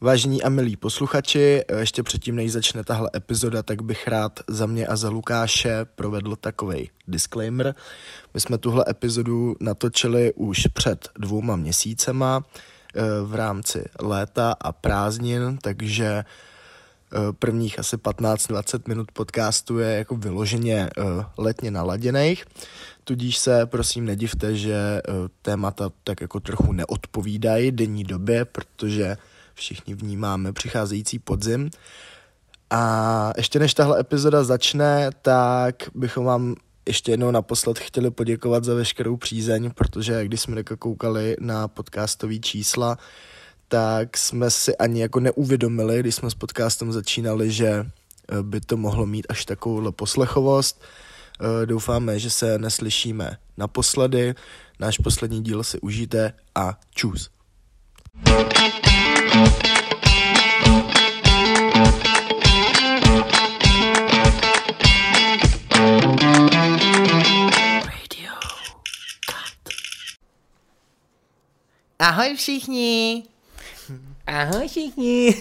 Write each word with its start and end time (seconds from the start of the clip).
Vážení 0.00 0.42
a 0.42 0.48
milí 0.48 0.76
posluchači, 0.76 1.62
ještě 1.78 2.02
předtím, 2.02 2.36
než 2.36 2.52
začne 2.52 2.84
tahle 2.84 3.10
epizoda, 3.14 3.62
tak 3.62 3.82
bych 3.82 4.08
rád 4.08 4.40
za 4.48 4.66
mě 4.66 4.86
a 4.86 4.96
za 4.96 5.08
Lukáše 5.08 5.84
provedl 5.84 6.36
takový 6.36 6.90
disclaimer. 7.08 7.74
My 8.34 8.40
jsme 8.40 8.58
tuhle 8.58 8.84
epizodu 8.88 9.56
natočili 9.60 10.32
už 10.32 10.66
před 10.72 11.08
dvouma 11.18 11.56
měsícema 11.56 12.44
eh, 12.94 13.02
v 13.22 13.34
rámci 13.34 13.84
léta 14.00 14.54
a 14.60 14.72
prázdnin, 14.72 15.58
takže 15.62 16.06
eh, 16.06 16.24
prvních 17.38 17.78
asi 17.78 17.96
15-20 17.96 18.80
minut 18.88 19.12
podcastu 19.12 19.78
je 19.78 19.96
jako 19.96 20.16
vyloženě 20.16 20.90
eh, 20.98 21.02
letně 21.38 21.70
naladěných. 21.70 22.44
Tudíž 23.04 23.38
se 23.38 23.66
prosím 23.66 24.04
nedivte, 24.04 24.56
že 24.56 25.02
témata 25.42 25.90
tak 26.04 26.20
jako 26.20 26.40
trochu 26.40 26.72
neodpovídají 26.72 27.72
denní 27.72 28.04
době, 28.04 28.44
protože 28.44 29.16
všichni 29.56 29.94
vnímáme 29.94 30.52
přicházející 30.52 31.18
podzim. 31.18 31.70
A 32.70 33.32
ještě 33.36 33.58
než 33.58 33.74
tahle 33.74 34.00
epizoda 34.00 34.44
začne, 34.44 35.10
tak 35.22 35.74
bychom 35.94 36.24
vám 36.24 36.54
ještě 36.86 37.12
jednou 37.12 37.30
naposled 37.30 37.78
chtěli 37.78 38.10
poděkovat 38.10 38.64
za 38.64 38.74
veškerou 38.74 39.16
přízeň, 39.16 39.70
protože 39.74 40.24
když 40.24 40.40
jsme 40.40 40.62
koukali 40.62 41.36
na 41.40 41.68
podcastové 41.68 42.38
čísla, 42.38 42.98
tak 43.68 44.16
jsme 44.16 44.50
si 44.50 44.76
ani 44.76 45.00
jako 45.00 45.20
neuvědomili, 45.20 46.00
když 46.00 46.14
jsme 46.14 46.30
s 46.30 46.34
podcastem 46.34 46.92
začínali, 46.92 47.50
že 47.50 47.68
eh, 47.68 48.42
by 48.42 48.60
to 48.60 48.76
mohlo 48.76 49.06
mít 49.06 49.26
až 49.28 49.44
takovouhle 49.44 49.92
poslechovost. 49.92 50.82
Eh, 51.40 51.66
doufáme, 51.66 52.18
že 52.18 52.30
se 52.30 52.58
neslyšíme 52.58 53.36
naposledy. 53.56 54.34
Náš 54.80 54.98
poslední 54.98 55.42
díl 55.42 55.64
si 55.64 55.80
užijte 55.80 56.32
a 56.54 56.78
čus. 56.94 57.30
Ahoj 71.98 72.36
všichni. 72.36 73.24
Ahoj 74.26 74.68
všichni. 74.68 75.34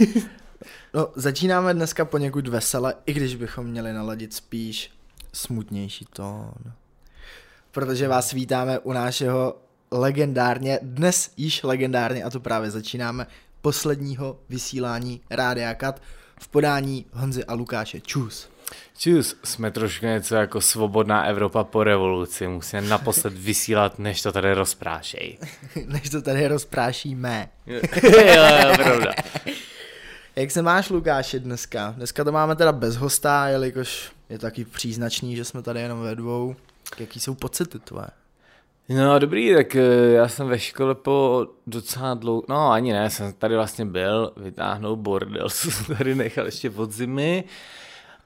No, 0.94 1.08
začínáme 1.16 1.74
dneska 1.74 2.06
poněkud 2.06 2.48
vesele, 2.48 2.96
i 3.06 3.14
když 3.14 3.36
bychom 3.36 3.66
měli 3.66 3.94
naladit 3.94 4.34
spíš 4.34 4.92
smutnější 5.34 6.06
tón. 6.14 6.54
Protože 7.72 8.08
vás 8.08 8.32
vítáme 8.32 8.80
u 8.80 8.94
našeho 8.94 9.58
legendárně, 9.92 10.80
dnes 10.82 11.32
již 11.38 11.64
legendárně, 11.64 12.24
a 12.24 12.30
to 12.30 12.40
právě 12.40 12.72
začínáme, 12.72 13.28
posledního 13.66 14.40
vysílání 14.50 15.22
Rádia 15.30 15.74
Kat 15.74 16.02
v 16.40 16.48
podání 16.48 17.06
Honzy 17.14 17.46
a 17.46 17.54
Lukáše. 17.54 18.02
Čus. 18.02 18.50
Čus, 18.98 19.36
jsme 19.44 19.72
trošku 19.72 20.06
něco 20.06 20.36
jako 20.36 20.62
svobodná 20.62 21.24
Evropa 21.24 21.64
po 21.64 21.84
revoluci. 21.84 22.48
Musíme 22.48 22.82
naposled 22.82 23.34
vysílat, 23.38 24.00
než 24.00 24.22
to 24.22 24.32
tady 24.32 24.54
rozprášej. 24.54 25.38
než 25.86 26.10
to 26.10 26.22
tady 26.22 26.48
rozprášíme. 26.48 27.50
jo, 27.68 27.80
jo, 28.04 28.74
pravda. 28.76 29.14
Jak 30.36 30.52
se 30.52 30.62
máš, 30.62 30.90
Lukáši, 30.90 31.40
dneska? 31.40 31.94
Dneska 31.98 32.24
to 32.24 32.32
máme 32.32 32.56
teda 32.56 32.72
bez 32.72 32.96
hosta, 32.96 33.48
jelikož 33.48 34.12
je 34.30 34.40
taky 34.40 34.66
příznačný, 34.66 35.36
že 35.36 35.46
jsme 35.46 35.62
tady 35.62 35.80
jenom 35.82 36.02
ve 36.02 36.16
dvou. 36.16 36.56
Jaký 37.00 37.20
jsou 37.20 37.36
pocity 37.36 37.80
tvoje? 37.80 38.08
No 38.90 39.20
dobrý, 39.20 39.54
tak 39.54 39.76
eh, 39.76 40.12
já 40.12 40.28
jsem 40.28 40.48
ve 40.48 40.60
škole 40.60 40.96
po 40.96 41.48
docela 41.68 42.14
dlouho, 42.14 42.44
no 42.50 42.72
ani 42.72 42.94
ne, 42.94 43.10
jsem 43.10 43.34
tady 43.34 43.56
vlastně 43.56 43.86
byl, 43.86 44.34
vytáhnout 44.38 45.00
bordel, 45.00 45.50
jsem 45.50 45.98
tady 45.98 46.16
nechal 46.16 46.46
ještě 46.46 46.70
pod 46.70 46.92
zimy. 46.92 47.44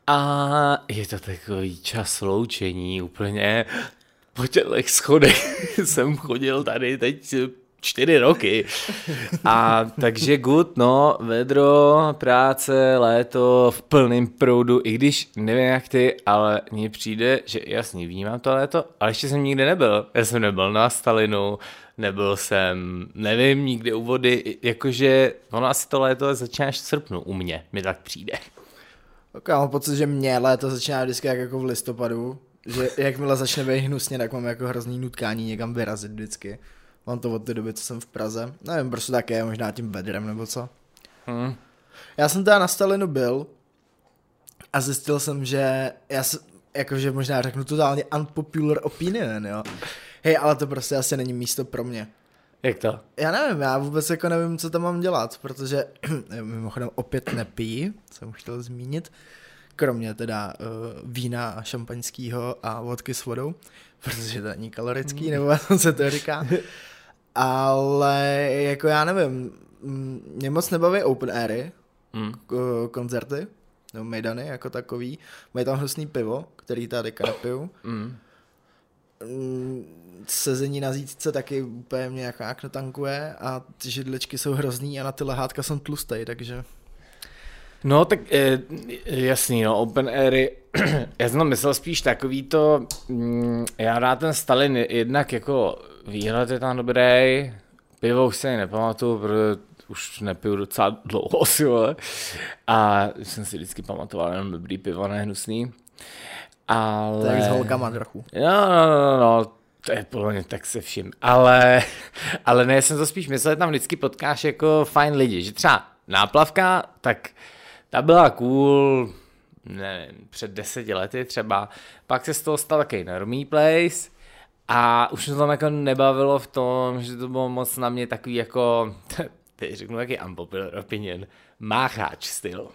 A 0.08 0.84
je 0.88 1.08
to 1.08 1.20
takový 1.20 1.78
čas 1.82 2.22
loučení 2.22 3.02
úplně. 3.02 3.66
Po 4.34 4.48
těch 4.48 4.90
schodech 4.90 5.80
jsem 5.84 6.18
chodil 6.18 6.64
tady 6.64 6.98
teď 6.98 7.36
čtyři 7.82 8.18
roky. 8.18 8.66
A 9.46 9.86
takže 10.02 10.38
good, 10.38 10.78
no, 10.78 11.18
vedro, 11.20 11.98
práce, 12.18 12.98
léto 12.98 13.72
v 13.76 13.82
plném 13.82 14.28
proudu, 14.28 14.82
i 14.84 14.94
když 14.94 15.32
nevím 15.36 15.66
jak 15.66 15.88
ty, 15.88 16.18
ale 16.26 16.62
mně 16.72 16.90
přijde, 16.90 17.40
že 17.46 17.60
jasně 17.68 18.08
vnímám 18.08 18.40
to 18.40 18.54
léto, 18.54 18.86
ale 19.00 19.10
ještě 19.10 19.30
jsem 19.30 19.44
nikde 19.44 19.66
nebyl. 19.66 20.06
Já 20.14 20.26
jsem 20.26 20.42
nebyl 20.42 20.74
na 20.74 20.90
Stalinu, 20.90 21.60
nebyl 21.98 22.38
jsem, 22.38 23.08
nevím, 23.14 23.66
nikde 23.66 23.94
u 23.94 24.04
vody, 24.04 24.58
jakože 24.64 25.34
ono 25.52 25.68
asi 25.68 25.90
to 25.90 26.00
léto 26.00 26.36
začíná 26.36 26.68
až 26.68 26.76
v 26.76 26.84
srpnu 26.84 27.22
u 27.22 27.34
mě, 27.34 27.66
mi 27.72 27.82
tak 27.82 28.00
přijde. 28.00 28.34
Tak 29.34 29.48
já 29.48 29.60
mám 29.60 29.70
pocit, 29.70 29.96
že 29.96 30.06
mě 30.06 30.38
léto 30.38 30.70
začíná 30.70 31.04
vždycky 31.04 31.28
jak 31.28 31.38
jako 31.38 31.60
v 31.60 31.66
listopadu, 31.66 32.40
že 32.66 32.90
jakmile 32.98 33.36
začne 33.36 33.64
být 33.64 33.80
hnusně, 33.80 34.18
tak 34.18 34.34
mám 34.34 34.46
jako 34.46 34.68
hrozný 34.68 35.00
nutkání 35.00 35.46
někam 35.46 35.74
vyrazit 35.74 36.12
vždycky. 36.12 36.60
Mám 37.10 37.20
to 37.20 37.32
od 37.32 37.44
té 37.44 37.54
doby, 37.54 37.74
co 37.74 37.84
jsem 37.84 38.00
v 38.00 38.06
Praze. 38.06 38.54
Nevím, 38.62 38.92
prostě 38.92 39.12
také, 39.12 39.44
možná 39.44 39.72
tím 39.72 39.90
bedrem 39.90 40.28
nebo 40.28 40.48
co. 40.48 40.70
Hmm. 41.26 41.56
Já 42.18 42.30
jsem 42.30 42.44
teda 42.44 42.60
na 42.60 42.68
Stalinu 42.68 43.08
byl 43.08 43.48
a 44.74 44.82
zjistil 44.82 45.20
jsem, 45.20 45.46
že 45.46 45.92
já 46.10 46.24
jsem, 46.24 46.40
jakože 46.74 47.12
možná 47.12 47.42
řeknu 47.42 47.64
totálně 47.64 48.04
unpopular 48.16 48.80
opinion, 48.84 49.48
jo. 49.48 49.64
Hej, 50.24 50.38
ale 50.38 50.56
to 50.56 50.68
prostě 50.68 50.96
asi 50.96 51.18
není 51.18 51.34
místo 51.34 51.66
pro 51.66 51.84
mě. 51.84 52.08
Jak 52.64 52.80
to? 52.80 53.00
Já 53.18 53.32
nevím, 53.32 53.62
já 53.62 53.78
vůbec 53.78 54.10
jako 54.10 54.30
nevím, 54.30 54.58
co 54.58 54.70
tam 54.70 54.82
mám 54.82 55.00
dělat, 55.00 55.38
protože 55.42 55.86
mimochodem 56.42 56.90
opět 56.96 57.34
nepí, 57.34 57.94
jsem 58.12 58.32
chtěl 58.32 58.64
zmínit, 58.64 59.12
kromě 59.76 60.14
teda 60.14 60.54
uh, 60.60 60.66
vína 61.12 61.50
a 61.50 61.62
šampaňského 61.62 62.56
a 62.64 62.82
vodky 62.82 63.14
s 63.14 63.26
vodou, 63.26 63.56
protože 64.04 64.42
to 64.42 64.48
není 64.48 64.70
kalorický, 64.70 65.26
mm. 65.26 65.32
nebo 65.32 65.58
co 65.68 65.80
se 65.80 65.94
to 65.94 66.10
říká. 66.10 66.48
Ale 67.36 68.50
jako 68.52 68.88
já 68.88 69.06
nevím, 69.06 69.52
mě 70.36 70.50
moc 70.50 70.70
nebaví 70.70 71.04
open 71.04 71.32
airy, 71.32 71.72
mm. 72.14 72.34
koncerty, 72.92 73.48
nebo 73.94 74.06
mejdany 74.06 74.48
jako 74.48 74.70
takový. 74.70 75.20
Mají 75.54 75.66
tam 75.66 75.78
hnusný 75.78 76.08
pivo, 76.08 76.46
který 76.56 76.88
tady 76.88 77.14
nepiju. 77.26 77.70
Mm. 77.84 78.16
Sezení 80.28 80.80
na 80.80 80.94
zítce 80.94 81.32
taky 81.32 81.62
úplně 81.62 82.10
mě 82.10 82.24
jako 82.24 82.44
jak 82.44 82.64
natankuje 82.64 83.36
a 83.40 83.64
ty 83.78 83.92
židličky 83.92 84.38
jsou 84.38 84.54
hrozný 84.54 85.00
a 85.00 85.04
na 85.04 85.12
ty 85.12 85.24
lehátka 85.24 85.64
jsem 85.64 85.80
tlustý, 85.80 86.26
takže... 86.26 86.64
No 87.84 88.06
tak 88.06 88.20
e, 88.34 88.60
jasný, 89.06 89.64
no, 89.64 89.80
open 89.80 90.10
airy, 90.10 90.58
já 91.20 91.30
jsem 91.30 91.48
myslel 91.48 91.74
spíš 91.74 92.02
takový 92.02 92.44
to, 92.44 92.88
mm, 93.08 93.66
já 93.78 94.00
rád 94.00 94.20
ten 94.20 94.34
Stalin 94.34 94.78
jednak 94.78 95.34
jako 95.34 95.82
výhled 96.08 96.50
je 96.50 96.60
tam 96.60 96.78
dobrý, 96.78 97.54
pivo 98.00 98.28
už 98.28 98.38
se 98.38 98.58
nepamatuju, 98.58 99.20
protože 99.20 99.70
už 99.88 100.20
nepiju 100.20 100.56
docela 100.56 100.98
dlouho 101.06 101.30
si, 101.46 101.66
vole. 101.66 101.96
A 102.68 103.08
jsem 103.24 103.46
si 103.46 103.58
vždycky 103.58 103.82
pamatoval 103.82 104.32
jenom 104.32 104.52
dobrý 104.52 104.78
pivo, 104.78 105.08
nehnusný. 105.08 105.74
Ale... 106.68 107.28
Tak 107.28 107.42
s 107.42 107.48
holkama 107.48 107.92
trochu. 107.92 108.26
No, 108.34 108.70
no, 108.70 108.88
no, 108.88 109.20
no, 109.20 109.52
to 109.86 109.92
je 109.92 110.06
podle 110.10 110.34
mě 110.34 110.44
tak 110.44 110.66
se 110.66 110.82
vším. 110.82 111.12
Ale, 111.22 111.82
ale 112.46 112.66
ne, 112.66 112.82
jsem 112.82 112.98
to 112.98 113.06
spíš 113.06 113.28
myslel, 113.28 113.56
tam 113.56 113.70
vždycky 113.70 113.96
potkáš 113.96 114.44
jako 114.44 114.86
fajn 114.86 115.16
lidi, 115.16 115.44
že 115.44 115.52
třeba 115.52 115.88
náplavka, 116.08 116.84
tak 117.02 117.30
ta 117.90 118.02
byla 118.02 118.30
cool, 118.30 119.14
nevím, 119.66 120.28
před 120.30 120.52
deseti 120.52 120.94
lety 120.94 121.26
třeba. 121.26 121.70
Pak 122.08 122.26
se 122.26 122.34
z 122.34 122.42
toho 122.42 122.58
stal 122.58 122.80
takový 122.80 123.04
normý 123.04 123.46
place, 123.46 124.10
a 124.72 125.12
už 125.12 125.28
mě 125.28 125.34
to 125.34 125.40
tam 125.40 125.50
jako 125.50 125.70
nebavilo 125.70 126.40
v 126.40 126.48
tom, 126.48 127.02
že 127.04 127.18
to 127.18 127.28
bylo 127.28 127.50
moc 127.50 127.78
na 127.78 127.90
mě 127.90 128.08
takový 128.08 128.36
jako, 128.36 128.96
teď 129.56 129.74
řeknu 129.74 129.98
taky 129.98 130.20
unpopular 130.20 130.78
opinion, 130.78 131.26
mácháč 131.60 132.26
styl. 132.26 132.68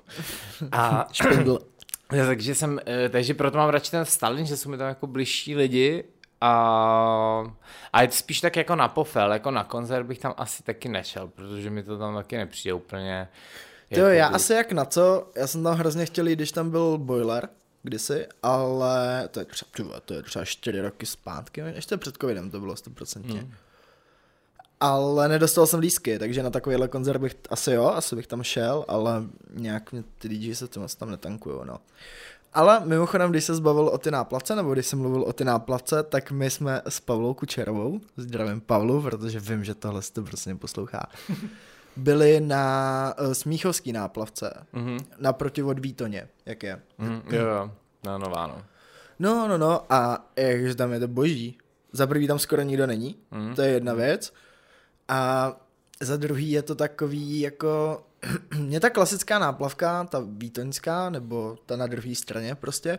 A 0.73 1.07
takže 2.27 2.55
jsem, 2.55 2.81
eh, 2.87 3.09
takže 3.09 3.35
proto 3.35 3.59
mám 3.59 3.69
radši 3.69 3.91
ten 3.91 4.05
Stalin, 4.05 4.47
že 4.47 4.57
jsou 4.57 4.71
mi 4.71 4.79
tam 4.79 4.89
jako 4.89 5.07
bližší 5.07 5.57
lidi 5.57 6.05
a, 6.41 7.53
a 7.93 8.03
je 8.03 8.09
to 8.09 8.15
spíš 8.15 8.41
tak 8.41 8.57
jako 8.57 8.77
na 8.77 8.89
pofel, 8.89 9.33
jako 9.33 9.51
na 9.51 9.65
koncert 9.65 10.07
bych 10.07 10.19
tam 10.19 10.35
asi 10.37 10.63
taky 10.63 10.89
nešel, 10.89 11.29
protože 11.29 11.71
mi 11.71 11.83
to 11.83 11.99
tam 11.99 12.15
taky 12.15 12.37
nepřijde 12.37 12.75
úplně. 12.75 13.29
Jo, 13.91 14.05
jako 14.05 14.15
já 14.15 14.27
asi 14.27 14.53
jak 14.53 14.73
na 14.73 14.85
co, 14.85 15.31
já 15.37 15.47
jsem 15.47 15.63
tam 15.63 15.75
hrozně 15.75 16.07
chtěl 16.07 16.29
jít, 16.29 16.37
když 16.37 16.53
tam 16.53 16.71
byl 16.71 16.99
Boiler, 16.99 17.49
kdysi, 17.85 18.27
ale 18.43 19.29
to 19.31 19.41
je 19.41 19.47
třeba, 19.71 20.01
to 20.01 20.15
je 20.15 20.23
třeba 20.23 20.45
4 20.45 20.81
roky 20.81 21.07
zpátky, 21.07 21.61
ještě 21.61 21.97
před 21.97 22.17
covidem 22.21 22.51
to 22.51 22.61
bylo 22.61 22.75
100%. 22.75 23.23
Hmm. 23.25 23.53
Ale 24.81 25.29
nedostal 25.29 25.67
jsem 25.67 25.81
lísky, 25.81 26.19
takže 26.19 26.43
na 26.43 26.51
takovýhle 26.51 26.89
koncert 26.89 27.19
bych 27.19 27.37
asi 27.51 27.71
jo, 27.71 27.85
asi 27.85 28.17
bych 28.17 28.27
tam 28.27 28.43
šel, 28.43 28.85
ale 28.89 29.25
nějak 29.55 29.93
mě 29.93 30.05
ty 30.19 30.29
DJ 30.29 30.55
se 30.55 30.69
tam 30.69 31.11
netankujou, 31.11 31.65
no. 31.65 31.79
Ale 32.55 32.81
mimochodem, 32.85 33.31
když 33.31 33.45
se 33.45 33.55
zbavil 33.55 33.89
o 33.89 33.99
ty 33.99 34.11
náplavce, 34.11 34.57
nebo 34.57 34.73
když 34.73 34.87
jsem 34.87 34.99
mluvil 34.99 35.23
o 35.23 35.33
ty 35.33 35.45
náplavce, 35.45 36.03
tak 36.03 36.31
my 36.31 36.51
jsme 36.51 36.83
s 36.89 37.01
Pavlou 37.01 37.35
Kučerovou, 37.35 38.01
zdravím 38.17 38.61
Pavlu, 38.61 39.03
protože 39.03 39.41
vím, 39.41 39.65
že 39.65 39.75
tohle 39.75 40.03
to 40.13 40.23
prostě 40.23 40.55
poslouchá, 40.55 41.07
byli 41.97 42.41
na 42.41 43.15
uh, 43.21 43.33
Smíchovský 43.33 43.93
náplavce, 43.93 44.67
Mhm. 44.73 44.99
naproti 45.19 45.63
od 45.63 45.79
Vítoně, 45.79 46.29
jak 46.47 46.63
je. 46.63 46.81
Mhm. 46.99 47.23
Jo, 47.31 47.47
jo. 47.47 47.71
No, 48.05 48.19
nová, 48.19 48.47
no. 48.47 48.63
No, 49.19 49.49
no, 49.49 49.59
no, 49.59 49.93
a 49.93 50.31
jakže 50.37 50.75
tam 50.75 50.93
je 50.93 51.01
to 51.01 51.09
boží. 51.09 51.59
Za 51.93 52.07
prvý 52.07 52.27
tam 52.27 52.39
skoro 52.39 52.63
nikdo 52.63 52.87
není, 52.87 53.17
Mhm. 53.31 53.55
to 53.55 53.63
je 53.63 53.69
jedna 53.71 53.95
věc. 53.95 54.33
A 55.09 55.53
za 56.01 56.17
druhý 56.17 56.51
je 56.51 56.63
to 56.63 56.75
takový 56.75 57.41
jako, 57.41 58.03
mě 58.59 58.81
ta 58.81 58.91
klasická 58.91 59.39
náplavka, 59.39 60.05
ta 60.05 60.23
vítoňská, 60.29 61.11
nebo 61.11 61.57
ta 61.67 61.77
na 61.77 61.87
druhé 61.87 62.15
straně 62.15 62.55
prostě, 62.55 62.99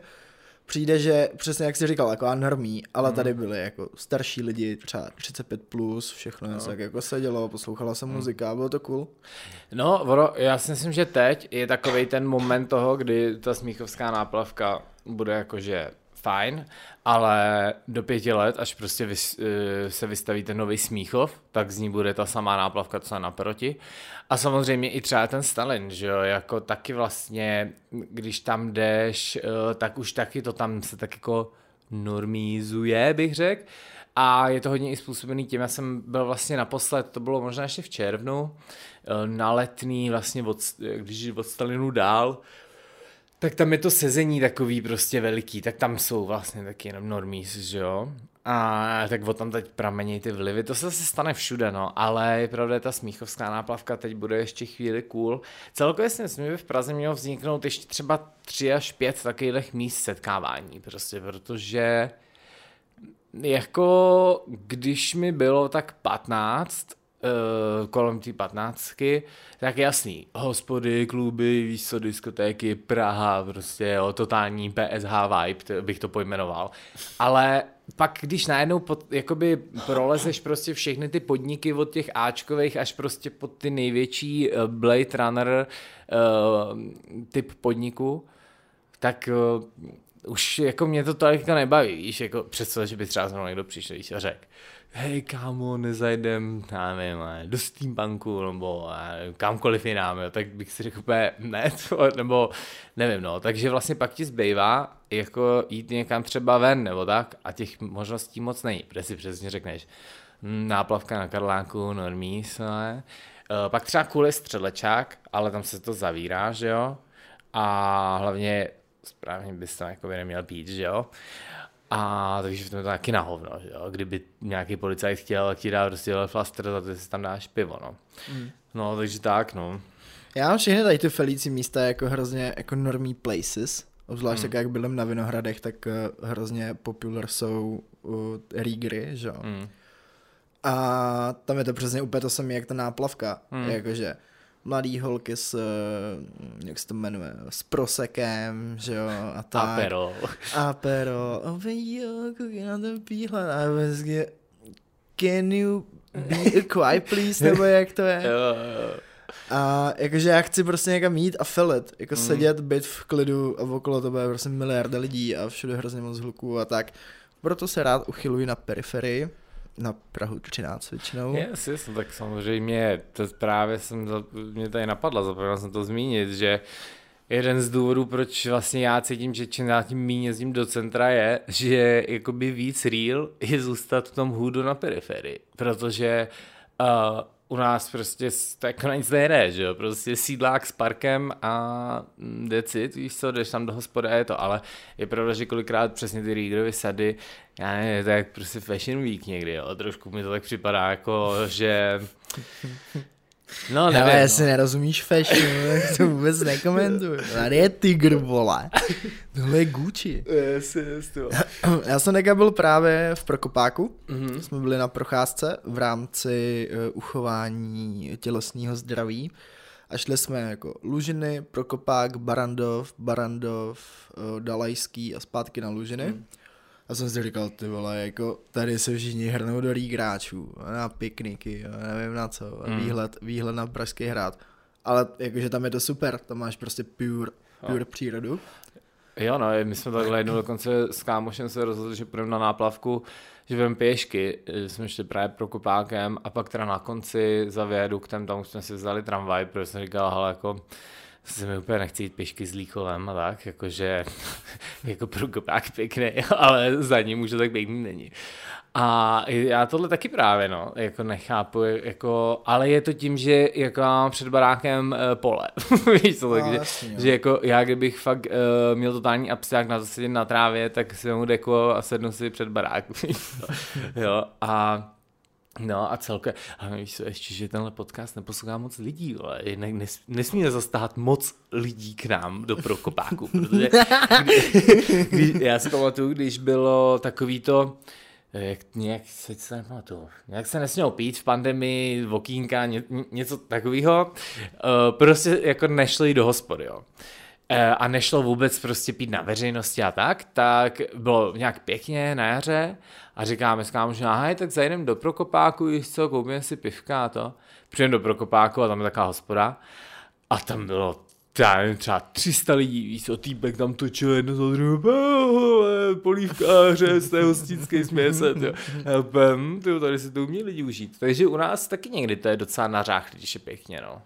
přijde, 0.66 1.00
že 1.00 1.30
přesně 1.38 1.66
jak 1.66 1.76
jsi 1.76 1.88
říkal, 1.88 2.10
jako 2.10 2.36
normí, 2.36 2.84
ale 2.94 3.12
tady 3.12 3.34
byli 3.34 3.60
jako 3.60 3.90
starší 3.96 4.44
lidi, 4.44 4.76
třeba 4.76 5.10
35 5.16 5.62
plus, 5.64 6.12
všechno 6.12 6.48
no. 6.48 6.60
tak 6.60 6.80
jako 6.80 7.02
sedělo, 7.02 7.50
poslouchala 7.50 7.96
se 7.96 8.06
muzika, 8.06 8.56
bylo 8.56 8.70
to 8.70 8.80
cool. 8.80 9.08
No, 9.72 10.04
ono, 10.04 10.34
já 10.36 10.58
si 10.58 10.72
myslím, 10.72 10.92
že 10.92 11.06
teď 11.06 11.48
je 11.52 11.68
takový 11.68 12.06
ten 12.06 12.28
moment 12.28 12.68
toho, 12.68 12.98
kdy 12.98 13.38
ta 13.38 13.54
smíchovská 13.54 14.12
náplavka 14.12 14.82
bude 15.06 15.34
jakože 15.34 15.92
fajn, 16.26 16.66
ale 17.06 17.74
do 17.88 18.04
pěti 18.04 18.34
let, 18.34 18.56
až 18.60 18.74
prostě 18.74 19.06
vys, 19.06 19.40
eh, 19.40 19.92
se 19.92 20.08
vystaví 20.08 20.44
ten 20.44 20.58
nový 20.58 20.78
Smíchov, 20.78 21.42
tak 21.52 21.72
z 21.72 21.80
ní 21.80 21.90
bude 21.90 22.14
ta 22.14 22.26
samá 22.26 22.58
náplavka, 22.58 23.00
co 23.00 23.20
naproti. 23.20 23.76
A 24.30 24.38
samozřejmě 24.38 24.90
i 24.92 25.02
třeba 25.02 25.28
ten 25.28 25.44
Stalin, 25.44 25.90
že 25.90 26.08
jo, 26.08 26.20
jako 26.20 26.60
taky 26.60 26.94
vlastně, 26.94 27.74
když 27.92 28.40
tam 28.40 28.74
jdeš, 28.74 29.36
eh, 29.36 29.74
tak 29.76 29.98
už 29.98 30.12
taky 30.12 30.42
to 30.42 30.54
tam 30.54 30.82
se 30.82 30.98
tak 30.98 31.16
jako 31.16 31.52
normízuje, 31.92 33.14
bych 33.14 33.36
řekl. 33.36 33.64
A 34.16 34.50
je 34.50 34.62
to 34.62 34.70
hodně 34.70 34.92
i 34.92 34.96
způsobený 34.96 35.46
tím, 35.46 35.62
já 35.62 35.68
jsem 35.68 36.02
byl 36.08 36.26
vlastně 36.26 36.58
naposled, 36.58 37.10
to 37.12 37.20
bylo 37.20 37.42
možná 37.42 37.64
ještě 37.64 37.82
v 37.82 37.90
červnu, 37.90 38.50
eh, 38.50 39.28
na 39.28 39.52
letný 39.52 40.10
vlastně, 40.10 40.44
od, 40.44 40.58
když 40.98 41.30
od 41.36 41.48
Stalinu 41.48 41.92
dál, 41.92 42.42
tak 43.46 43.56
tam 43.56 43.72
je 43.72 43.78
to 43.78 43.92
sezení 43.92 44.40
takový 44.40 44.82
prostě 44.82 45.22
veliký, 45.22 45.62
tak 45.62 45.76
tam 45.76 46.00
jsou 46.00 46.26
vlastně 46.26 46.64
taky 46.64 46.90
jenom 46.90 47.10
normís, 47.10 47.56
že 47.56 47.80
jo? 47.80 48.12
A 48.46 49.06
tak 49.10 49.28
od 49.28 49.38
tam 49.38 49.52
teď 49.52 49.70
pramení 49.76 50.20
ty 50.20 50.32
vlivy, 50.32 50.64
to 50.64 50.76
se 50.76 50.86
zase 50.86 51.04
stane 51.04 51.34
všude, 51.34 51.72
no, 51.72 52.00
ale 52.00 52.42
je 52.42 52.48
pravda, 52.48 52.80
ta 52.80 52.92
smíchovská 52.92 53.50
náplavka 53.50 53.98
teď 53.98 54.16
bude 54.16 54.38
ještě 54.38 54.66
chvíli 54.66 55.02
cool. 55.02 55.42
Celkově 55.74 56.10
si 56.10 56.22
myslím, 56.22 56.46
že 56.46 56.52
by 56.52 56.58
v 56.58 56.64
Praze 56.64 56.94
mělo 56.94 57.16
vzniknout 57.16 57.66
ještě 57.66 57.88
třeba 57.88 58.32
tři 58.46 58.74
až 58.74 58.92
pět 58.92 59.24
takových 59.24 59.74
míst 59.74 59.98
setkávání, 59.98 60.80
prostě, 60.80 61.22
protože 61.22 62.12
jako 63.34 64.44
když 64.48 65.16
mi 65.16 65.32
bylo 65.32 65.70
tak 65.70 65.96
15, 66.02 66.88
uh, 67.26 67.88
kolem 67.88 68.20
té 68.20 68.34
patnáctky, 68.34 69.24
tak 69.60 69.78
jasný, 69.78 70.28
hospody, 70.36 71.06
kluby, 71.06 71.78
co, 71.80 72.00
diskotéky, 72.00 72.76
Praha, 72.76 73.44
prostě 73.44 73.88
jo, 73.88 74.14
totální 74.14 74.70
PSH 74.72 75.12
vibe, 75.46 75.64
to 75.64 75.82
bych 75.82 76.00
to 76.00 76.10
pojmenoval. 76.10 76.72
Ale 77.20 77.64
pak, 77.96 78.20
když 78.22 78.48
najednou 78.48 78.80
pod, 78.80 79.06
jakoby 79.12 79.58
prolezeš 79.86 80.40
prostě 80.40 80.74
všechny 80.74 81.10
ty 81.10 81.20
podniky 81.20 81.74
od 81.74 81.92
těch 81.92 82.10
Ačkových 82.16 82.78
až 82.78 82.94
prostě 82.94 83.30
pod 83.30 83.52
ty 83.58 83.70
největší 83.70 84.52
uh, 84.52 84.68
Blade 84.68 85.18
Runner 85.18 85.68
uh, 86.12 86.80
typ 87.32 87.54
podniku, 87.62 88.26
tak 89.00 89.30
uh, 89.58 89.64
už 90.28 90.60
jako 90.60 90.88
mě 90.88 91.04
to 91.04 91.14
tolik 91.14 91.48
nebaví, 91.48 91.96
víš, 91.96 92.22
jako 92.22 92.44
představ, 92.44 92.86
že 92.86 92.98
by 92.98 93.06
třeba 93.06 93.30
zrovna 93.30 93.48
někdo 93.50 93.64
přišel 93.64 93.98
víš, 93.98 94.12
a 94.12 94.20
řekl, 94.20 94.46
hej 94.98 95.22
kámo, 95.22 95.78
nezajdem, 95.78 96.64
já 96.72 96.96
nevím, 96.96 97.20
ne, 97.20 97.44
do 97.46 97.58
Steampunku, 97.58 98.46
nebo 98.46 98.90
eh, 98.92 99.34
kamkoliv 99.38 99.86
jinam, 99.86 100.20
jo, 100.20 100.30
tak 100.32 100.48
bych 100.48 100.72
si 100.72 100.84
řekl 100.84 101.04
ne, 101.40 101.72
to, 101.90 102.10
nebo 102.18 102.50
nevím, 102.98 103.22
no, 103.22 103.40
takže 103.40 103.70
vlastně 103.70 103.96
pak 103.96 104.14
ti 104.14 104.26
zbývá 104.26 104.98
jako 105.12 105.66
jít 105.70 105.90
někam 105.90 106.24
třeba 106.24 106.58
ven, 106.58 106.84
nebo 106.84 107.06
tak, 107.06 107.36
a 107.44 107.52
těch 107.52 107.82
možností 107.82 108.42
moc 108.42 108.64
není, 108.64 108.84
protože 108.88 109.04
si 109.04 109.16
přesně 109.16 109.50
řekneš, 109.50 109.88
hm, 110.42 110.68
náplavka 110.68 111.20
na 111.20 111.28
Karláku, 111.28 111.94
normís, 111.94 112.60
ne, 112.60 113.04
Eh, 113.52 113.70
pak 113.70 113.86
třeba 113.86 114.04
kvůli 114.04 114.32
středlečák, 114.32 115.18
ale 115.34 115.52
tam 115.52 115.64
se 115.64 115.80
to 115.80 115.94
zavírá, 115.94 116.52
že 116.52 116.68
jo, 116.68 116.98
a 117.54 118.18
hlavně 118.18 118.70
správně 119.04 119.54
bys 119.54 119.78
tam 119.78 119.90
jako 119.90 120.08
by 120.08 120.16
neměl 120.18 120.44
pít, 120.44 120.68
že 120.68 120.84
jo. 120.84 121.06
A 121.90 122.40
takže 122.42 122.70
to 122.70 122.78
je 122.78 122.84
to 122.84 122.90
taky 122.90 123.12
na 123.12 123.22
hovno, 123.22 123.50
že 123.60 123.70
jo. 123.74 123.88
Kdyby 123.90 124.22
nějaký 124.42 124.78
policajt 124.78 125.20
chtěl, 125.20 125.48
tak 125.48 125.58
ti 125.58 125.72
dá 125.72 125.88
prostě 125.88 126.14
flaster 126.26 126.66
za 126.66 126.82
to, 126.82 126.88
že 126.88 127.00
si 127.00 127.10
tam 127.10 127.22
dáš 127.22 127.48
pivo, 127.48 127.78
no. 127.82 127.96
Mm. 128.34 128.50
No, 128.74 128.98
takže 128.98 129.20
tak, 129.20 129.54
no. 129.54 129.82
Já 130.36 130.50
mám 130.50 130.58
všechny 130.58 130.84
tady 130.84 130.98
ty 130.98 131.10
felící 131.10 131.50
místa 131.50 131.82
jako 131.82 132.10
hrozně 132.10 132.54
jako 132.58 132.76
normý 132.76 133.14
places, 133.14 133.86
obzvlášť 134.08 134.42
tak 134.42 134.54
jak 134.54 134.70
bylem 134.70 134.96
na 134.96 135.04
Vinohradech, 135.04 135.60
tak 135.60 135.76
uh, 135.86 136.30
hrozně 136.30 136.74
popular 136.74 137.28
jsou 137.28 137.84
uh, 138.02 138.38
Rígry, 138.54 139.10
že 139.14 139.28
jo. 139.28 139.36
Mm. 139.44 139.68
A 140.64 141.36
tam 141.46 141.58
je 141.58 141.64
to 141.64 141.74
přesně 141.74 142.02
úplně 142.02 142.22
to 142.22 142.30
samé, 142.30 142.54
jak 142.54 142.66
ta 142.66 142.74
náplavka. 142.74 143.42
Hmm. 143.52 143.70
Jakože 143.70 144.16
mladý 144.66 145.00
holky 145.00 145.36
s, 145.36 145.54
eh, 145.54 146.68
jak 146.68 146.80
se 146.80 146.88
to 146.88 146.94
jmenuje, 146.94 147.34
s 147.50 147.64
prosekem, 147.64 148.76
že 148.80 148.94
jo, 148.96 149.08
a 149.36 149.44
tak. 149.44 149.64
Aperol. 149.80 150.14
Apero. 150.56 151.42
A 151.48 151.60
jo, 151.66 152.34
koukej 152.38 152.64
na 152.64 152.78
ten 152.78 153.02
výhled. 153.10 153.52
A 153.52 153.72
vlastně, 153.72 154.26
can 155.20 155.52
you 155.52 155.86
be 156.14 156.36
a 156.60 156.62
quiet 156.68 157.04
please, 157.10 157.44
nebo 157.44 157.64
jak 157.64 157.92
to 157.92 158.02
je. 158.02 158.22
Jo, 158.26 158.56
jo. 158.82 159.00
A 159.50 159.94
jakože 159.98 160.30
já 160.30 160.42
chci 160.42 160.64
prostě 160.64 160.92
někam 160.92 161.18
jít 161.18 161.36
a 161.40 161.44
filit, 161.44 161.94
jako 162.00 162.16
Mm. 162.16 162.22
sedět, 162.22 162.60
být 162.60 162.86
v 162.86 163.04
klidu 163.04 163.60
a 163.60 163.64
okolo 163.64 164.02
tebe 164.02 164.22
je 164.22 164.28
prostě 164.28 164.50
miliarda 164.50 165.00
lidí 165.00 165.36
a 165.36 165.50
všude 165.50 165.76
hrozně 165.78 166.02
moc 166.02 166.20
hluků 166.20 166.60
a 166.60 166.66
tak. 166.66 166.92
Proto 167.42 167.68
se 167.68 167.84
rád 167.84 168.08
uchyluji 168.10 168.46
na 168.46 168.56
periferii, 168.56 169.30
na 169.78 169.96
Prahu 170.12 170.40
13 170.40 170.92
většinou. 170.92 171.36
Yes, 171.36 171.68
yes, 171.68 171.88
no 171.88 171.94
tak 171.94 172.14
samozřejmě, 172.14 173.02
to 173.14 173.28
právě 173.28 173.80
jsem, 173.80 174.08
mě 174.54 174.70
tady 174.70 174.86
napadla, 174.86 175.24
zapomněl 175.24 175.58
jsem 175.58 175.72
to 175.72 175.84
zmínit, 175.84 176.30
že 176.30 176.60
jeden 177.30 177.62
z 177.62 177.70
důvodů, 177.70 178.06
proč 178.06 178.46
vlastně 178.46 178.88
já 178.88 179.02
cítím, 179.02 179.34
že 179.34 179.48
čím 179.48 179.68
dál 179.68 179.84
tím 179.84 180.06
méně 180.06 180.28
jezdím 180.28 180.54
do 180.54 180.66
centra 180.66 181.10
je, 181.10 181.40
že 181.48 182.06
jakoby 182.08 182.52
víc 182.52 182.86
real 182.86 183.30
je 183.40 183.62
zůstat 183.62 184.10
v 184.10 184.16
tom 184.16 184.30
hůdu 184.30 184.64
na 184.64 184.76
periferii, 184.76 185.40
protože 185.56 186.28
uh, 186.80 186.88
u 187.48 187.56
nás 187.56 187.92
prostě 187.92 188.30
to 188.60 188.68
jako 188.68 188.88
na 188.88 188.96
nic 188.96 189.10
nejde, 189.10 189.52
že 189.52 189.64
jo, 189.64 189.76
prostě 189.76 190.16
sídlák 190.16 190.66
s 190.66 190.72
parkem 190.72 191.32
a 191.42 192.06
mm, 192.18 192.50
that's 192.50 192.76
it, 192.76 192.96
víš 192.96 193.16
co, 193.16 193.32
jdeš 193.32 193.50
tam 193.50 193.66
do 193.66 193.74
hospody 193.74 194.08
a 194.08 194.16
je 194.16 194.26
to, 194.26 194.42
ale 194.42 194.62
je 194.98 195.08
pravda, 195.08 195.34
že 195.34 195.46
kolikrát 195.46 195.94
přesně 195.94 196.24
ty 196.24 196.34
Readerovy 196.34 196.72
sady, 196.72 197.16
já 197.60 197.78
nevím, 197.78 198.12
jak 198.12 198.32
prostě 198.32 198.60
fashion 198.60 199.04
week 199.04 199.28
někdy, 199.28 199.54
jo, 199.54 199.76
trošku 199.76 200.10
mi 200.10 200.24
to 200.24 200.32
tak 200.32 200.44
připadá 200.44 200.90
jako, 200.90 201.34
že 201.48 202.02
No, 203.74 203.86
nevím, 203.86 204.02
Ale 204.02 204.14
no. 204.14 204.20
jestli 204.20 204.46
nerozumíš 204.46 205.04
fashion, 205.04 205.48
tak 205.82 205.98
to 205.98 206.08
vůbec 206.08 206.40
nekomentuju. 206.42 207.18
Tady 207.34 207.56
je 207.56 207.70
tygr, 207.70 208.16
vole. 208.16 208.70
Tohle 209.36 209.58
je 209.58 209.66
Gucci. 209.66 210.24
Yes, 210.28 210.76
yes, 210.76 211.10
to. 211.10 211.30
Já 211.86 212.00
jsem 212.00 212.14
teďka 212.14 212.36
byl 212.36 212.52
právě 212.52 213.12
v 213.16 213.24
Prokopáku. 213.24 213.96
Mhm. 214.08 214.42
Jsme 214.42 214.60
byli 214.60 214.78
na 214.78 214.88
procházce 214.88 215.58
v 215.64 215.78
rámci 215.78 216.70
uh, 216.72 216.78
uchování 216.94 218.18
tělesného 218.20 218.76
zdraví. 218.76 219.32
A 219.90 219.98
šli 219.98 220.18
jsme 220.18 220.42
jako 220.42 220.74
Lužiny, 220.84 221.42
Prokopák, 221.42 222.18
Barandov, 222.18 222.94
Barandov, 222.98 223.80
uh, 224.18 224.40
Dalajský 224.40 225.16
a 225.16 225.20
zpátky 225.20 225.62
na 225.62 225.70
Lužiny. 225.70 226.06
Mhm. 226.06 226.26
A 226.90 226.96
jsem 226.96 227.10
si 227.10 227.24
říkal, 227.24 227.50
ty 227.50 227.68
vole, 227.68 227.98
jako 227.98 228.40
tady 228.52 228.80
se 228.80 228.98
všichni 228.98 229.26
hrnou 229.28 229.62
do 229.62 229.74
hráčů, 229.94 230.54
na 230.74 230.90
pikniky, 230.90 231.66
a 231.66 231.94
nevím 231.94 232.14
na 232.16 232.28
co, 232.28 232.64
a 232.64 232.70
Mm. 232.70 232.78
výhled, 232.78 233.18
výhled 233.22 233.54
na 233.56 233.68
Pražský 233.68 234.06
hrad. 234.06 234.40
Ale 234.86 235.08
jakože 235.20 235.50
tam 235.50 235.66
je 235.66 235.72
to 235.72 235.80
super, 235.80 236.18
tam 236.20 236.38
máš 236.38 236.56
prostě 236.58 236.84
pure, 236.84 237.32
pure 237.68 237.86
přírodu. 237.86 238.40
Jo, 239.18 239.38
no, 239.38 239.48
my 239.64 239.76
jsme 239.76 239.92
takhle 239.92 240.20
jednou 240.20 240.36
dokonce 240.36 240.88
s 240.94 241.04
kámošem 241.04 241.50
se 241.50 241.66
rozhodli, 241.66 241.96
že 241.96 242.06
půjdeme 242.06 242.30
na 242.30 242.40
náplavku, 242.40 243.04
že 243.46 243.56
budeme 243.56 243.76
pěšky, 243.76 244.40
že 244.54 244.70
jsme 244.70 244.90
šli 244.90 245.04
právě 245.04 245.30
Prokopákem 245.30 246.18
a 246.24 246.30
pak 246.30 246.50
teda 246.50 246.66
na 246.66 246.80
konci 246.80 247.46
za 247.48 247.66
viaduktem, 247.66 248.26
tam 248.26 248.40
už 248.40 248.48
jsme 248.48 248.62
si 248.62 248.74
vzali 248.74 249.04
tramvaj, 249.04 249.46
protože 249.46 249.66
jsem 249.66 249.82
říkal, 249.82 250.12
hele, 250.12 250.30
jako 250.30 250.56
se 251.26 251.46
mi 251.46 251.58
úplně 251.58 251.80
nechci 251.80 252.04
jít 252.04 252.16
pěšky 252.16 252.46
s 252.46 252.54
Líkovem 252.54 253.10
a 253.10 253.14
tak, 253.14 253.46
jakože 253.46 254.06
jako 254.84 255.08
Prokopák 255.08 255.72
pěkný, 255.72 256.12
ale 256.38 256.84
za 256.84 257.02
ním 257.02 257.22
už 257.22 257.30
to 257.32 257.38
tak 257.38 257.52
pěkný 257.52 257.84
není. 257.84 258.12
A 258.78 259.24
já 259.28 259.66
tohle 259.66 259.90
taky 259.90 260.10
právě, 260.10 260.48
no, 260.48 260.72
jako 260.76 261.04
nechápu, 261.04 261.64
jako, 261.64 262.42
ale 262.46 262.70
je 262.70 262.82
to 262.82 262.94
tím, 262.94 263.18
že 263.18 263.50
jako 263.56 263.82
mám 263.82 264.12
před 264.12 264.28
barákem 264.28 264.92
uh, 264.92 265.16
pole, 265.16 265.48
víš 266.04 266.20
co, 266.20 266.30
No, 266.30 266.42
takže, 266.42 266.58
jasně, 266.58 266.90
jo. 266.94 267.00
že 267.00 267.12
jako 267.12 267.40
já 267.44 267.64
kdybych 267.64 267.98
fakt 268.00 268.26
uh, 268.26 268.78
měl 268.78 268.94
totální 268.94 269.32
absták 269.32 269.68
na 269.68 269.80
to 269.80 269.86
sedět 269.86 270.10
na 270.10 270.26
trávě, 270.26 270.70
tak 270.70 270.94
si 270.94 271.14
mu 271.14 271.26
deku 271.26 271.56
a 271.56 271.82
sednu 271.82 272.12
si 272.12 272.30
před 272.30 272.50
barák, 272.50 272.86
jo, 273.96 274.24
a 274.42 274.84
No 275.60 275.94
a 275.94 275.98
celké, 275.98 276.34
ale 276.60 276.78
víš 276.78 277.02
ještě, 277.06 277.34
že 277.34 277.48
tenhle 277.48 277.72
podcast 277.72 278.16
neposlouchá 278.16 278.58
moc 278.58 278.78
lidí, 278.78 279.16
ale 279.20 279.42
jinak 279.46 279.72
nes, 279.72 280.00
nesmíme 280.08 280.52
zastáhat 280.52 280.98
moc 280.98 281.36
lidí 281.52 281.96
k 281.96 282.06
nám 282.06 282.46
do 282.46 282.56
Prokopáku, 282.56 283.28
protože 283.32 283.70
kdy, 284.24 285.06
kdy, 285.10 285.46
já 285.46 285.60
si 285.60 285.70
pamatuju, 285.70 286.10
když 286.10 286.38
bylo 286.38 287.00
takový 287.00 287.40
to, 287.40 287.78
jak, 288.34 288.60
nějak 288.76 289.02
se 289.06 289.36
se 289.36 289.56
nepamatuju, 289.56 290.10
nějak 290.28 290.48
se 290.48 290.60
nesmělo 290.60 290.92
pít 290.92 291.18
v 291.18 291.24
pandemii, 291.24 292.06
vokínka, 292.06 292.66
ně, 292.66 292.84
něco 293.12 293.38
takového, 293.38 294.12
uh, 294.12 294.98
prostě 294.98 295.40
jako 295.44 295.68
nešli 295.68 296.14
do 296.14 296.26
hospody, 296.26 296.66
jo. 296.66 296.84
Eh, 297.50 297.76
a 297.76 297.88
nešlo 297.88 298.24
vůbec 298.24 298.60
prostě 298.60 298.94
pít 298.94 299.10
na 299.10 299.22
veřejnosti 299.22 299.84
a 299.84 299.92
tak, 299.92 300.24
tak 300.34 300.82
bylo 300.96 301.34
nějak 301.38 301.60
pěkně 301.60 302.16
na 302.16 302.28
jaře 302.28 302.78
a 303.16 303.26
říkáme 303.26 303.66
s 303.66 303.72
kámošem, 303.72 304.08
aha, 304.08 304.34
tak 304.34 304.52
zajdem 304.52 304.86
do 304.86 304.96
Prokopáku, 304.96 305.66
víš 305.66 305.90
co, 305.90 306.10
koupíme 306.10 306.42
si 306.42 306.56
pivka 306.56 307.06
a 307.06 307.10
to. 307.10 307.34
Přijdem 307.70 307.92
do 307.92 308.00
Prokopáku 308.00 308.62
a 308.62 308.68
tam 308.68 308.80
je 308.80 308.84
taková 308.84 309.06
hospoda 309.06 309.60
a 310.30 310.38
tam 310.38 310.68
bylo 310.68 311.06
já 311.40 311.58
nevím, 311.58 311.78
třeba 311.78 312.00
300 312.00 312.54
lidí, 312.54 312.88
víš 312.88 313.06
co, 313.06 313.18
týpek 313.18 313.58
tam 313.58 313.74
točil 313.74 314.12
jedno 314.12 314.36
za 314.36 314.56
druhé, 314.56 315.96
polívkáře 315.96 317.00
z 317.00 317.10
té 317.10 317.24
hostinské 317.24 317.86
směse, 317.86 318.34
jo. 318.40 318.54
Hm, 319.36 319.62
tyjo, 319.64 319.80
tady 319.80 320.00
si 320.00 320.12
to 320.12 320.24
umí 320.24 320.44
lidi 320.44 320.64
užít. 320.64 321.00
Takže 321.00 321.28
u 321.28 321.38
nás 321.38 321.68
taky 321.68 321.90
někdy 321.90 322.16
to 322.16 322.28
je 322.28 322.38
docela 322.38 322.68
nařách, 322.68 323.08
když 323.14 323.34
je 323.34 323.40
pěkně, 323.40 323.82
no. 323.82 324.02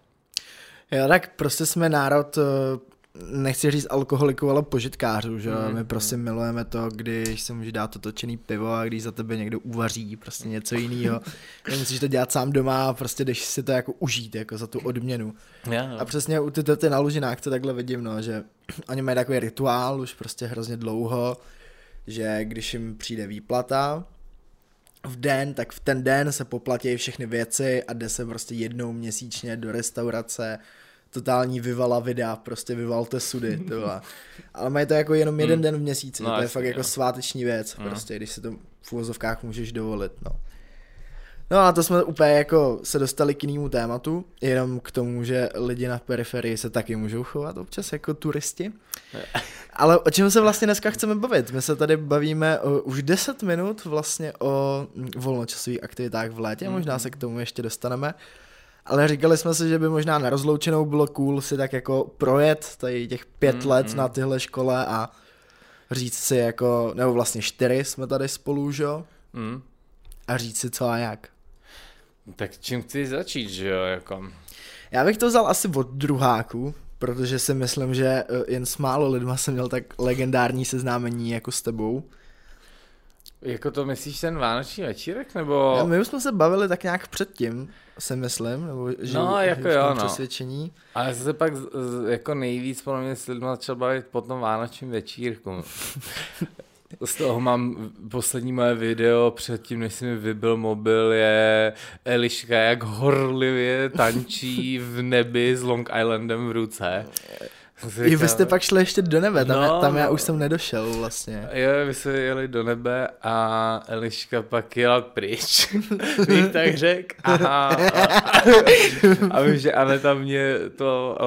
Jo, 0.91 1.08
tak 1.08 1.36
prostě 1.36 1.65
jsme 1.65 1.89
národ 1.89 2.38
eh, 2.38 2.41
nechci 3.32 3.72
říct 3.72 3.88
alkoholiku, 3.90 4.50
ale 4.50 4.64
požitkářů, 4.64 5.40
že 5.40 5.52
mm, 5.52 5.76
My 5.76 5.84
prostě 5.84 6.18
mm. 6.18 6.24
milujeme 6.24 6.66
to, 6.66 6.90
když 6.90 7.42
si 7.42 7.54
může 7.54 7.72
dát 7.72 7.88
to 7.88 8.00
točený 8.00 8.38
pivo 8.38 8.74
a 8.74 8.86
když 8.86 9.04
za 9.04 9.12
tebe 9.12 9.38
někdo 9.38 9.60
uvaří 9.60 10.16
prostě 10.16 10.48
něco 10.48 10.76
jiného. 10.76 11.22
Nemusíš 11.70 12.00
to 12.00 12.08
dělat 12.08 12.32
sám 12.32 12.52
doma 12.52 12.90
a 12.90 12.94
prostě 12.94 13.26
jdeš 13.26 13.46
si 13.46 13.64
to 13.64 13.72
jako 13.72 13.94
užít, 14.00 14.36
jako 14.36 14.58
za 14.58 14.68
tu 14.68 14.80
odměnu. 14.80 15.34
Yeah, 15.72 15.90
no. 15.90 16.00
A 16.00 16.06
přesně 16.06 16.40
u 16.40 16.50
ty, 16.50 16.64
ty, 16.64 16.78
ty 16.78 16.90
na 16.90 17.00
Lužinách 17.00 17.42
to 17.42 17.50
takhle 17.50 17.74
vidím, 17.74 18.04
no, 18.04 18.22
že 18.22 18.44
oni 18.90 19.02
mají 19.02 19.16
takový 19.16 19.40
rituál 19.40 20.02
už 20.02 20.14
prostě 20.14 20.46
hrozně 20.46 20.78
dlouho, 20.78 21.38
že 22.08 22.40
když 22.46 22.74
jim 22.74 22.96
přijde 22.98 23.28
výplata, 23.28 24.06
v 25.04 25.16
den, 25.16 25.54
tak 25.54 25.72
v 25.72 25.80
ten 25.80 26.04
den 26.04 26.32
se 26.32 26.46
poplatí 26.46 26.96
všechny 26.98 27.26
věci 27.26 27.84
a 27.84 27.94
jde 27.94 28.10
se 28.10 28.26
prostě 28.26 28.56
jednou 28.56 28.92
měsíčně 28.94 29.58
do 29.58 29.72
restaurace, 29.72 30.60
totální 31.10 31.60
vyvala 31.60 32.00
videa, 32.00 32.36
prostě 32.36 32.75
vyvalte 32.75 33.20
sudy, 33.20 33.58
to 33.58 33.92
Ale 34.54 34.70
mají 34.70 34.86
to 34.86 34.94
jako 34.94 35.13
jenom 35.13 35.39
jeden 35.39 35.60
mm. 35.60 35.63
den 35.63 35.78
v 35.78 35.80
měsíci, 35.80 36.24
no, 36.24 36.36
to 36.36 36.42
je 36.42 36.48
fakt 36.48 36.63
jako 36.63 36.84
sváteční 36.84 37.44
věc, 37.44 37.75
mm. 37.75 37.86
prostě, 37.86 38.16
když 38.16 38.32
se 38.32 38.42
to 38.42 38.51
v 38.82 38.94
úvozovkách 38.94 39.44
můžeš 39.44 39.72
dovolit, 39.72 40.12
no. 40.25 40.39
No 41.51 41.60
a 41.60 41.72
to 41.72 41.84
jsme 41.84 42.04
úplně 42.04 42.32
jako 42.32 42.80
se 42.84 43.00
dostali 43.00 43.36
k 43.36 43.44
jinému 43.44 43.70
tématu, 43.70 44.25
jenom 44.42 44.80
k 44.80 44.92
tomu, 44.92 45.24
že 45.24 45.50
lidi 45.56 45.88
na 45.88 46.00
periferii 46.00 46.58
se 46.58 46.70
taky 46.70 46.96
můžou 46.96 47.24
chovat 47.24 47.58
občas 47.58 47.94
jako 47.94 48.13
turisti. 48.13 48.72
Ale 49.74 50.00
o 50.00 50.12
čem 50.12 50.32
se 50.32 50.42
vlastně 50.42 50.68
dneska 50.68 50.89
chceme 50.89 51.16
bavit? 51.16 51.51
My 51.51 51.62
se 51.62 51.75
tady 51.75 51.98
bavíme 51.98 52.60
o, 52.60 52.82
už 52.82 53.04
10 53.04 53.44
minut 53.44 53.86
vlastně 53.86 54.34
o 54.39 54.88
volnočasových 55.18 55.84
aktivitách 55.84 56.32
v 56.32 56.39
létě, 56.39 56.70
možná 56.70 57.00
se 57.00 57.10
k 57.10 57.16
tomu 57.16 57.39
ještě 57.39 57.62
dostaneme 57.62 58.13
ale 58.89 59.08
říkali 59.08 59.38
jsme 59.38 59.53
si, 59.53 59.69
že 59.69 59.79
by 59.79 59.89
možná 59.89 60.19
na 60.19 60.29
rozloučenou 60.29 60.86
bylo 60.86 61.08
cool 61.08 61.41
si 61.41 61.58
tak 61.58 61.74
jako 61.74 62.12
projet 62.17 62.75
tady 62.77 63.08
těch 63.08 63.25
pět 63.25 63.63
mm, 63.63 63.69
let 63.69 63.89
mm. 63.89 63.98
na 63.98 64.08
tyhle 64.08 64.39
škole 64.39 64.86
a 64.86 65.10
říct 65.91 66.17
si 66.17 66.36
jako, 66.36 66.91
nebo 66.96 67.13
vlastně 67.13 67.41
čtyři 67.41 67.84
jsme 67.84 68.08
tady 68.08 68.27
spolu, 68.27 68.72
že 68.72 68.84
jo? 68.84 69.03
Mm. 69.34 69.62
A 70.27 70.38
říct 70.38 70.60
si 70.60 70.69
co 70.69 70.89
a 70.89 70.98
jak. 70.98 71.27
Tak 72.36 72.58
čím 72.58 72.81
chci 72.81 73.08
začít, 73.08 73.50
že 73.50 73.67
jo, 73.67 73.84
jako? 73.84 74.29
Já 74.91 75.05
bych 75.05 75.17
to 75.17 75.27
vzal 75.27 75.48
asi 75.48 75.67
od 75.67 75.89
druháku, 75.89 76.74
protože 77.00 77.39
si 77.39 77.53
myslím, 77.53 77.93
že 77.93 78.05
eh, 78.08 78.25
jen 78.48 78.65
s 78.65 78.77
málo 78.77 79.10
lidma 79.10 79.38
jsem 79.38 79.53
měl 79.53 79.69
tak 79.69 79.84
legendární 79.98 80.65
seznámení 80.65 81.29
jako 81.29 81.51
s 81.51 81.62
tebou. 81.62 82.03
Jako 83.41 83.72
to 83.72 83.86
myslíš 83.86 84.19
ten 84.19 84.38
vánoční 84.38 84.84
večírek, 84.84 85.36
nebo? 85.36 85.74
Ja, 85.77 85.84
my 85.84 86.00
už 86.00 86.08
jsme 86.08 86.22
se 86.22 86.31
bavili 86.31 86.67
tak 86.67 86.84
nějak 86.84 87.08
předtím, 87.08 87.69
si 88.00 88.15
myslím, 88.15 88.67
nebo 88.67 88.91
že 89.00 89.17
no, 89.17 89.41
jako 89.41 89.67
jo, 89.67 89.89
no. 89.89 89.96
přesvědčení. 89.96 90.72
Ale 90.96 91.15
se 91.15 91.34
pak 91.34 91.53
jako 92.08 92.36
nejvíc 92.36 92.81
podle 92.81 93.01
mě 93.01 93.15
s 93.15 93.27
lidmi 93.27 93.48
začal 93.50 93.75
bavit 93.75 94.05
po 94.12 94.22
tom 94.22 94.39
vánočním 94.39 94.91
večírku. 94.91 95.63
Z 97.05 97.15
toho 97.15 97.39
mám 97.39 97.91
poslední 98.12 98.51
moje 98.51 98.75
video 98.75 99.31
předtím, 99.31 99.79
než 99.79 99.93
si 99.93 100.05
mi 100.05 100.15
vybil 100.15 100.58
mobil, 100.58 101.12
je 101.12 101.74
Eliška, 102.05 102.55
jak 102.55 102.84
horlivě 102.84 103.89
tančí 103.89 104.79
v 104.79 105.01
nebi 105.01 105.58
s 105.58 105.63
Long 105.63 105.89
Islandem 106.00 106.48
v 106.48 106.51
ruce. 106.51 107.05
I 108.03 108.15
vy 108.15 108.27
jste 108.27 108.45
pak 108.45 108.62
šli 108.62 108.81
ještě 108.81 109.01
do 109.01 109.21
nebe, 109.21 109.45
tam, 109.45 109.62
no, 109.62 109.81
tam 109.81 109.98
já 109.98 110.09
už 110.09 110.21
jsem 110.21 110.39
nedošel 110.39 110.93
vlastně. 110.93 111.50
Jo, 111.53 111.69
my 111.88 111.93
jsme 111.93 112.12
jeli 112.12 112.48
do 112.48 112.63
nebe 112.63 113.07
a 113.21 113.83
Eliška 113.88 114.41
pak 114.41 114.77
jela 114.77 115.01
pryč, 115.01 115.75
bych 116.27 116.51
tak 116.53 116.77
řekl. 116.77 117.15
A, 117.24 117.33
a, 117.33 117.75
a 119.31 119.41
vím, 119.41 119.57
že 119.57 119.74
Aneta 119.74 120.13
mě 120.13 120.55
to 120.75 121.17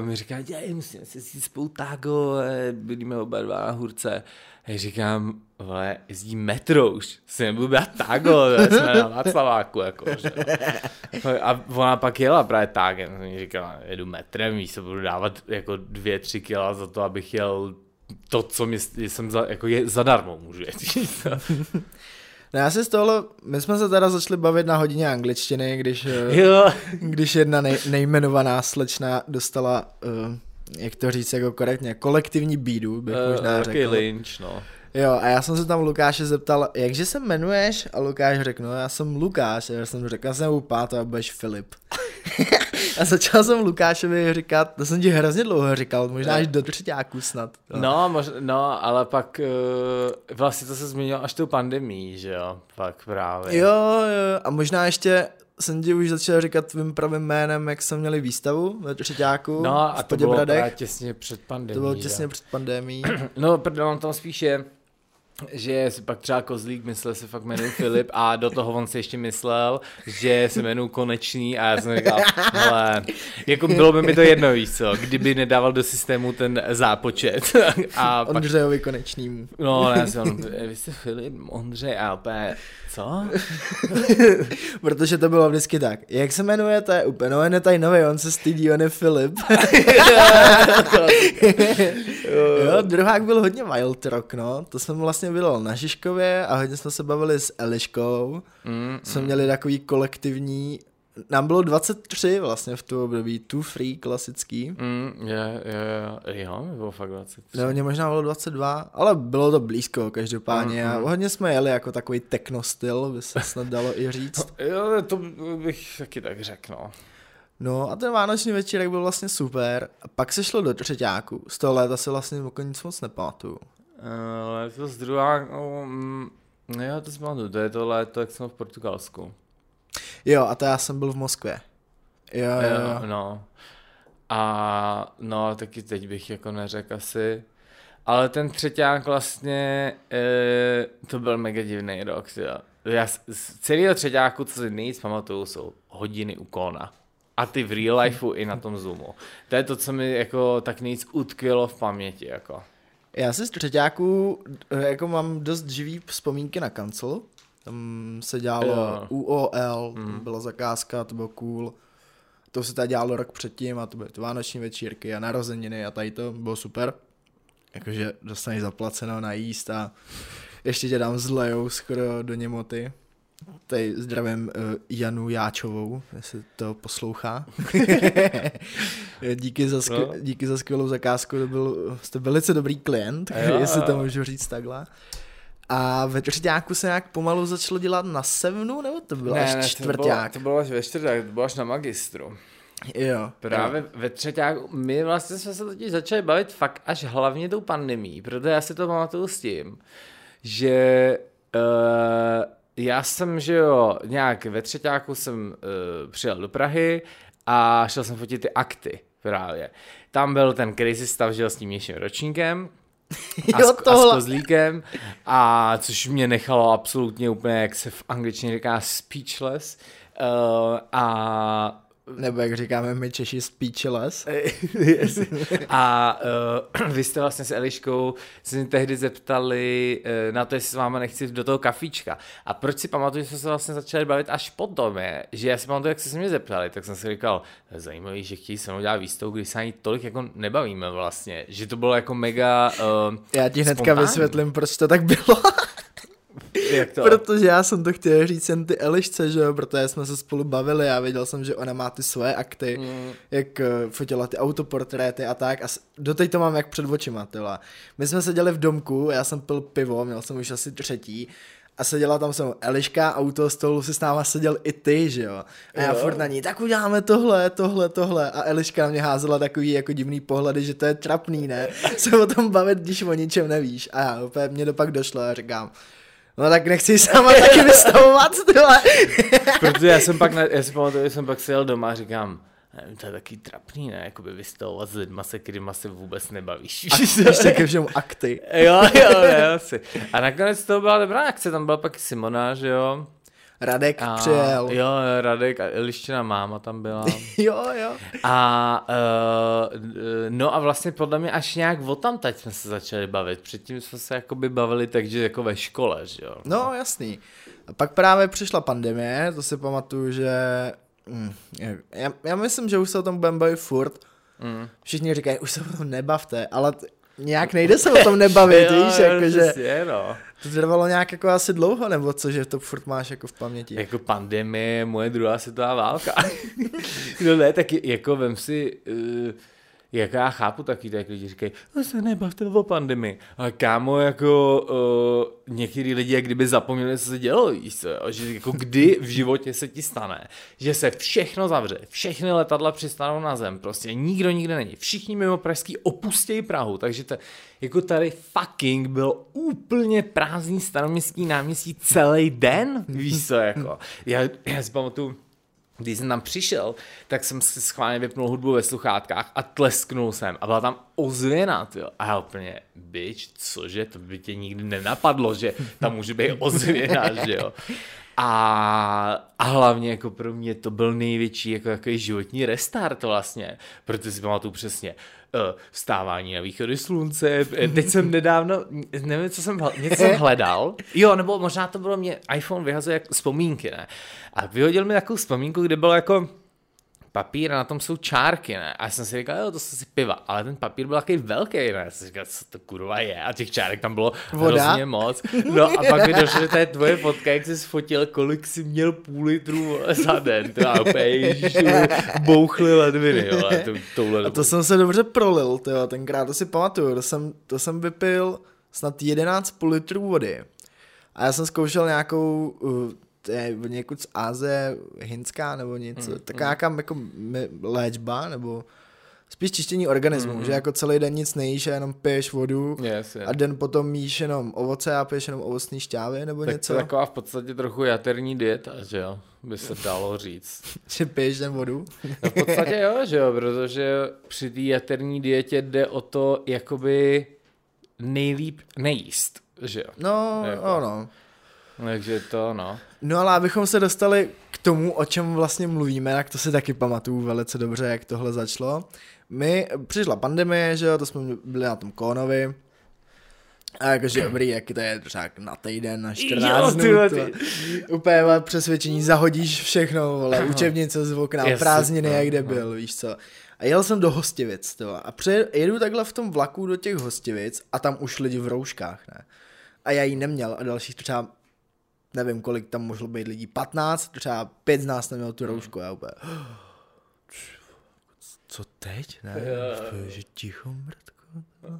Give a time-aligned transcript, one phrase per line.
[0.00, 2.36] uh, mi říká, dělej, musíme se si spolu tágo,
[2.72, 4.22] budeme oba dva na hůrce.
[4.66, 10.30] Já říkám, vole, jezdí metro už, si nebudu brát tago, jsme na Václaváku, jako, že
[11.40, 15.76] A ona pak jela právě tágem, jsem říkala, jedu metrem, víš, se budu dávat jako
[15.76, 17.74] dvě, tři kila za to, abych jel
[18.28, 20.76] to, co mi, jsem za, jako je zadarmo můžu jet.
[22.54, 26.06] No já si z toho, my jsme se teda začali bavit na hodině angličtiny, když,
[26.06, 26.72] eh, jo.
[26.92, 30.36] když jedna nej, nejmenovaná slečna dostala uh,
[30.78, 33.90] jak to říct jako korektně, kolektivní bídu, bych uh, možná řekl.
[33.90, 34.62] lynč, no.
[34.94, 37.88] Jo, a já jsem se tam Lukáše zeptal, jakže se jmenuješ?
[37.92, 39.70] A Lukáš řekl, no já jsem Lukáš.
[39.70, 41.74] A já jsem řekl, já jsem upát a budeš Filip.
[43.00, 47.20] a začal jsem Lukášovi říkat, to jsem ti hrozně dlouho říkal, možná až do třetíku
[47.20, 47.50] snad.
[47.70, 52.32] No, no, mož, no ale pak uh, vlastně to se změnilo až tou pandemí, že
[52.32, 53.58] jo, pak právě.
[53.58, 55.28] Jo, jo, a možná ještě
[55.60, 59.62] jsem ti už začal říkat tvým pravým jménem, jak jsme měli výstavu ve třetíku.
[59.62, 61.74] No a to bylo těsně před pandemí.
[61.74, 63.02] To bylo těsně před pandemí.
[63.36, 64.64] no, prdel, tam spíš je,
[65.52, 68.98] že si pak třeba Kozlík myslel, se fakt jmenuje Filip a do toho on si
[68.98, 72.20] ještě myslel, že se jmenuje Konečný a já jsem říkal,
[72.70, 73.02] ale
[73.46, 77.52] jako bylo by mi to jedno, víš co, kdyby nedával do systému ten zápočet.
[77.96, 79.48] A pak, Ondřejovi Konečnýmu.
[79.58, 80.36] No, já jsem,
[80.66, 82.56] vy jste Filip, Ondřej a opět,
[82.94, 83.24] co?
[84.80, 86.00] Protože to bylo vždycky tak.
[86.08, 87.04] Jak se jmenujete?
[87.04, 89.34] Úplně, no, on je tady nový, on se stydí, on je Filip.
[92.64, 94.66] jo, druhák byl hodně wild rock, no.
[94.68, 98.42] To jsem vlastně byl na Žižkově a hodně jsme se bavili s Eliškou.
[98.64, 99.26] Mm, jsme mm.
[99.26, 100.80] měli takový kolektivní
[101.30, 104.70] nám bylo 23 vlastně v tu období, tu free klasický.
[104.70, 107.58] Mm, je, je, je, jo, bylo fakt 23.
[107.58, 111.04] No, mě možná bylo 22, ale bylo to blízko každopádně mm, a mm.
[111.04, 114.46] hodně jsme jeli jako takový techno styl, by se snad dalo i říct.
[114.58, 115.16] Jo, to
[115.56, 116.90] bych taky tak řekl, no.
[117.60, 119.88] No a ten vánoční večírek byl vlastně super.
[120.02, 121.44] A pak se šlo do třetíku.
[121.48, 123.58] Z toho léta se vlastně jako nic moc nepamatuju.
[124.76, 126.30] To z druhá, no, mm,
[126.80, 129.34] já to pamatuju, to je to léto, jak jsem v Portugalsku.
[130.24, 131.60] Jo, a to já jsem byl v Moskvě.
[132.32, 133.06] Jo, jo, Jo, jo.
[133.06, 133.44] no.
[134.28, 137.42] A no, taky teď bych jako neřekl asi.
[138.06, 142.36] Ale ten třeťák vlastně, e, to byl mega divný rok.
[142.36, 142.58] Jo.
[142.84, 146.92] Já z, z celého třeťáku, co si nejvíc pamatuju, jsou hodiny u Kona.
[147.36, 149.14] A ty v real lifeu i na tom Zoomu.
[149.48, 152.26] To je to, co mi jako tak nejvíc utkvělo v paměti.
[152.26, 152.62] Jako.
[153.16, 154.38] Já si z třetíáků
[154.70, 157.22] eh, jako mám dost živý vzpomínky na kancel.
[157.64, 159.06] Tam se dělalo Jo.
[159.08, 160.20] UOL, mm.
[160.20, 161.74] byla zakázka, to bylo cool.
[162.50, 166.10] To se tady dělalo rok předtím a to byly vánoční večírky a narozeniny a tady
[166.10, 166.94] to bylo super.
[167.74, 169.92] Jakože dostaneš zaplaceno na jíst a
[170.64, 172.92] ještě tě dám zlejou skoro do němoty.
[173.66, 177.46] Tady zdravím uh, Janu Jáčovou, jestli to poslouchá.
[179.34, 180.20] díky, za skvěl, No.
[180.20, 184.46] díky za skvělou zakázku, to byl, jste velice dobrý klient, Jo, jestli to můžu říct
[184.46, 184.86] takhle.
[185.68, 189.56] A ve třetíáku se nějak pomalu začalo dělat na sevnu, nebo to byl až to
[189.58, 190.32] bylo, čtvrták?
[190.32, 192.36] to bylo až ve čtvrták, to bylo až na magistru.
[192.94, 193.32] Jo.
[193.40, 193.86] Právě jo.
[193.94, 198.48] ve třetíku, my vlastně jsme se totiž začali bavit fakt až hlavně tou pandemí, protože
[198.48, 199.78] já si to pamatuju s tím,
[200.42, 201.18] že
[201.54, 201.62] uh,
[202.76, 205.46] já jsem, že jo, nějak ve třetíku jsem
[206.04, 207.02] uh, přijel do Prahy
[207.46, 209.70] a šel jsem fotit ty akty právě.
[210.10, 212.68] Tam byl ten crazy stav, že jo, s tím mějším ročníkem,
[213.54, 214.14] a, Jo, s, a s tohle.
[214.14, 214.82] kozlíkem,
[215.26, 219.78] a což mě nechalo absolutně úplně, jak se v angličtině říká, speechless.
[220.20, 221.83] Uh, a
[222.16, 224.26] Nebo jak říkáme my Češi, speechless.
[224.78, 225.18] Yes.
[225.68, 226.16] A
[226.80, 230.74] uh, vy jste vlastně s Eliškou se mě tehdy zeptali uh, na to, jestli s
[230.74, 232.18] váma nechci do toho kafíčka.
[232.46, 235.58] A proč si pamatuju, že jsme se vlastně začali bavit až potom, je, že já
[235.58, 238.36] si pamatuju, jak jste se mě zeptali, tak jsem si říkal, "To je zajímavý, že
[238.36, 241.44] chtějí se mnou dělat výstavu, když se ani tolik jako nebavíme vlastně.
[241.48, 242.70] Že to bylo jako mega...
[243.10, 244.00] Uh, Já ti hnedka spontánní.
[244.06, 245.42] vysvětlím, proč to tak bylo.
[246.70, 247.02] Jak to?
[247.02, 250.44] Protože já jsem to chtěl říct jen ty Elišce, že jo, protože jsme se spolu
[250.44, 253.12] bavili a věděl jsem, že ona má ty svoje akty, mm.
[253.30, 255.66] jak uh, fotila ty autoportréty a tak a
[255.98, 257.60] doteď to mám jak před očima, tyla.
[257.98, 261.28] My jsme seděli v domku, já jsem pil pivo, měl jsem už asi třetí
[261.78, 264.72] a seděla tam se mnou Eliška a u toho stolu si s náma seděl i
[264.72, 265.44] ty, že jo.
[265.74, 265.98] A já Jo.
[265.98, 268.30] furt na ní, tak uděláme tohle, tohle, tohle.
[268.30, 271.68] A Eliška na mě házela takový jako divný pohledy, že to je trapný, ne?
[271.96, 273.88] Se o tom bavit, když o ničem nevíš.
[273.92, 275.72] A já opět mě to pak došlo a říkám,
[276.38, 278.80] No tak nechci sama taky vystavovat, tyhle.
[279.60, 282.40] Protože já jsem pak, na, já si pamatuju, že jsem pak seděl doma a říkám,
[282.74, 286.84] "Ne, to je taky trapný, ne, jakoby vystavovat s lidma, se kterýma se vůbec nebavíš.
[287.26, 288.40] Ještě ke všemu akty.
[288.52, 289.80] Jo, jo, ne, asi.
[290.12, 293.06] A nakonec to byla dobrá akce, tam byla pak Simona, že jo?
[293.60, 294.68] Radek A, přijel.
[294.70, 294.86] Jo,
[295.20, 297.04] Radek a Eliščina máma tam byla.
[297.38, 297.92] jo, jo.
[298.22, 299.80] A uh,
[300.28, 303.40] no a vlastně podle mě až nějak o tam teď jsme se začali bavit.
[303.40, 306.36] Předtím jsme se jakoby bavili takže jako ve škole, že jo?
[306.44, 307.18] No, jasný.
[307.66, 310.32] A pak právě přišla pandemie, to si pamatuju, že...
[311.06, 311.32] Mm,
[311.92, 313.98] já, já myslím, že už se o tom budeme bavit furt.
[314.38, 314.68] Mm.
[314.82, 316.86] Všichni říkají, už se o tom nebavte, ale t-
[317.18, 320.16] nějak nejde se o tom nebavit, víš, jakože přesně, no.
[320.42, 323.74] to trvalo nějak jako asi dlouho, nebo co, že to furt máš jako v paměti.
[323.74, 326.14] Jako pandemie, moje druhá světová válka.
[327.24, 329.32] no ne, tak jako vem si, uh,
[329.98, 333.18] jako já chápu taky, tak lidi říkají, no se nebavte o pandemii.
[333.36, 334.60] Ale kámo, jako
[335.48, 339.06] uh, některý lidi, jak kdyby zapomněli, co se dělo, víš co, že jako kdy v
[339.06, 344.30] životě se ti stane, že se všechno zavře, všechny letadla přistanou na zem, prostě nikdo
[344.30, 347.16] nikde není, všichni mimo pražský opustějí Prahu, takže to,
[347.60, 353.78] jako tady fucking byl úplně prázdný staroměstský náměstí celý den, víš co, jako.
[354.06, 355.16] Já, já si pamatuju,
[355.78, 356.74] když jsem tam přišel,
[357.08, 361.64] tak jsem si schválně vypnul hudbu ve sluchátkách a tlesknul jsem a byla tam ozvěna,
[361.64, 361.88] tyjo.
[361.98, 367.24] A já úplně, bitch, cože, to by tě nikdy nenapadlo, že tam může být ozvěna,
[367.26, 367.52] že jo.
[368.16, 374.12] A, a hlavně jako pro mě to byl největší jako takový životní restart vlastně, protože
[374.12, 374.94] si pamatuju přesně
[375.70, 378.64] vstávání na východy slunce, eh, teď jsem nedávno,
[379.02, 383.10] nevím, co jsem, něco jsem hledal, jo, nebo možná to bylo mě, iPhone vyhazuje jak
[383.10, 383.86] vzpomínky, ne,
[384.34, 386.28] a vyhodil mi takovou vzpomínku, kde bylo jako
[387.14, 388.72] papír a na tom jsou čárky, ne?
[388.74, 391.18] A já jsem si říkal, jo, to jsou si piva, ale ten papír byl takový
[391.18, 391.82] velký, ne?
[391.84, 393.22] Já jsem si říkal, co to kurva je?
[393.22, 394.64] A těch čárek tam bylo Voda?
[394.64, 395.22] hrozně moc.
[395.52, 398.64] No a pak mi došlo, že to je tvoje fotka, jak jsi fotil, kolik jsi
[398.64, 400.52] měl půl litru za den.
[400.52, 401.66] To já úplně, ježiši,
[402.20, 404.34] bouchly ledviny, jo, to, touhle A dobou.
[404.34, 408.40] to jsem se dobře prolil, tyjo, tenkrát to si pamatuju, to jsem, to jsem vypil
[408.72, 410.44] snad 11,5 litrů vody.
[411.14, 412.96] A já jsem zkoušel nějakou, uh, to
[413.28, 416.96] je někud z Ázie, hinská nebo něco, mm, tak nějaká jako
[417.62, 418.64] léčba, nebo
[419.30, 420.44] spíš čištění organismu, mm.
[420.44, 423.24] že jako celý den nic nejíš a jenom piješ vodu Yes, yes.
[423.26, 426.72] a den potom jíš jenom ovoce a piješ jenom ovocný šťávy nebo Tak něco.
[426.72, 429.18] to je taková v podstatě trochu jaterní dieta, že jo?
[429.42, 430.62] by se dalo říct.
[430.88, 431.84] Že piješ ten vodu?
[432.22, 433.94] No v podstatě jo, že jo, protože
[434.28, 437.26] při té jaterní dietě jde o to, jakoby
[437.98, 439.92] nejlíp nejíst, že jo.
[439.98, 440.64] No, Jako.
[440.64, 441.08] ano.
[441.76, 442.78] Takže to, no.
[443.02, 446.72] No ale abychom se dostali k tomu, o čem vlastně mluvíme, tak to si taky
[446.74, 448.84] pamatuju velice dobře, jak tohle začalo.
[449.30, 452.54] My, přišla pandemie, že jo, to jsme byli na tom Kónovi,
[453.80, 457.32] a jakože dobrý, jak to je třeba na týden, na 14 Jo, dnů, to, ty-
[457.88, 462.48] úplně přesvědčení, zahodíš všechno, vole, učebnice z okna, Jasně, prázdniny, no, jak kde no.
[462.48, 463.16] byl, víš co.
[463.58, 466.96] A jel jsem do Hostivic, to, a pře- jedu takhle v tom vlaku do těch
[466.96, 469.24] Hostivic a tam už lidi v rouškách, ne.
[469.84, 471.26] A já ji neměl a dalších třeba,
[472.14, 475.92] nevím kolik tam mohlo být lidí, 15, třeba pět z nás neměl tu roušku, já
[475.92, 476.12] úplně,
[478.48, 479.34] co teď, ne,
[480.08, 481.24] že ticho, mrtko.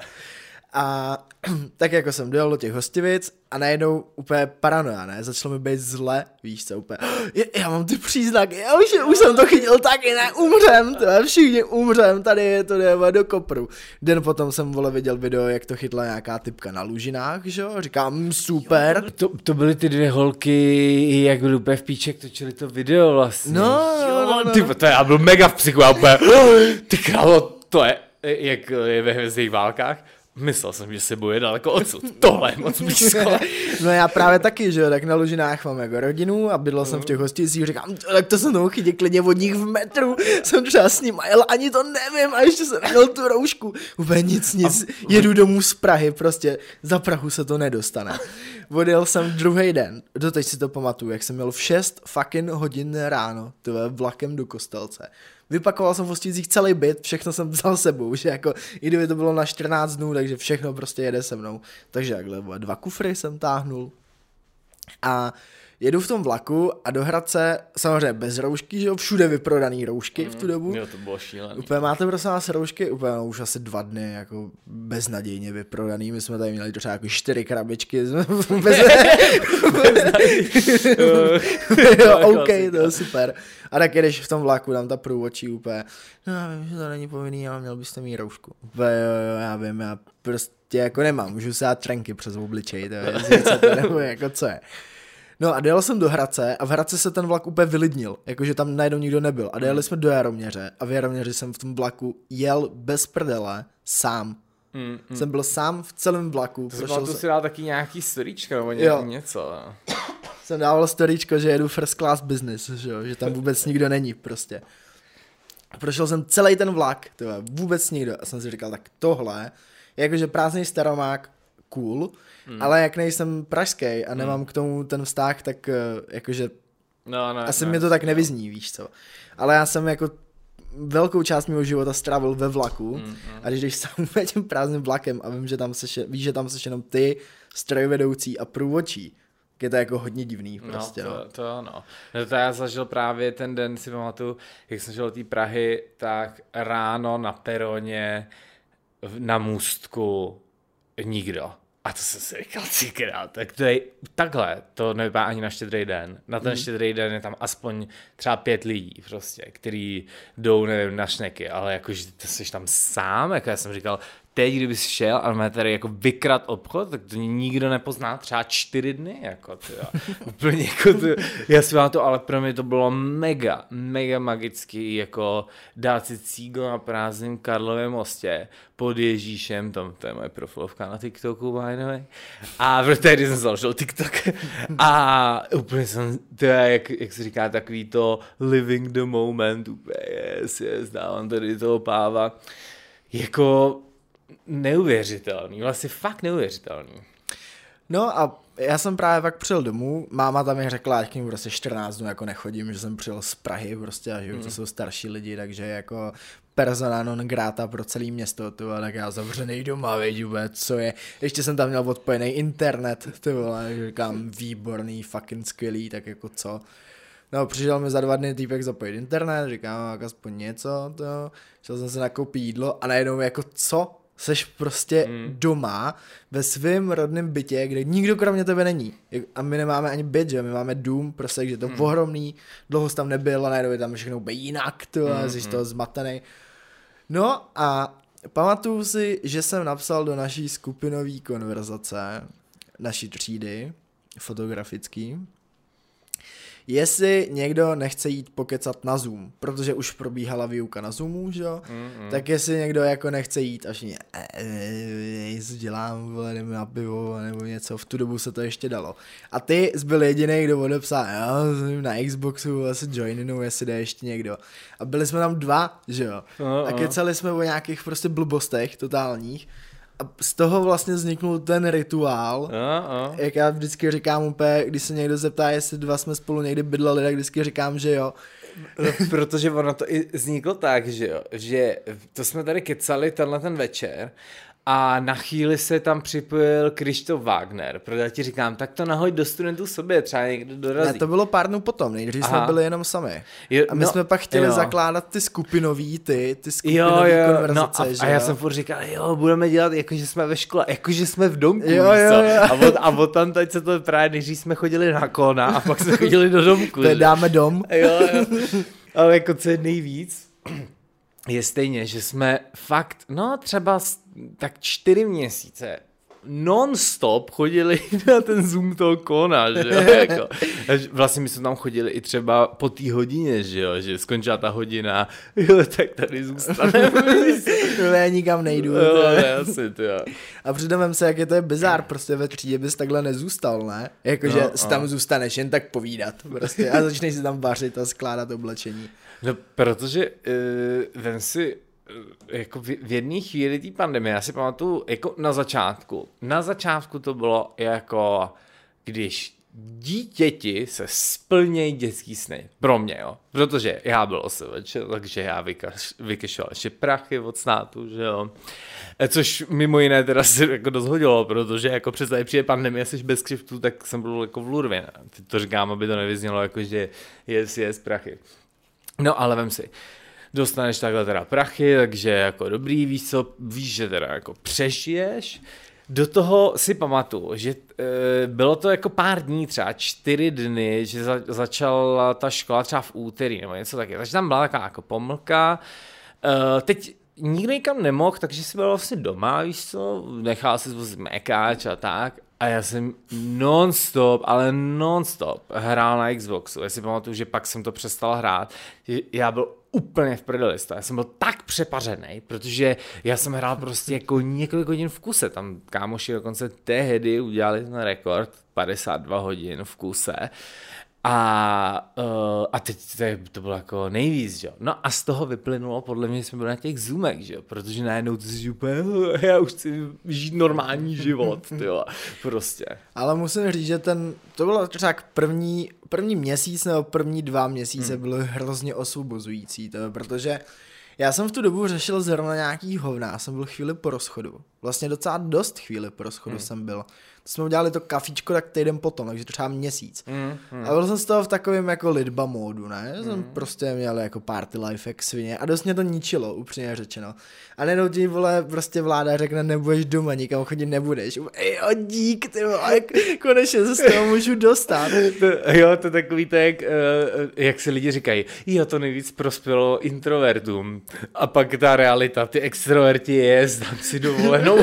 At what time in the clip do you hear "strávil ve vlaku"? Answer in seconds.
131.93-132.97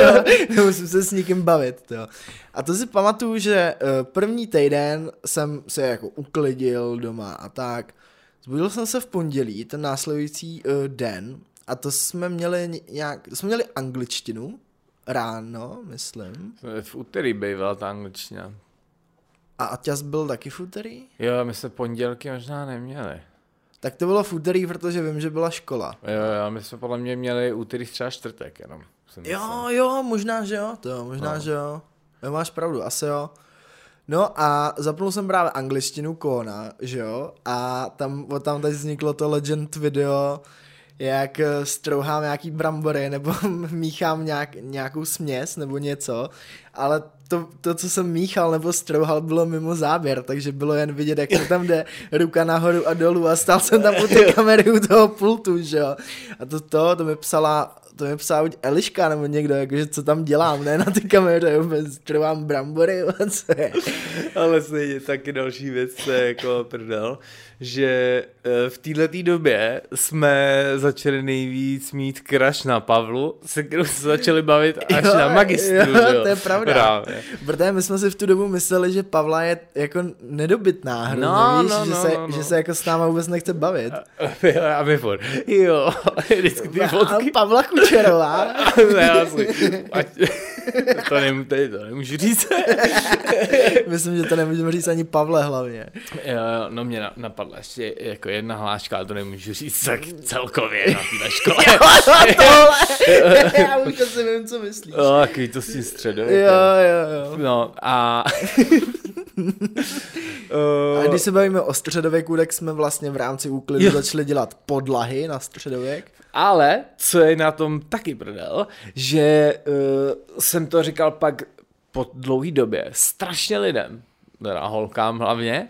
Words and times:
Nemusím 0.56 0.88
se 0.88 1.02
s 1.02 1.10
nikým 1.10 1.42
bavit, 1.42 1.82
to. 1.86 2.05
A 2.54 2.62
to 2.62 2.74
si 2.74 2.86
pamatuju, 2.86 3.38
že 3.38 3.54
eh, 3.54 3.76
první 4.02 4.46
týden 4.46 5.10
jsem 5.26 5.62
se 5.68 5.82
jako 5.82 6.08
uklidil 6.08 6.96
doma 6.96 7.32
a 7.32 7.48
tak. 7.48 7.94
Zbudil 8.46 8.70
jsem 8.70 8.86
se 8.86 9.00
v 9.00 9.06
pondělí, 9.06 9.64
ten 9.64 9.82
následující 9.82 10.62
uh, 10.62 10.72
den, 10.86 11.40
a 11.66 11.74
to 11.76 11.90
jsme 11.90 12.28
měli 12.28 12.80
nějak, 12.90 13.28
to 13.28 13.36
jsme 13.36 13.46
měli 13.46 13.64
angličtinu 13.76 14.58
ráno, 15.06 15.80
myslím. 15.84 16.54
V 16.80 16.94
úterý 16.94 17.32
bývala 17.32 17.74
ta 17.74 17.90
angličtina. 17.90 18.54
A 19.58 19.64
Aťas 19.64 20.02
byl 20.02 20.26
taky 20.26 20.50
v 20.50 20.60
úterý? 20.60 21.02
Jo, 21.18 21.44
my 21.44 21.54
jsme 21.54 21.68
pondělky 21.68 22.30
možná 22.30 22.66
neměli. 22.66 23.20
Tak 23.80 23.96
to 23.96 24.06
bylo 24.06 24.24
v 24.24 24.32
úterý, 24.32 24.66
protože 24.66 25.02
vím, 25.02 25.20
že 25.20 25.30
byla 25.30 25.50
škola. 25.50 25.96
Jo, 26.02 26.44
jo, 26.44 26.50
my 26.50 26.62
jsme 26.62 26.78
podle 26.78 26.98
mě 26.98 27.16
měli 27.16 27.52
úterý 27.52 27.86
třeba 27.86 28.10
čtvrtek 28.10 28.60
jenom. 28.60 28.82
Jo, 29.22 29.68
jo, 29.68 30.02
možná, 30.02 30.44
že 30.44 30.54
jo, 30.54 30.76
to 30.80 31.04
možná, 31.04 31.34
no. 31.34 31.40
že 31.40 31.50
jo. 31.50 31.82
Jo, 32.26 32.32
máš 32.32 32.50
pravdu, 32.50 32.84
asi 32.84 33.06
jo. 33.06 33.30
No 34.08 34.40
a 34.40 34.74
zapnul 34.76 35.12
jsem 35.12 35.26
právě 35.26 35.50
angličtinu 35.50 36.14
Kona, 36.14 36.72
že 36.80 36.98
jo, 36.98 37.32
a 37.44 37.90
tam, 37.96 38.26
tam 38.40 38.62
teď 38.62 38.72
vzniklo 38.72 39.12
to 39.12 39.28
legend 39.28 39.76
video, 39.76 40.40
jak 40.98 41.40
eh, 41.40 41.66
strouhám 41.66 42.22
nějaký 42.22 42.50
brambory 42.50 43.10
nebo 43.10 43.34
míchám 43.70 44.24
nějak, 44.24 44.56
nějakou 44.60 45.04
směs 45.04 45.56
nebo 45.56 45.78
něco, 45.78 46.30
ale 46.74 47.02
to, 47.28 47.48
to, 47.60 47.74
co 47.74 47.90
jsem 47.90 48.12
míchal 48.12 48.50
nebo 48.50 48.72
strouhal, 48.72 49.20
bylo 49.20 49.46
mimo 49.46 49.74
záběr, 49.74 50.22
takže 50.22 50.52
bylo 50.52 50.74
jen 50.74 50.92
vidět, 50.92 51.18
jak 51.18 51.30
to 51.30 51.48
tam 51.48 51.66
jde 51.66 51.84
ruka 52.12 52.44
nahoru 52.44 52.88
a 52.88 52.94
dolů 52.94 53.28
a 53.28 53.36
stál 53.36 53.60
jsem 53.60 53.82
tam 53.82 53.94
u 54.04 54.06
té 54.06 54.32
kamery 54.32 54.72
u 54.72 54.80
toho 54.80 55.08
pultu, 55.08 55.62
že 55.62 55.78
jo. 55.78 55.96
A 56.40 56.46
to, 56.46 56.60
to, 56.60 56.96
to 56.96 57.04
mi 57.04 57.16
psala 57.16 57.76
to 57.96 58.04
mi 58.04 58.16
psala 58.16 58.42
buď 58.42 58.56
Eliška 58.62 59.08
nebo 59.08 59.26
někdo, 59.26 59.54
jakože 59.54 59.86
co 59.86 60.02
tam 60.02 60.24
dělám, 60.24 60.64
ne 60.64 60.78
na 60.78 60.84
ty 60.84 61.00
kameře, 61.00 61.58
vůbec 61.58 61.98
trvám 61.98 62.44
brambory, 62.44 63.02
co 63.30 63.52
je. 63.58 63.72
Ale 64.34 64.62
stejně 64.62 65.00
taky 65.00 65.32
další 65.32 65.70
věc, 65.70 65.94
co 65.94 66.12
je 66.12 66.28
jako 66.28 66.66
prdel, 66.70 67.18
že 67.60 68.24
eh, 68.44 68.70
v 68.70 68.78
této 68.78 69.22
době 69.22 69.80
jsme 69.94 70.64
začali 70.76 71.22
nejvíc 71.22 71.92
mít 71.92 72.20
crush 72.28 72.64
na 72.64 72.80
Pavlu, 72.80 73.38
se 73.46 73.62
kterou 73.62 73.84
se 73.84 74.02
začali 74.02 74.42
bavit 74.42 74.78
až 74.94 75.04
jo, 75.04 75.14
na 75.14 75.28
magistru. 75.28 75.76
Jo, 75.76 76.12
jo, 76.12 76.22
to 76.22 76.28
je 76.28 76.36
pravda. 76.36 76.72
Právě. 76.72 77.22
Protože 77.46 77.72
my 77.72 77.82
jsme 77.82 77.98
si 77.98 78.10
v 78.10 78.14
tu 78.14 78.26
dobu 78.26 78.48
mysleli, 78.48 78.92
že 78.92 79.02
Pavla 79.02 79.42
je 79.42 79.58
jako 79.74 80.02
nedobytná 80.22 81.04
hrozně, 81.04 81.26
no, 81.26 81.62
víš, 81.62 81.70
no, 81.70 81.84
že, 81.84 81.90
no, 81.90 82.02
se, 82.02 82.08
no, 82.08 82.26
no. 82.26 82.36
že 82.36 82.44
se 82.44 82.56
jako 82.56 82.74
s 82.74 82.84
náma 82.84 83.06
vůbec 83.06 83.28
nechce 83.28 83.54
bavit. 83.54 83.94
A, 83.94 84.76
a 84.76 84.82
my 84.82 84.96
furt, 84.96 85.20
jo, 85.46 85.90
vždycky 86.28 86.68
ty 86.68 86.80
fotky. 86.80 87.30
A 87.30 87.32
Pavla 87.32 87.62
Kučerová. 87.62 88.54
ne, 88.96 89.10
asi, 89.10 89.48
ať, 89.92 90.06
to, 91.08 91.14
nemů, 91.14 91.44
to 91.44 91.56
nemůžu 91.84 92.16
říct. 92.16 92.48
Myslím, 93.86 94.16
že 94.16 94.22
to 94.22 94.36
nemůžeme 94.36 94.72
říct 94.72 94.88
ani 94.88 95.04
Pavle 95.04 95.44
hlavně. 95.44 95.86
Jo, 96.24 96.66
no 96.68 96.84
mě 96.84 97.00
napadla 97.46 97.58
ještě 97.58 97.94
jako 98.00 98.28
jedna 98.28 98.56
hláška, 98.56 98.96
ale 98.96 99.06
to 99.06 99.14
nemůžu 99.14 99.52
říct 99.52 99.84
tak 99.84 100.00
celkově 100.06 100.86
na 100.86 100.98
té 101.22 101.30
škole. 101.30 101.64
jo, 101.66 101.78
tohle. 102.36 102.78
Já 103.58 103.78
už 103.78 104.00
asi 104.00 104.24
vím, 104.24 104.46
co 104.46 104.58
myslíš. 104.58 104.94
Jo, 104.94 105.20
takový 105.20 105.48
to 105.48 105.62
s 105.62 105.72
tím 105.72 105.82
středověkem. 105.82 106.44
Jo, 106.44 106.50
jo, 106.50 107.30
jo. 107.30 107.36
No 107.36 107.72
a... 107.82 108.20
a 111.00 111.06
když 111.08 111.22
se 111.22 111.32
bavíme 111.32 111.60
o 111.60 111.74
středověku, 111.74 112.36
tak 112.36 112.52
jsme 112.52 112.72
vlastně 112.72 113.10
v 113.10 113.16
rámci 113.16 113.50
úklidu 113.50 113.84
jo. 113.84 113.90
začali 113.90 114.24
dělat 114.24 114.58
podlahy 114.66 115.28
na 115.28 115.40
středověk. 115.40 116.12
Ale, 116.32 116.84
co 116.96 117.20
je 117.20 117.36
na 117.36 117.52
tom 117.52 117.80
taky 117.80 118.14
prdel, 118.14 118.66
že 118.94 119.54
uh, 119.66 120.38
jsem 120.38 120.66
to 120.66 120.82
říkal 120.82 121.10
pak 121.10 121.42
po 121.92 122.10
dlouhé 122.14 122.50
době 122.50 122.88
strašně 122.92 123.58
lidem, 123.58 124.02
teda 124.42 124.66
holkám 124.66 125.18
hlavně, 125.18 125.68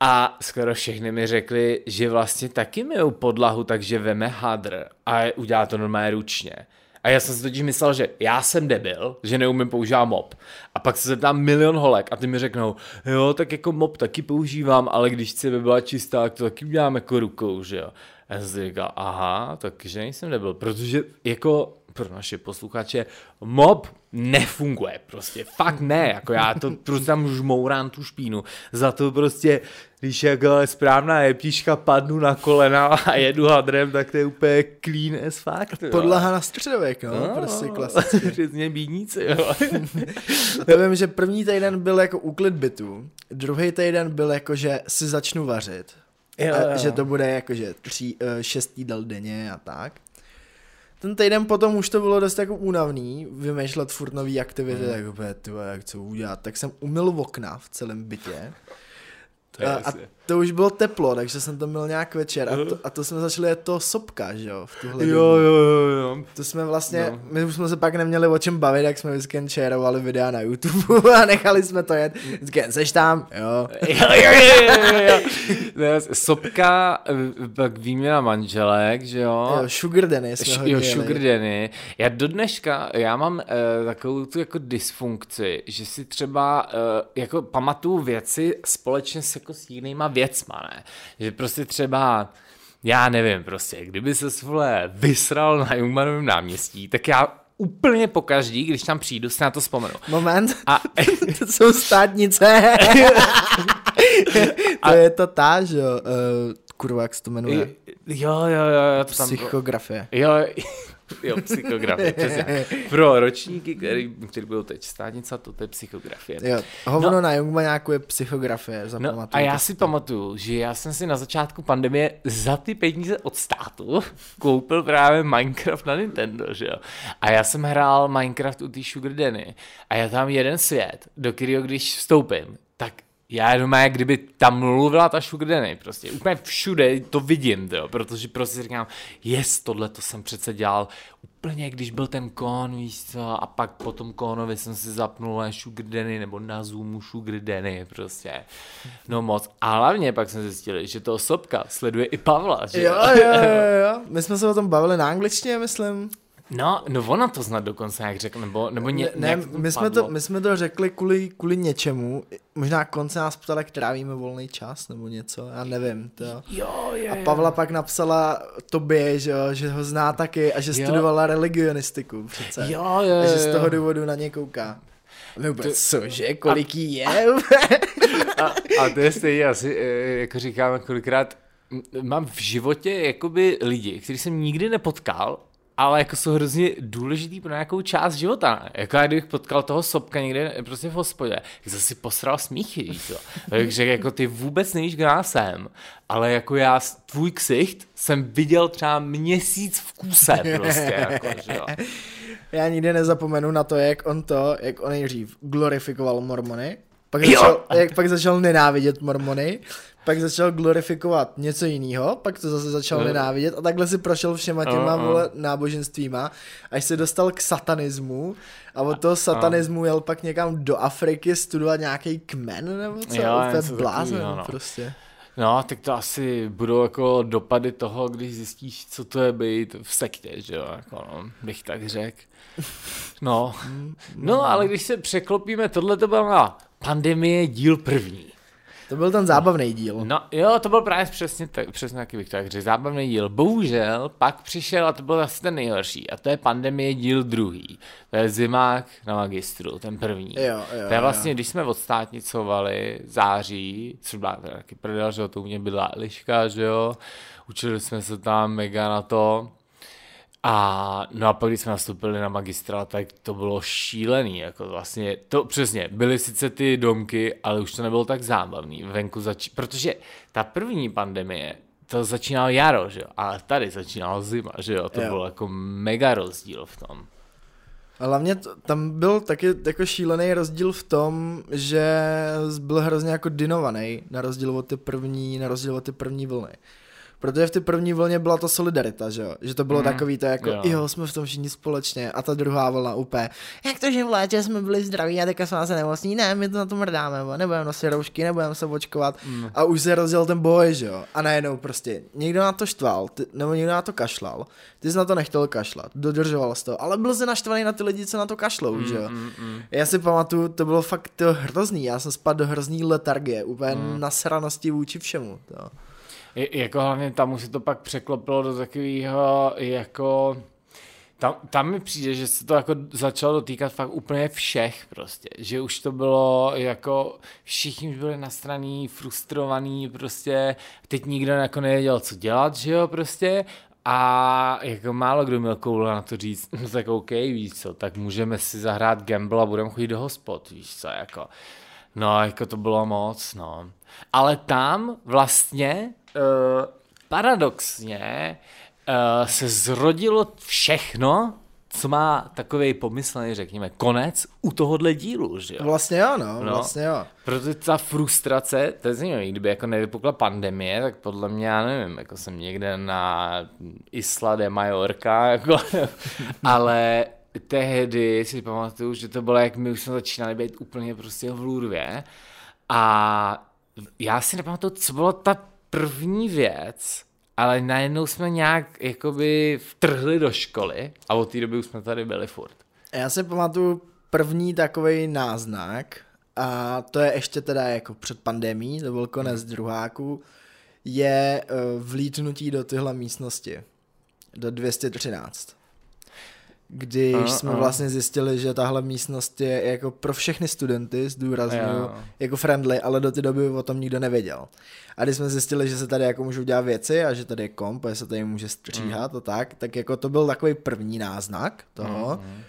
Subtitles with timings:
[0.00, 5.66] a skoro všechny mi řekli, že vlastně taky myjou podlahu, takže veme hadr a udělá
[5.66, 6.52] to normálně ručně.
[7.02, 10.34] A já jsem si totiž myslel, že já jsem debil, že neumím používat mop.
[10.74, 14.22] A pak se zeptám milion holek a ty mi řeknou, jo, tak jako mop taky
[14.22, 17.90] používám, ale když chci, by byla čistá, tak to taky udělám jako rukou, že jo.
[18.28, 23.06] A já jsem říkal, aha, takže nejsem debil, protože jako pro naše posluchače,
[23.40, 29.12] mob nefunguje prostě, fakt ne, jako já to prostě tam žmourám tu špínu, za to
[29.12, 29.60] prostě,
[30.00, 35.26] když jako správná jeptiška padnu na kolena a jedu hadrem, tak to je úplně clean
[35.26, 35.90] as fuck.
[35.90, 38.30] Podlaha na středověk, no, no prostě klasicky.
[38.30, 39.54] Přesně bídníci, jo.
[40.66, 45.08] Já vím, že první týden byl jako úklid bytu, druhý týden byl jako, že si
[45.08, 45.92] začnu vařit.
[46.38, 46.78] Jo, jo.
[46.78, 49.92] Že to bude jako, že tři, eh, šest jídel denně a tak
[51.00, 54.90] ten týden potom už to bylo dost jako únavný, vymýšlet furt nový aktivity, mm.
[54.90, 56.40] tak úplně, tyhle, jak co udělat.
[56.42, 58.52] Tak jsem umyl okna v celém bytě.
[59.52, 59.92] To a, a
[60.26, 63.20] to už bylo teplo, takže jsem to měl nějak večer a to, a to jsme
[63.20, 66.24] začali jet to sopka, že jo, v tuhle jo, jo, jo, jo.
[66.34, 67.20] To jsme vlastně, no.
[67.30, 70.40] my už jsme se pak neměli o čem bavit, jak jsme vždycky šerovali videa na
[70.40, 72.14] YouTube a nechali jsme to jet.
[72.14, 73.26] Vždycky, seš tam?
[73.40, 73.68] Jo.
[73.88, 74.74] jo, jo, jo,
[75.06, 75.20] jo,
[75.76, 76.00] jo.
[76.12, 76.98] Sopka,
[77.56, 79.58] pak výměna manželek, že jo.
[79.62, 81.70] Jo, sugar daddy jsme Š- Jo, sugar daddy.
[81.98, 86.78] Já do dneška, já mám uh, takovou tu jako dysfunkci, že si třeba uh,
[87.16, 90.84] jako pamatuju věci společně s, jako s jinýma věcmi věcma, ne?
[91.20, 92.32] Že prostě třeba,
[92.84, 98.64] já nevím prostě, kdyby se svole vysral na Jungmanovém náměstí, tak já úplně po každý,
[98.64, 99.94] když tam přijdu, si na to vzpomenu.
[100.08, 100.80] Moment, a...
[101.38, 102.76] to jsou státnice.
[104.32, 104.38] to
[104.82, 104.92] a...
[104.94, 107.70] je to ta, že jo, uh, kurva, jak se to jmenuje?
[108.06, 108.64] Jo, jo,
[108.98, 109.04] jo.
[109.04, 110.08] To Psychografie.
[110.12, 110.30] Jo,
[111.22, 112.66] Jo, psychografie, přesně.
[112.88, 116.38] Pro ročníky, který, který budou teď státnice, to je psychografie.
[116.42, 119.78] Jo, hovno no, na Jungmaňáku je psychografie, no, A já si to.
[119.78, 124.00] pamatuju, že já jsem si na začátku pandemie za ty peníze od státu
[124.40, 126.76] koupil právě Minecraft na Nintendo, že jo.
[127.20, 129.54] A já jsem hrál Minecraft u té Sugar Danny
[129.90, 132.58] a já tam jeden svět, do kterého když vstoupím,
[133.30, 137.88] já jenom jak kdyby tam mluvila ta Sugar Danny, prostě úplně všude to vidím, jo,
[137.88, 138.86] protože prostě říkám,
[139.24, 140.88] jest, tohle to jsem přece dělal
[141.22, 145.40] úplně, když byl ten kon, víš co, a pak po tom konovi jsem si zapnul
[145.40, 148.44] na Sugar Danny, nebo na Zoomu Sugar Danny, prostě,
[149.08, 149.50] no moc.
[149.60, 152.94] A hlavně pak jsme zjistili, že to osobka sleduje i Pavla, že jo?
[152.94, 153.42] Jo, jo,
[153.82, 156.10] jo, my jsme se o tom bavili na angličtině, myslím.
[156.50, 159.90] No, no ona to snad dokonce jak řekl, nebo, nebo ně, ne, ne my, jsme
[159.90, 164.48] to, my jsme to řekli kvůli, kvůli něčemu, možná konce nás ptala, jak trávíme volný
[164.48, 166.10] čas, nebo něco, já nevím.
[166.14, 166.42] To.
[166.50, 170.86] Jo, je, a Pavla pak napsala tobě, že, že ho zná taky a že jo.
[170.86, 172.66] studovala religionistiku přece.
[172.72, 174.80] Jo, jo, a že z toho důvodu na ně kouká.
[175.36, 177.06] Úplně, to, cože, kolik jí je?
[178.42, 178.46] a,
[178.80, 181.38] a to je stejně asi, eh, jako říkáme kolikrát,
[182.02, 185.38] mám v životě jakoby lidi, který jsem nikdy nepotkal,
[185.80, 188.68] ale jako jsou hrozně důležitý pro nějakou část života.
[188.74, 192.82] Jako já kdybych potkal toho sopka někde prostě v hospodě, tak jsem si posral smíchy,
[192.82, 193.12] víš?
[193.50, 195.68] Takže jako ty vůbec nevíš, kdo já jsem,
[196.08, 201.66] ale jako já tvůj ksicht jsem viděl třeba měsíc v kuse prostě, jako, že jo.
[202.52, 206.76] Já nikdy nezapomenu na to, jak on to, jak on nejdřív glorifikoval mormony,
[207.10, 209.58] pak začal, jak pak začal nenávidět mormony,
[210.04, 214.64] pak začal glorifikovat něco jiného, pak to zase začal nenávidět a takhle si prošel všema
[214.64, 214.96] těma.
[214.96, 216.30] Vole, náboženstvíma,
[216.70, 218.36] až se dostal k satanismu
[218.74, 223.40] a od toho satanismu jel pak někam do Afriky studovat nějaký kmen nebo co, jo,
[223.50, 224.44] to je blázen no.
[224.46, 224.92] prostě.
[225.36, 229.94] No, tak to asi budou jako dopady toho, když zjistíš, co to je být v
[229.94, 232.18] sektě, že jo, jako no, bych tak řekl.
[233.22, 233.54] No,
[234.16, 238.29] no, ale když se překlopíme, tohle to byla pandemie díl první.
[238.90, 240.04] To byl ten zábavný díl.
[240.04, 243.28] No jo, to byl právě přesně, tak, přesně taky bych tak řekl, zábavný díl.
[243.28, 247.78] Bohužel pak přišel, a to byl zase ten nejhorší, a to je pandemie díl druhý.
[248.10, 250.34] To je zimák na magistru, ten první.
[250.38, 251.34] Jo, jo, to je vlastně, jo.
[251.34, 256.48] když jsme odstátnicovali září, což byla taky prdel, že jo, to u mě byla Eliška,
[256.48, 256.96] že jo,
[257.48, 259.50] učili jsme se tam mega na to.
[260.42, 265.16] A no a pak, když jsme nastoupili na magistra, tak to bylo šílený, jako vlastně,
[265.28, 269.48] to přesně, byly sice ty domky, ale už to nebylo tak zábavný, venku zač...
[269.48, 269.94] protože
[270.32, 271.54] ta první pandemie,
[271.86, 275.08] to začínalo jaro, že jo, ale tady začínalo zima, že jo, to Jo.
[275.08, 277.06] bylo jako mega rozdíl v tom.
[278.00, 281.84] A hlavně t- tam byl taky jako šílený rozdíl v tom, že
[282.58, 286.52] byl hrozně jako dinovaný, na rozdíl od ty první, na rozdíl od ty první vlny.
[287.20, 289.34] Protože v té první vlně byla ta solidarita, že jo?
[289.40, 289.92] Že to bylo Mhm.
[289.92, 290.60] takový to jako, jo.
[290.64, 290.88] Jo.
[290.88, 293.30] jsme v tom všichni společně a ta druhá vlna úplně,
[293.64, 296.48] jak to, že v létě jsme byli zdraví a teďka jsme se nemocní, ne, my
[296.48, 299.50] to na to mrdáme, bo nebudeme nosit roušky, nebudeme se očkovat Mm.
[299.54, 301.04] a už se rozděl ten boj, že jo?
[301.14, 304.46] A najednou prostě někdo na to štval, ty, nebo někdo na to kašlal,
[304.80, 307.82] ty jsi na to nechtěl kašlat, dodržoval jsi to, ale byl jsi naštvaný na ty
[307.82, 309.08] lidi, co na to kašlou, že jo?
[309.08, 309.60] Mm, mm.
[309.70, 313.74] Já si pamatuju, to bylo fakt to hrozný, já jsem spadl do hrozný letargie, úplně
[313.74, 314.00] mm.
[314.00, 315.38] nasranosti vůči všemu.
[315.48, 315.68] To.
[316.34, 320.36] Jako hlavně tam už se to pak překlopilo do takového jako...
[321.18, 325.60] Tam, tam mi přijde, že se to jako začalo dotýkat fakt úplně všech prostě, že
[325.60, 330.56] už to bylo jako všichni už byli nastraný, frustrovaný prostě,
[330.88, 333.44] teď nikdo jako nevěděl, co dělat, že jo prostě
[333.84, 337.96] a jako málo kdo měl koule na to říct, no tak OK, víš co, tak
[337.96, 341.28] můžeme si zahrát gamble a budeme chodit do hospod, víš co, jako.
[341.94, 343.70] No, jako to bylo moc, no.
[344.12, 345.94] Ale tam vlastně
[347.08, 348.38] paradoxně
[348.88, 351.34] uh, se zrodilo všechno,
[351.68, 355.64] co má takový pomyslný, řekněme, konec u tohohle dílu, že jo?
[355.64, 357.06] Vlastně jo, no, vlastně jo.
[357.24, 361.98] Protože ta frustrace, to je zajímavé, kdyby jako nevypukla pandemie, tak podle mě, já nevím,
[361.98, 363.30] jako jsem někde na
[363.92, 365.56] Isla de Mallorca, jako,
[366.44, 367.06] ale
[367.48, 371.40] tehdy si pamatuju, že to bylo, jak my už jsme začínali být úplně prostě v
[371.40, 372.04] lůrvě
[372.68, 373.46] a
[373.98, 377.04] já si nepamatuju, co bylo ta první věc,
[377.36, 382.04] ale najednou jsme nějak jakoby vtrhli do školy a od té doby už jsme tady
[382.04, 382.56] byli furt.
[382.92, 386.00] Já si pamatuju první takový náznak,
[386.36, 390.22] a to je ještě teda jako před pandemí, to byl konec druháku,
[390.84, 393.62] je uh, vlítnutí do tyhle místnosti,
[394.34, 395.59] do 213.
[396.72, 397.56] Když A, jsme a.
[397.56, 401.90] vlastně zjistili, že tahle místnost je jako pro všechny studenty, zdůraznuju,
[402.20, 404.48] jako friendly, ale do té doby o tom nikdo nevěděl.
[404.96, 407.48] A když jsme zjistili, že se tady jako můžou dělat věci a že tady je
[407.48, 410.98] komp, a že se tady může stříhat a tak, tak jako to byl takový první
[410.98, 412.18] náznak toho.
[412.22, 412.42] Mhm.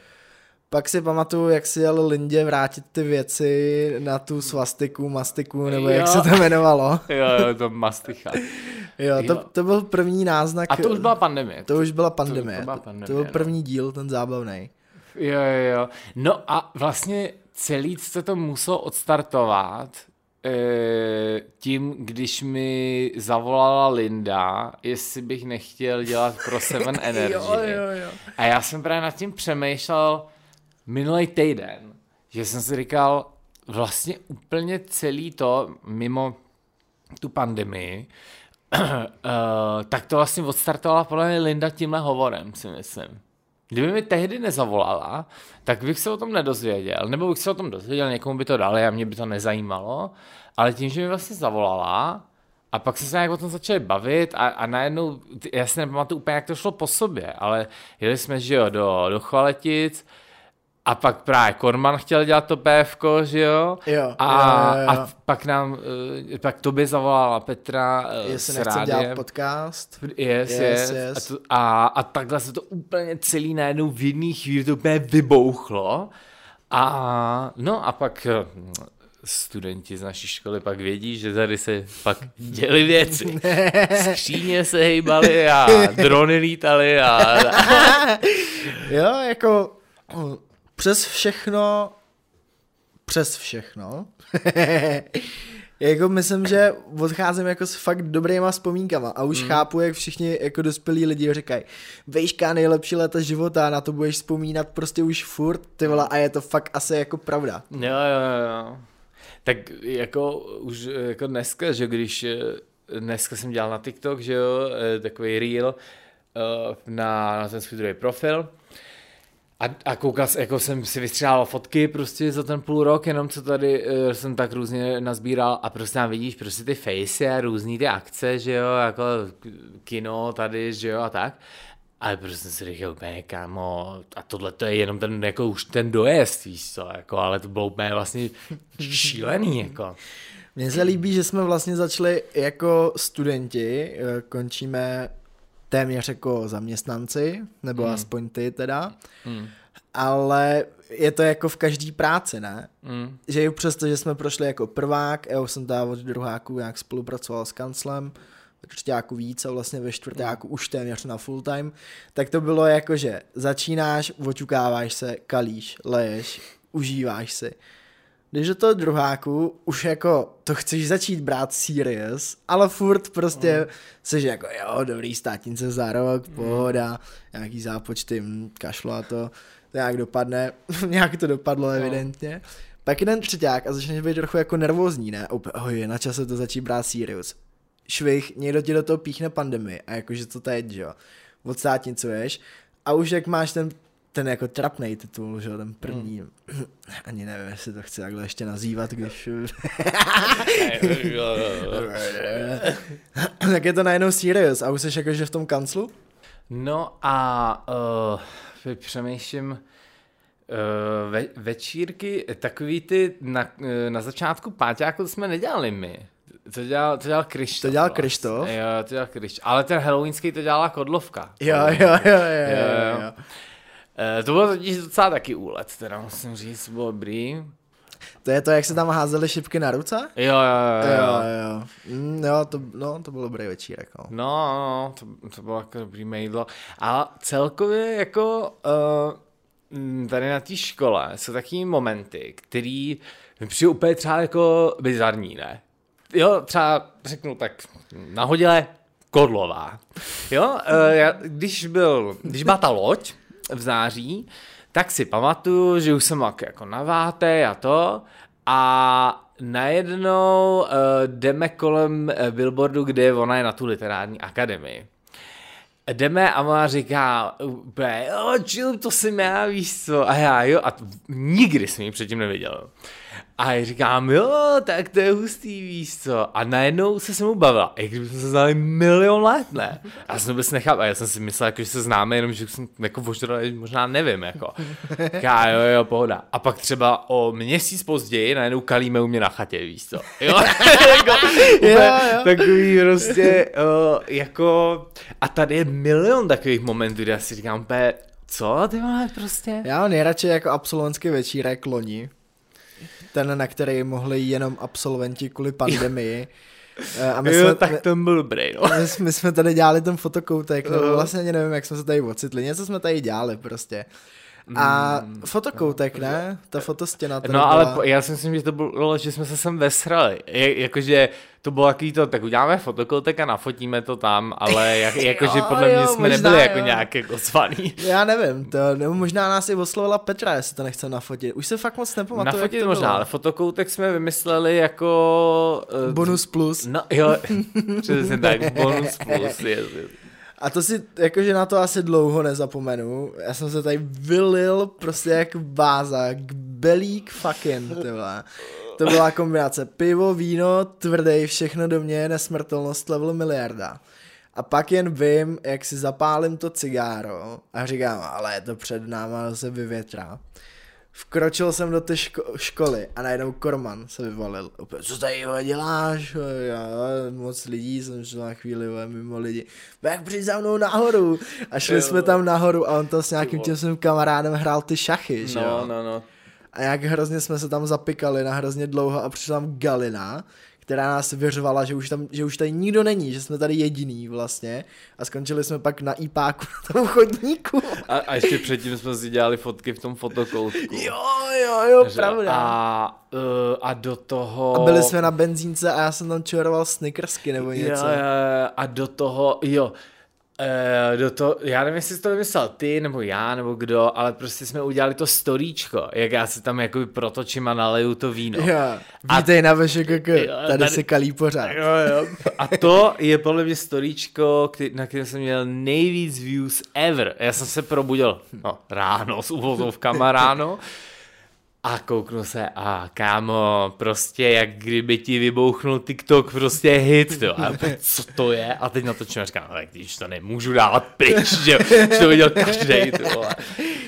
[0.69, 5.89] Pak si pamatuju, jak si jel Lindě vrátit ty věci na tu svastiku, mastiku, nebo
[5.89, 6.07] jak Jo.
[6.07, 6.99] se to jmenovalo.
[7.09, 8.31] Jo, jo, to masticha.
[9.01, 9.43] Jo, to, Jo.
[9.51, 10.67] to byl první náznak.
[10.71, 11.63] A to už byla pandemie.
[11.63, 12.57] to už byla pandemie.
[12.57, 13.31] to byla To, pandemie, to byl no.
[13.31, 14.69] první díl, ten zábavný.
[15.15, 15.89] Jo, jo, jo.
[16.15, 19.97] No a vlastně celý se to muselo odstartovat
[20.45, 27.33] eh, tím, když mi zavolala Linda, jestli bych nechtěl dělat pro Seven Energy.
[27.33, 28.09] jo.
[28.37, 30.25] A já jsem právě nad tím přemýšlel
[30.87, 31.93] minulý týden,
[32.29, 33.25] že jsem si říkal,
[33.67, 36.35] vlastně úplně celý to, mimo
[37.19, 38.07] tu pandemii,
[39.89, 43.21] tak to vlastně odstartovala podle mě Linda tímhle hovorem, si myslím.
[43.69, 45.25] Kdyby mi tehdy nezavolala,
[45.63, 48.57] tak bych se o tom nedozvěděl, nebo bych se o tom dozvěděl, někomu by to
[48.57, 50.11] dali a mě by to nezajímalo,
[50.57, 52.23] ale tím, že mi vlastně zavolala,
[52.71, 55.19] a pak jsme se nějak o tom začali bavit a, a najednou,
[55.53, 57.67] já si nepamatuju úplně, jak to šlo po sobě, ale
[57.99, 60.05] jeli jsme, že jo, do, do Chvaletic
[60.85, 63.77] a pak právě Korman chtěl dělat to PFko, že jo?
[63.85, 64.89] Jo, a, jo, jo, jo.
[64.89, 65.77] a pak nám,
[66.33, 68.85] eh, pak tobě zavolala Petra eh, Jestli s rádiem.
[68.85, 69.99] dělat podcast.
[70.17, 71.17] Yes, Yes, yes, yes.
[71.17, 74.99] A, to, a, a takhle se to úplně celý najednou v jedné chvíli to úplně
[74.99, 76.09] vybouchlo.
[76.71, 78.45] A no a pak eh,
[79.23, 83.39] studenti z naší školy pak vědí, že tady se pak děly věci.
[84.11, 87.37] Skříně se hejbaly a drony lítaly a...
[88.89, 89.77] Jo, jako
[90.81, 91.91] přes všechno,
[93.05, 94.05] přes všechno,
[95.79, 99.47] jako myslím, že odcházím jako s fakt dobrýma vzpomínkama a už mm.
[99.47, 101.63] chápu, jak všichni jako dospělí lidi říkají,
[102.07, 106.29] vejška nejlepší léta života, na to budeš vzpomínat prostě už furt, ty vole, a je
[106.29, 107.63] to fakt asi jako pravda.
[107.71, 108.77] Jo, jo, jo.
[109.43, 114.69] Tak jako už jako dneska, že když eh, dneska jsem dělal na TikTok, že jo,
[114.95, 115.75] eh, takový reel
[116.35, 118.49] uh, na, na ten svůj druhý profil.
[119.61, 123.41] A, a koukal, jako jsem si vystřelal fotky prostě za ten půl rok, jenom co
[123.41, 127.77] tady uh, jsem tak různě nazbíral a prostě tam vidíš prostě ty face a různý
[127.77, 129.03] ty akce, že jo, jako
[129.83, 131.39] kino tady, že jo a tak.
[131.99, 135.65] Ale prostě jsem si říkal úplně, kámo, a tohle to je jenom ten, jako už
[135.65, 138.29] ten dojezd, víš co, jako, ale to bylo úplně vlastně
[138.79, 139.95] šílený, jako.
[140.55, 145.09] Mně se líbí, že jsme vlastně začali jako studenti, eh, končíme
[145.71, 147.89] téměř jako zaměstnanci, nebo mm.
[147.89, 148.93] aspoň ty teda,
[149.25, 149.47] mm.
[149.93, 152.69] ale je to jako v každý práci, ne?
[152.83, 153.17] Mm.
[153.27, 156.77] Že i přesto, že jsme prošli jako prvák, já už jsem teda od druháku nějak
[156.77, 158.11] spolupracoval s kanclem,
[158.61, 161.71] ve jako víc a vlastně ve čtvrtáku už téměř na full time,
[162.13, 166.41] tak to bylo jako, že začínáš, oťukáváš se, kalíš, leješ,
[166.71, 167.51] užíváš si.
[168.31, 173.65] Když do toho druháku už jako to chceš začít brát serious, ale furt prostě mm.
[174.03, 176.35] seš jako jo, dobrý státnice za rok, mm.
[176.35, 176.99] pohoda,
[177.33, 179.31] nějaký zápočty, hm, kašlo a to,
[179.71, 180.51] to nějak dopadne,
[180.87, 181.73] nějak to dopadlo no.
[181.73, 182.41] evidentně.
[182.83, 185.27] Pak jeden třeták a začneš být trochu jako nervózní, ne?
[185.69, 187.35] Je na čase to začít brát serious.
[187.87, 190.93] Švih, někdo ti do toho píchne pandemii a jakože to teď, jo,
[191.43, 192.39] odstátnicuješ
[192.85, 193.69] a už jak máš ten
[194.11, 196.19] ten jako trapný titul, že ten první.
[196.19, 196.65] Hmm.
[197.05, 199.29] Ani nevím, jestli to chci takhle ještě nazývat, když...
[203.51, 205.91] tak je to najednou serious a už jsi jakože v tom kanclu?
[206.49, 207.67] No a
[208.65, 209.57] uh, přemýšlím, uh,
[211.11, 213.51] ve, večírky, takový ty na,
[213.89, 216.07] na začátku páťáku to jsme nedělali my.
[216.53, 217.61] To dělal, to dělal Krištof.
[217.61, 218.01] To dělal vlastně.
[218.01, 218.49] Krištof?
[218.49, 219.43] Jo, to dělal Krištof.
[219.47, 221.33] Ale ten halloweenský to dělala Kodlovka.
[221.39, 223.01] Jo, jo, jo, jo, jo, jo.
[223.01, 223.13] jo.
[223.99, 227.45] Uh, to bylo totiž docela taky úlet, teda musím říct, bylo dobrý.
[228.23, 230.09] To je to, jak se tam házely šipky na ruce?
[230.15, 230.97] Jo, jo, jo.
[230.97, 231.67] Jo, jo.
[231.95, 233.89] Mm, jo to, no, to bylo dobrý večírek.
[233.99, 236.47] No, no, no to, to bylo jako dobrý mejdlo.
[236.79, 238.53] A celkově jako
[239.71, 242.97] uh, tady na té škole jsou taky momenty, který
[243.39, 245.61] mi přijde úplně třeba jako bizarní, ne?
[246.13, 247.51] Jo, třeba řeknu tak
[248.13, 248.67] nahodile
[249.09, 249.79] Kodlová.
[250.31, 253.13] Jo, uh, já, když byl, když byla ta loď,
[253.51, 254.27] v září,
[254.71, 258.01] tak si pamatuju, že už jsem jako na váte a to
[258.45, 260.67] a najednou uh,
[261.05, 264.87] jdeme kolem uh, billboardu, kde ona je na tu literární akademii.
[265.93, 267.35] Jdeme a ona říká
[268.09, 270.75] jo, chill, to jsem já, víš co, a já, jo, a
[271.09, 272.69] nikdy jsem ji předtím neviděl.
[273.37, 276.37] A já říkám, jo, tak to je hustý, víš co.
[276.37, 279.81] A najednou se se mu bavila, i kdybychom se znali milion let, ne?
[280.07, 282.47] A já jsem vůbec nechápal, já jsem si myslel, jako, že se známe, jenom že
[282.47, 284.53] jsem jako vožral, možná nevím, jako.
[285.21, 286.21] Já, jo, jo, pohoda.
[286.31, 289.99] A pak třeba o měsíc později najednou kalíme u mě na chatě, víš co.
[290.21, 290.35] Jo,
[290.97, 291.27] jako,
[291.61, 292.21] jo, jo.
[292.23, 294.87] takový prostě, o, jako,
[295.21, 297.65] a tady je milion takových momentů, kde já si říkám,
[298.27, 299.61] co ty máš prostě?
[299.65, 302.09] Já nejradši jako absolventský večírek loni,
[303.13, 306.27] ten, na který mohli jenom absolventi kvůli pandemii.
[306.97, 308.61] Eh, a my jo, jsme, tak ten byl dobrý, no.
[308.61, 312.01] My, my, jsme tady dělali ten fotokoutek, nebo vlastně ani nevím, jak jsme se tady
[312.01, 313.85] ocitli, něco jsme tady dělali prostě.
[314.55, 316.37] A mm, fotokoutek, no, ne?
[316.49, 317.15] Ta fotostěna.
[317.15, 317.43] No byla...
[317.43, 320.19] ale já si myslím, že to bylo, že jsme se sem vesrali.
[320.55, 321.09] jakože
[321.41, 325.71] to bylo jaký to, tak uděláme fotokoutek a nafotíme to tam, ale jak, jakože podle
[325.71, 327.73] jo, mě jsme možná, nebyli jako nějak jako zvaný.
[327.77, 331.35] Já nevím, to, nebo možná nás i oslovila Petra, jestli to nechce nafotit.
[331.35, 332.95] Už se fakt moc nepamatuju, Nafotit jak to možná, bylo.
[332.95, 335.63] ale fotokoutek jsme vymysleli jako...
[335.87, 336.65] Uh, bonus plus.
[336.65, 337.15] No jo,
[337.81, 339.91] přesně tak, bonus plus, yes, yes.
[340.41, 343.13] A to si, jakože na to asi dlouho nezapomenu.
[343.17, 348.23] Já jsem se tady vylil prostě jak báza, belík fucking, tyhle.
[348.77, 353.79] To byla kombinace pivo, víno, tvrdý, všechno do mě, nesmrtelnost level miliarda.
[354.33, 358.87] A pak jen vím, jak si zapálím to cigáro a říkám, ale je to před
[358.87, 360.19] náma se vyvětrá.
[360.93, 364.51] Vkročil jsem do té ško- školy a najednou Korman se vyvalil.
[364.57, 366.17] Opět, co tady děláš?
[366.47, 366.67] Já,
[367.09, 369.45] moc lidí, jsem šel na chvíli mimo lidi.
[369.81, 371.19] Jak přijď za mnou nahoru?
[371.51, 371.81] A šli jo.
[371.81, 375.39] jsme tam nahoru a on to s nějakým tím svým kamarádem hrál ty šachy, že
[375.39, 375.65] no, jo?
[375.67, 376.03] No, no,
[376.53, 380.23] A jak hrozně jsme se tam zapikali na hrozně dlouho a přišla tam Galina,
[380.61, 384.07] která nás vyřvala, že už, tam, že už tady nikdo není, že jsme tady jediný
[384.07, 384.65] vlastně
[384.97, 387.61] a skončili jsme pak na IPáku na tom chodníku.
[387.87, 390.75] A, a ještě předtím jsme si dělali fotky v tom fotokoutku.
[390.75, 391.03] Jo,
[391.41, 392.31] jo, jo, že, pravda.
[392.35, 393.19] A, uh,
[393.61, 394.61] a do toho...
[394.61, 397.85] A byli jsme na benzínce a já jsem tam čoroval snickersky nebo něco.
[397.85, 399.73] Jo, jo, a do toho, jo,
[400.41, 404.13] Uh, do to, já nevím, jestli jsi to vymyslel ty, nebo já, nebo kdo, ale
[404.13, 408.39] prostě jsme udělali to storíčko, jak já si tam jakoby protočím a naleju to víno.
[408.39, 408.79] Jo,
[409.17, 411.51] vítej a, na VŠKK, tady, tady se kalí pořád.
[411.51, 412.07] Jo, jo.
[412.37, 417.15] A to je podle mě storíčko, který, na kterém jsem měl nejvíc views ever.
[417.19, 420.59] Já jsem se probudil no, ráno s uvozovkama ráno
[421.63, 427.33] a kouknu se a kámo, prostě jak kdyby ti vybouchnul TikTok, prostě hit, jo.
[427.37, 428.53] A co to je?
[428.53, 432.29] A teď natočím a říkám, ale když to nemůžu dát pryč, že, že to viděl
[432.29, 432.91] každý,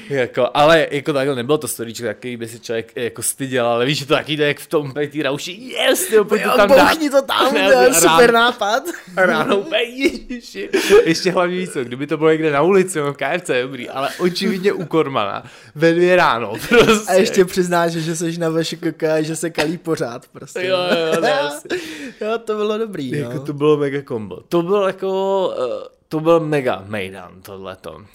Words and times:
jako, 0.10 0.50
ale 0.54 0.88
jako 0.92 1.14
takhle 1.14 1.36
nebylo 1.36 1.58
to 1.58 1.68
storíčko, 1.68 2.06
takový 2.06 2.38
by 2.38 2.48
si 2.48 2.60
člověk 2.60 2.92
jako 2.96 3.22
styděl, 3.22 3.68
ale 3.68 3.86
víš, 3.86 3.98
že 3.98 4.06
to 4.06 4.14
taky 4.14 4.42
jak 4.42 4.60
v 4.60 4.68
tom 4.68 4.94
ty 5.12 5.24
rauši, 5.24 5.52
yes, 5.52 6.06
ty 6.06 6.16
pojď 6.24 6.44
to 6.44 6.58
tam 6.58 6.70
dát. 6.70 6.98
to 7.12 7.22
tam, 7.22 7.54
ne, 7.54 7.72
to 7.72 7.80
je 7.80 7.94
super 7.94 8.34
nápad. 8.34 8.84
A 9.18 9.26
ráno 9.26 9.58
úplně, 9.58 9.82
ježiši. 9.82 10.70
Ještě 11.06 11.32
hlavně 11.32 11.58
víc, 11.58 11.78
kdyby 11.84 12.08
to 12.08 12.18
bylo 12.18 12.32
někde 12.32 12.52
na 12.52 12.62
ulici, 12.62 13.00
no 13.00 13.14
KFC, 13.14 13.50
dobrý, 13.62 13.90
ale 13.90 14.10
očividně 14.20 14.74
u 14.74 14.86
Kormana, 14.86 15.44
ve 15.76 15.94
dvě 15.94 16.16
ráno, 16.16 16.54
prostě. 16.70 17.12
A 17.12 17.14
ještě 17.14 17.46
přiznáš, 17.64 17.92
že 17.92 18.16
jsi 18.16 18.38
na 18.38 18.50
VŠKK 18.50 19.04
a 19.04 19.22
že 19.22 19.36
se 19.36 19.50
kalí 19.50 19.78
pořád, 19.78 20.28
prostě. 20.28 20.66
Jo, 20.66 20.78
jo, 20.78 21.22
ne, 21.22 21.40
jo, 22.22 22.38
to 22.38 22.56
bylo 22.56 22.78
dobrý, 22.78 23.12
no. 23.12 23.18
Jako 23.18 23.40
to 23.40 23.54
bylo 23.54 23.78
mega 23.78 24.02
kombo. 24.02 24.40
To 24.50 24.62
bylo 24.62 24.88
jako, 24.88 25.48
uh, 25.58 25.88
to 26.08 26.20
byl 26.20 26.40
mega 26.40 26.84
mejdan, 26.88 27.42
tohleto. 27.42 28.06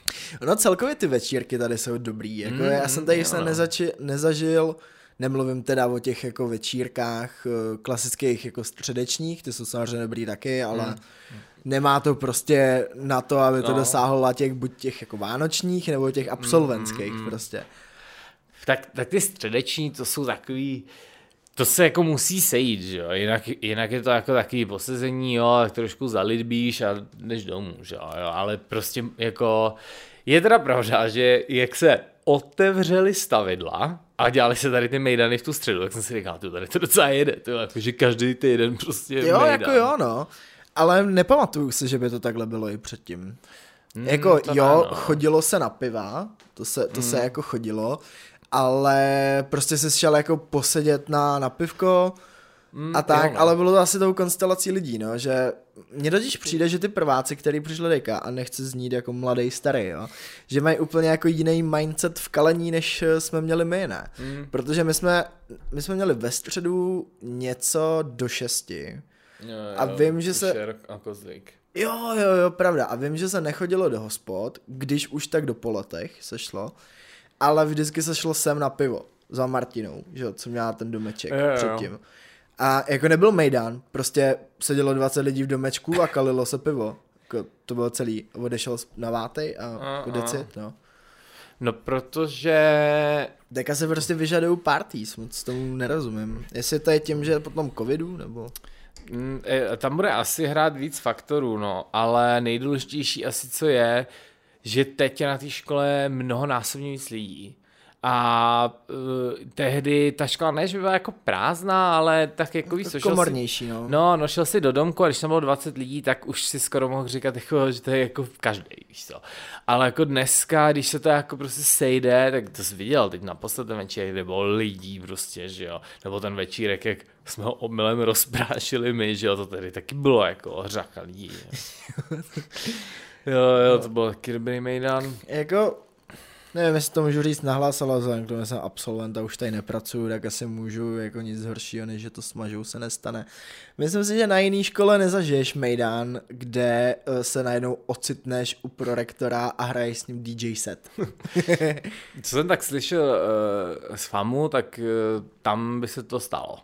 No 0.47 0.57
celkově 0.57 0.95
ty 0.95 1.07
večírky 1.07 1.59
tady 1.59 1.79
jsou 1.79 1.99
dobrý, 1.99 2.39
jako 2.39 2.55
mm, 2.55 2.65
já 2.65 2.89
jsem 2.89 3.07
tady 3.07 3.25
se 3.25 3.45
nezači, 3.45 3.93
nezažil, 4.01 4.77
nemluvím 5.19 5.63
teda 5.63 5.87
o 5.87 5.99
těch 5.99 6.25
jako 6.25 6.49
večírkách 6.49 7.47
eh, 7.47 7.79
klasických 7.83 8.45
jako 8.45 8.65
středečních, 8.65 9.43
ty 9.43 9.53
jsou 9.53 9.65
samozřejmě 9.65 10.03
dobrý 10.03 10.27
taky, 10.27 10.63
ale 10.63 10.87
mm. 10.87 10.97
nemá 11.65 12.01
to 12.01 12.15
prostě 12.15 12.89
na 12.95 13.21
to, 13.21 13.39
aby 13.39 13.63
to 13.63 13.73
no. 13.73 13.79
dosáhlo 13.79 14.33
těch 14.33 14.53
buď 14.55 14.73
těch 14.77 15.01
jako 15.01 15.17
vánočních, 15.17 15.89
nebo 15.89 16.11
těch 16.11 16.29
absolventských 16.29 17.13
mm, 17.13 17.21
mm, 17.21 17.27
prostě. 17.31 17.65
Tak, 18.69 18.89
tak 18.95 19.09
ty 19.09 19.21
středeční, 19.21 19.91
to 19.91 20.05
jsou 20.05 20.27
takový, 20.27 20.85
to 21.55 21.65
se 21.65 21.85
jako 21.85 22.03
musí 22.03 22.41
sejít, 22.41 22.83
že 22.83 22.99
jo? 22.99 23.13
Jinak, 23.13 23.49
jinak 23.63 23.91
je 23.91 24.03
to 24.03 24.11
jako 24.11 24.33
takový 24.33 24.65
posezení, 24.65 25.35
jo, 25.35 25.67
trošku 25.71 26.09
zalidbíš 26.09 26.81
a 26.81 27.07
jdeš 27.15 27.45
domů, 27.45 27.77
že 27.81 27.95
jo? 27.95 28.11
ale 28.33 28.57
prostě 28.57 29.05
jako 29.19 29.75
je 30.27 30.41
teda 30.41 30.59
pravda, 30.59 31.09
že 31.09 31.43
jak 31.49 31.77
se 31.77 32.01
otevřeli 32.25 33.15
stavidla 33.15 34.01
a 34.19 34.31
dělali 34.31 34.57
se 34.57 34.71
tady 34.71 34.89
ty 34.89 34.99
mejdany 34.99 35.39
v 35.39 35.43
tu 35.43 35.53
středu, 35.53 35.81
tak 35.81 35.93
jsem 35.93 36.03
si 36.03 36.15
říkal, 36.15 36.39
tu 36.39 36.51
tady 36.51 36.67
to 36.67 36.79
docela 36.79 37.09
jede, 37.09 37.33
to 37.33 37.51
jako, 37.51 37.81
že 37.81 37.93
každý 37.93 38.35
týden 38.35 38.77
prostě 38.77 39.15
Jo, 39.15 39.41
mejdan. 39.41 39.61
jako 39.61 39.71
jo, 39.71 39.97
no. 39.99 40.27
Ale 40.77 41.07
nepamatuju 41.07 41.71
si, 41.71 41.89
že 41.89 41.99
by 41.99 42.11
to 42.11 42.21
takhle 42.21 42.47
bylo 42.47 42.69
i 42.69 42.79
předtím. 42.79 43.37
Mm, 43.95 44.09
jako 44.09 44.41
jo, 44.53 44.83
ne, 44.83 44.89
no. 44.91 44.95
chodilo 44.95 45.43
se 45.43 45.59
na 45.59 45.71
piva, 45.71 46.29
to 46.55 46.65
se, 46.65 46.89
to 46.89 47.01
mm. 47.01 47.03
se 47.03 47.19
jako 47.19 47.43
chodilo, 47.43 47.99
ale 48.53 49.47
prostě 49.51 49.79
se 49.79 49.91
šel 49.91 50.17
jako 50.17 50.37
posedět 50.37 51.09
na, 51.09 51.39
na 51.39 51.51
pivko 51.51 52.15
mm, 52.73 52.97
a 52.97 53.03
tak, 53.03 53.25
jo, 53.25 53.35
no. 53.35 53.41
ale 53.41 53.57
bylo 53.57 53.73
to 53.73 53.79
asi 53.79 53.99
tou 53.99 54.15
konstelací 54.15 54.73
lidí, 54.73 54.99
no, 54.99 55.19
že 55.19 55.53
mně 55.93 56.11
totiž 56.11 56.37
přijde, 56.37 56.69
že 56.69 56.79
ty 56.79 56.89
prváci, 56.89 57.37
který 57.37 57.61
přišli 57.61 57.89
dejka 57.89 58.19
a 58.19 58.31
nechci 58.31 58.65
znít 58.65 58.93
jako 58.93 59.13
mladý 59.13 59.51
starý, 59.51 59.87
jo, 59.87 60.09
že 60.47 60.61
mají 60.61 60.79
úplně 60.79 61.09
jako 61.09 61.29
jiný 61.29 61.63
mindset 61.63 62.19
v 62.19 62.29
kalení, 62.29 62.71
než 62.71 63.05
jsme 63.19 63.41
měli 63.41 63.65
my, 63.65 63.89
ne? 63.89 64.09
Mm. 64.19 64.47
Protože 64.51 64.85
my 64.85 64.95
jsme, 64.95 65.25
my 65.73 65.83
jsme 65.83 65.95
měli 65.95 66.15
ve 66.15 66.31
středu 66.31 67.07
něco 67.23 67.99
do 68.03 68.29
šesti. 68.29 69.01
Jo, 69.41 69.49
jo, 69.49 69.75
a 69.77 69.85
vím, 69.85 70.21
že 70.21 70.35
se... 70.35 70.77
A 70.89 70.99
kozlík. 70.99 71.53
Jo, 71.75 72.15
jo, 72.15 72.37
jo, 72.43 72.51
pravda. 72.51 72.85
A 72.85 72.95
vím, 72.95 73.17
že 73.17 73.29
se 73.29 73.41
nechodilo 73.41 73.89
do 73.89 74.01
hospod, 74.01 74.59
když 74.67 75.09
už 75.09 75.27
tak 75.27 75.47
do 75.47 75.55
poletech 75.55 76.17
se 76.21 76.39
šlo 76.39 76.73
ale 77.41 77.67
vždycky 77.67 78.03
se 78.03 78.15
šlo 78.15 78.35
sem 78.35 78.59
na 78.59 78.71
pivo 78.71 79.07
za 79.29 79.47
Martinou, 79.47 80.05
že 80.15 80.25
jo, 80.25 80.33
co 80.33 80.51
měla 80.51 80.73
ten 80.73 80.91
domeček 80.91 81.33
jo, 81.33 81.39
předtím. 81.55 81.93
Jo. 81.93 81.99
A 82.59 82.85
jako 82.89 83.09
nebyl 83.09 83.33
Mejdan, 83.33 83.83
prostě 83.93 84.37
sedělo 84.61 84.95
20 84.95 85.21
lidí 85.21 85.43
v 85.43 85.47
domečku 85.47 86.03
a 86.03 86.07
kalilo 86.07 86.47
se 86.47 86.59
pivo. 86.59 86.97
Jako 87.23 87.49
to 87.67 87.75
bylo 87.75 87.91
celý, 87.91 88.25
odešel 88.35 88.77
na 88.97 89.11
vátej 89.11 89.57
a, 89.59 89.77
a 89.77 89.97
jako 89.97 90.11
decit, 90.11 90.57
no. 90.57 90.75
No 91.61 91.73
protože... 91.73 92.59
Deka 93.51 93.75
se 93.75 93.89
prostě 93.89 94.15
vyžadují 94.15 94.59
parties, 94.59 95.17
moc 95.17 95.45
tomu 95.45 95.77
nerozumím. 95.77 96.47
Jestli 96.55 96.81
to 96.81 96.91
je 96.91 97.01
tím, 97.01 97.25
že 97.25 97.41
potom 97.41 97.71
covidu, 97.71 98.17
nebo... 98.17 98.49
Mm, 99.11 99.43
e, 99.47 99.77
tam 99.77 99.97
bude 99.97 100.11
asi 100.11 100.47
hrát 100.47 100.77
víc 100.77 100.99
faktorů, 100.99 101.59
no, 101.59 101.89
ale 101.93 102.41
nejdůležitější 102.41 103.27
asi 103.27 103.49
co 103.49 103.67
je, 103.67 104.07
že 104.69 104.85
teď 104.85 105.21
je 105.21 105.27
na 105.27 105.39
té 105.39 105.51
škole 105.51 106.09
mnohonásobně 106.09 106.91
víc 106.91 107.11
lidí. 107.11 107.57
A 108.03 108.75
uh, 108.91 108.97
tehdy 109.55 110.13
ta 110.13 110.27
škola 110.27 110.51
ne, 110.51 110.67
že 110.67 110.79
by 110.79 110.81
byla 110.81 110.93
jako 110.93 111.13
prázdná, 111.13 111.97
ale 111.97 112.27
tak 112.35 112.55
jako 112.55 112.77
víš, 112.77 112.89
co, 112.89 113.01
komornější, 113.01 113.65
si, 113.65 113.71
no. 113.71 113.89
No, 113.89 114.17
no 114.17 114.29
šel 114.29 114.47
si 114.47 114.61
do 114.61 114.73
domku 114.73 115.05
a 115.05 115.09
když 115.09 115.21
tam 115.21 115.31
bylo 115.31 115.41
20 115.41 115.79
lidí, 115.79 116.03
tak 116.03 116.29
už 116.29 116.43
si 116.43 116.61
skoro 116.61 116.89
mohl 116.89 117.09
říkat, 117.09 117.35
jako, 117.35 117.73
že 117.73 117.81
to 117.81 117.91
je 117.91 118.01
jako 118.01 118.29
každý, 118.41 118.77
víš 118.89 119.07
co. 119.07 119.21
Ale 119.67 119.87
jako 119.87 120.05
dneska, 120.05 120.73
když 120.73 120.89
se 120.89 120.99
to 120.99 121.09
jako 121.09 121.37
prostě 121.37 121.63
sejde, 121.63 122.31
tak 122.31 122.51
to 122.51 122.65
jsi 122.65 122.75
viděl 122.75 123.11
teď 123.11 123.23
naposled 123.23 123.69
ten 123.69 123.77
večírek, 123.77 124.13
kde 124.13 124.25
bylo 124.25 124.43
lidí 124.43 125.01
prostě, 125.01 125.49
že 125.49 125.65
jo. 125.65 125.81
Nebo 126.05 126.21
ten 126.21 126.35
večírek, 126.35 126.85
jak 126.85 126.99
jsme 127.25 127.45
ho 127.45 127.53
omylem 127.53 128.01
rozprášili 128.01 128.93
my, 128.93 129.17
že 129.17 129.27
jo, 129.27 129.37
to 129.37 129.47
tady 129.47 129.73
taky 129.73 129.95
bylo 129.95 130.25
jako 130.25 130.63
řaka 130.67 131.03
lidí. 131.03 131.31
Jo, 133.31 133.41
jo, 133.41 133.79
to 133.79 133.89
byl 133.89 134.15
dobrý 134.33 134.61
Mejdan. 134.61 135.15
Jako, 135.27 135.79
nevím, 136.55 136.75
jestli 136.75 136.93
to 136.93 137.03
můžu 137.03 137.23
říct 137.23 137.43
nahlas, 137.43 137.83
ale 137.83 137.99
vzhledem 137.99 138.25
k 138.25 138.29
tomu, 138.29 138.47
jsem 138.47 138.59
absolvent 138.63 139.17
a 139.17 139.23
už 139.23 139.37
tady 139.37 139.51
nepracuju, 139.51 140.09
tak 140.09 140.25
asi 140.25 140.47
můžu 140.47 140.97
jako 140.97 141.21
nic 141.21 141.45
horšího, 141.45 141.87
než 141.87 142.03
že 142.03 142.11
to 142.11 142.23
smažou 142.23 142.65
se 142.65 142.79
nestane. 142.79 143.27
Myslím 143.79 144.05
si, 144.05 144.17
že 144.17 144.27
na 144.27 144.39
jiný 144.39 144.65
škole 144.65 144.99
nezažiješ 144.99 145.55
Mejdan, 145.55 146.21
kde 146.29 146.97
uh, 147.09 147.21
se 147.21 147.43
najednou 147.43 147.79
ocitneš 147.87 148.59
u 148.63 148.69
prorektora 148.69 149.47
a 149.47 149.65
hraješ 149.65 149.99
s 149.99 150.07
ním 150.07 150.23
DJ 150.23 150.55
set. 150.55 150.91
Co 152.23 152.37
jsem 152.37 152.49
tak 152.49 152.63
slyšel 152.63 153.03
uh, 153.03 153.97
z 153.97 154.05
FAMu, 154.07 154.49
tak 154.49 154.81
uh, 154.83 155.25
tam 155.43 155.81
by 155.81 155.89
se 155.89 156.03
to 156.03 156.21
stalo. 156.21 156.59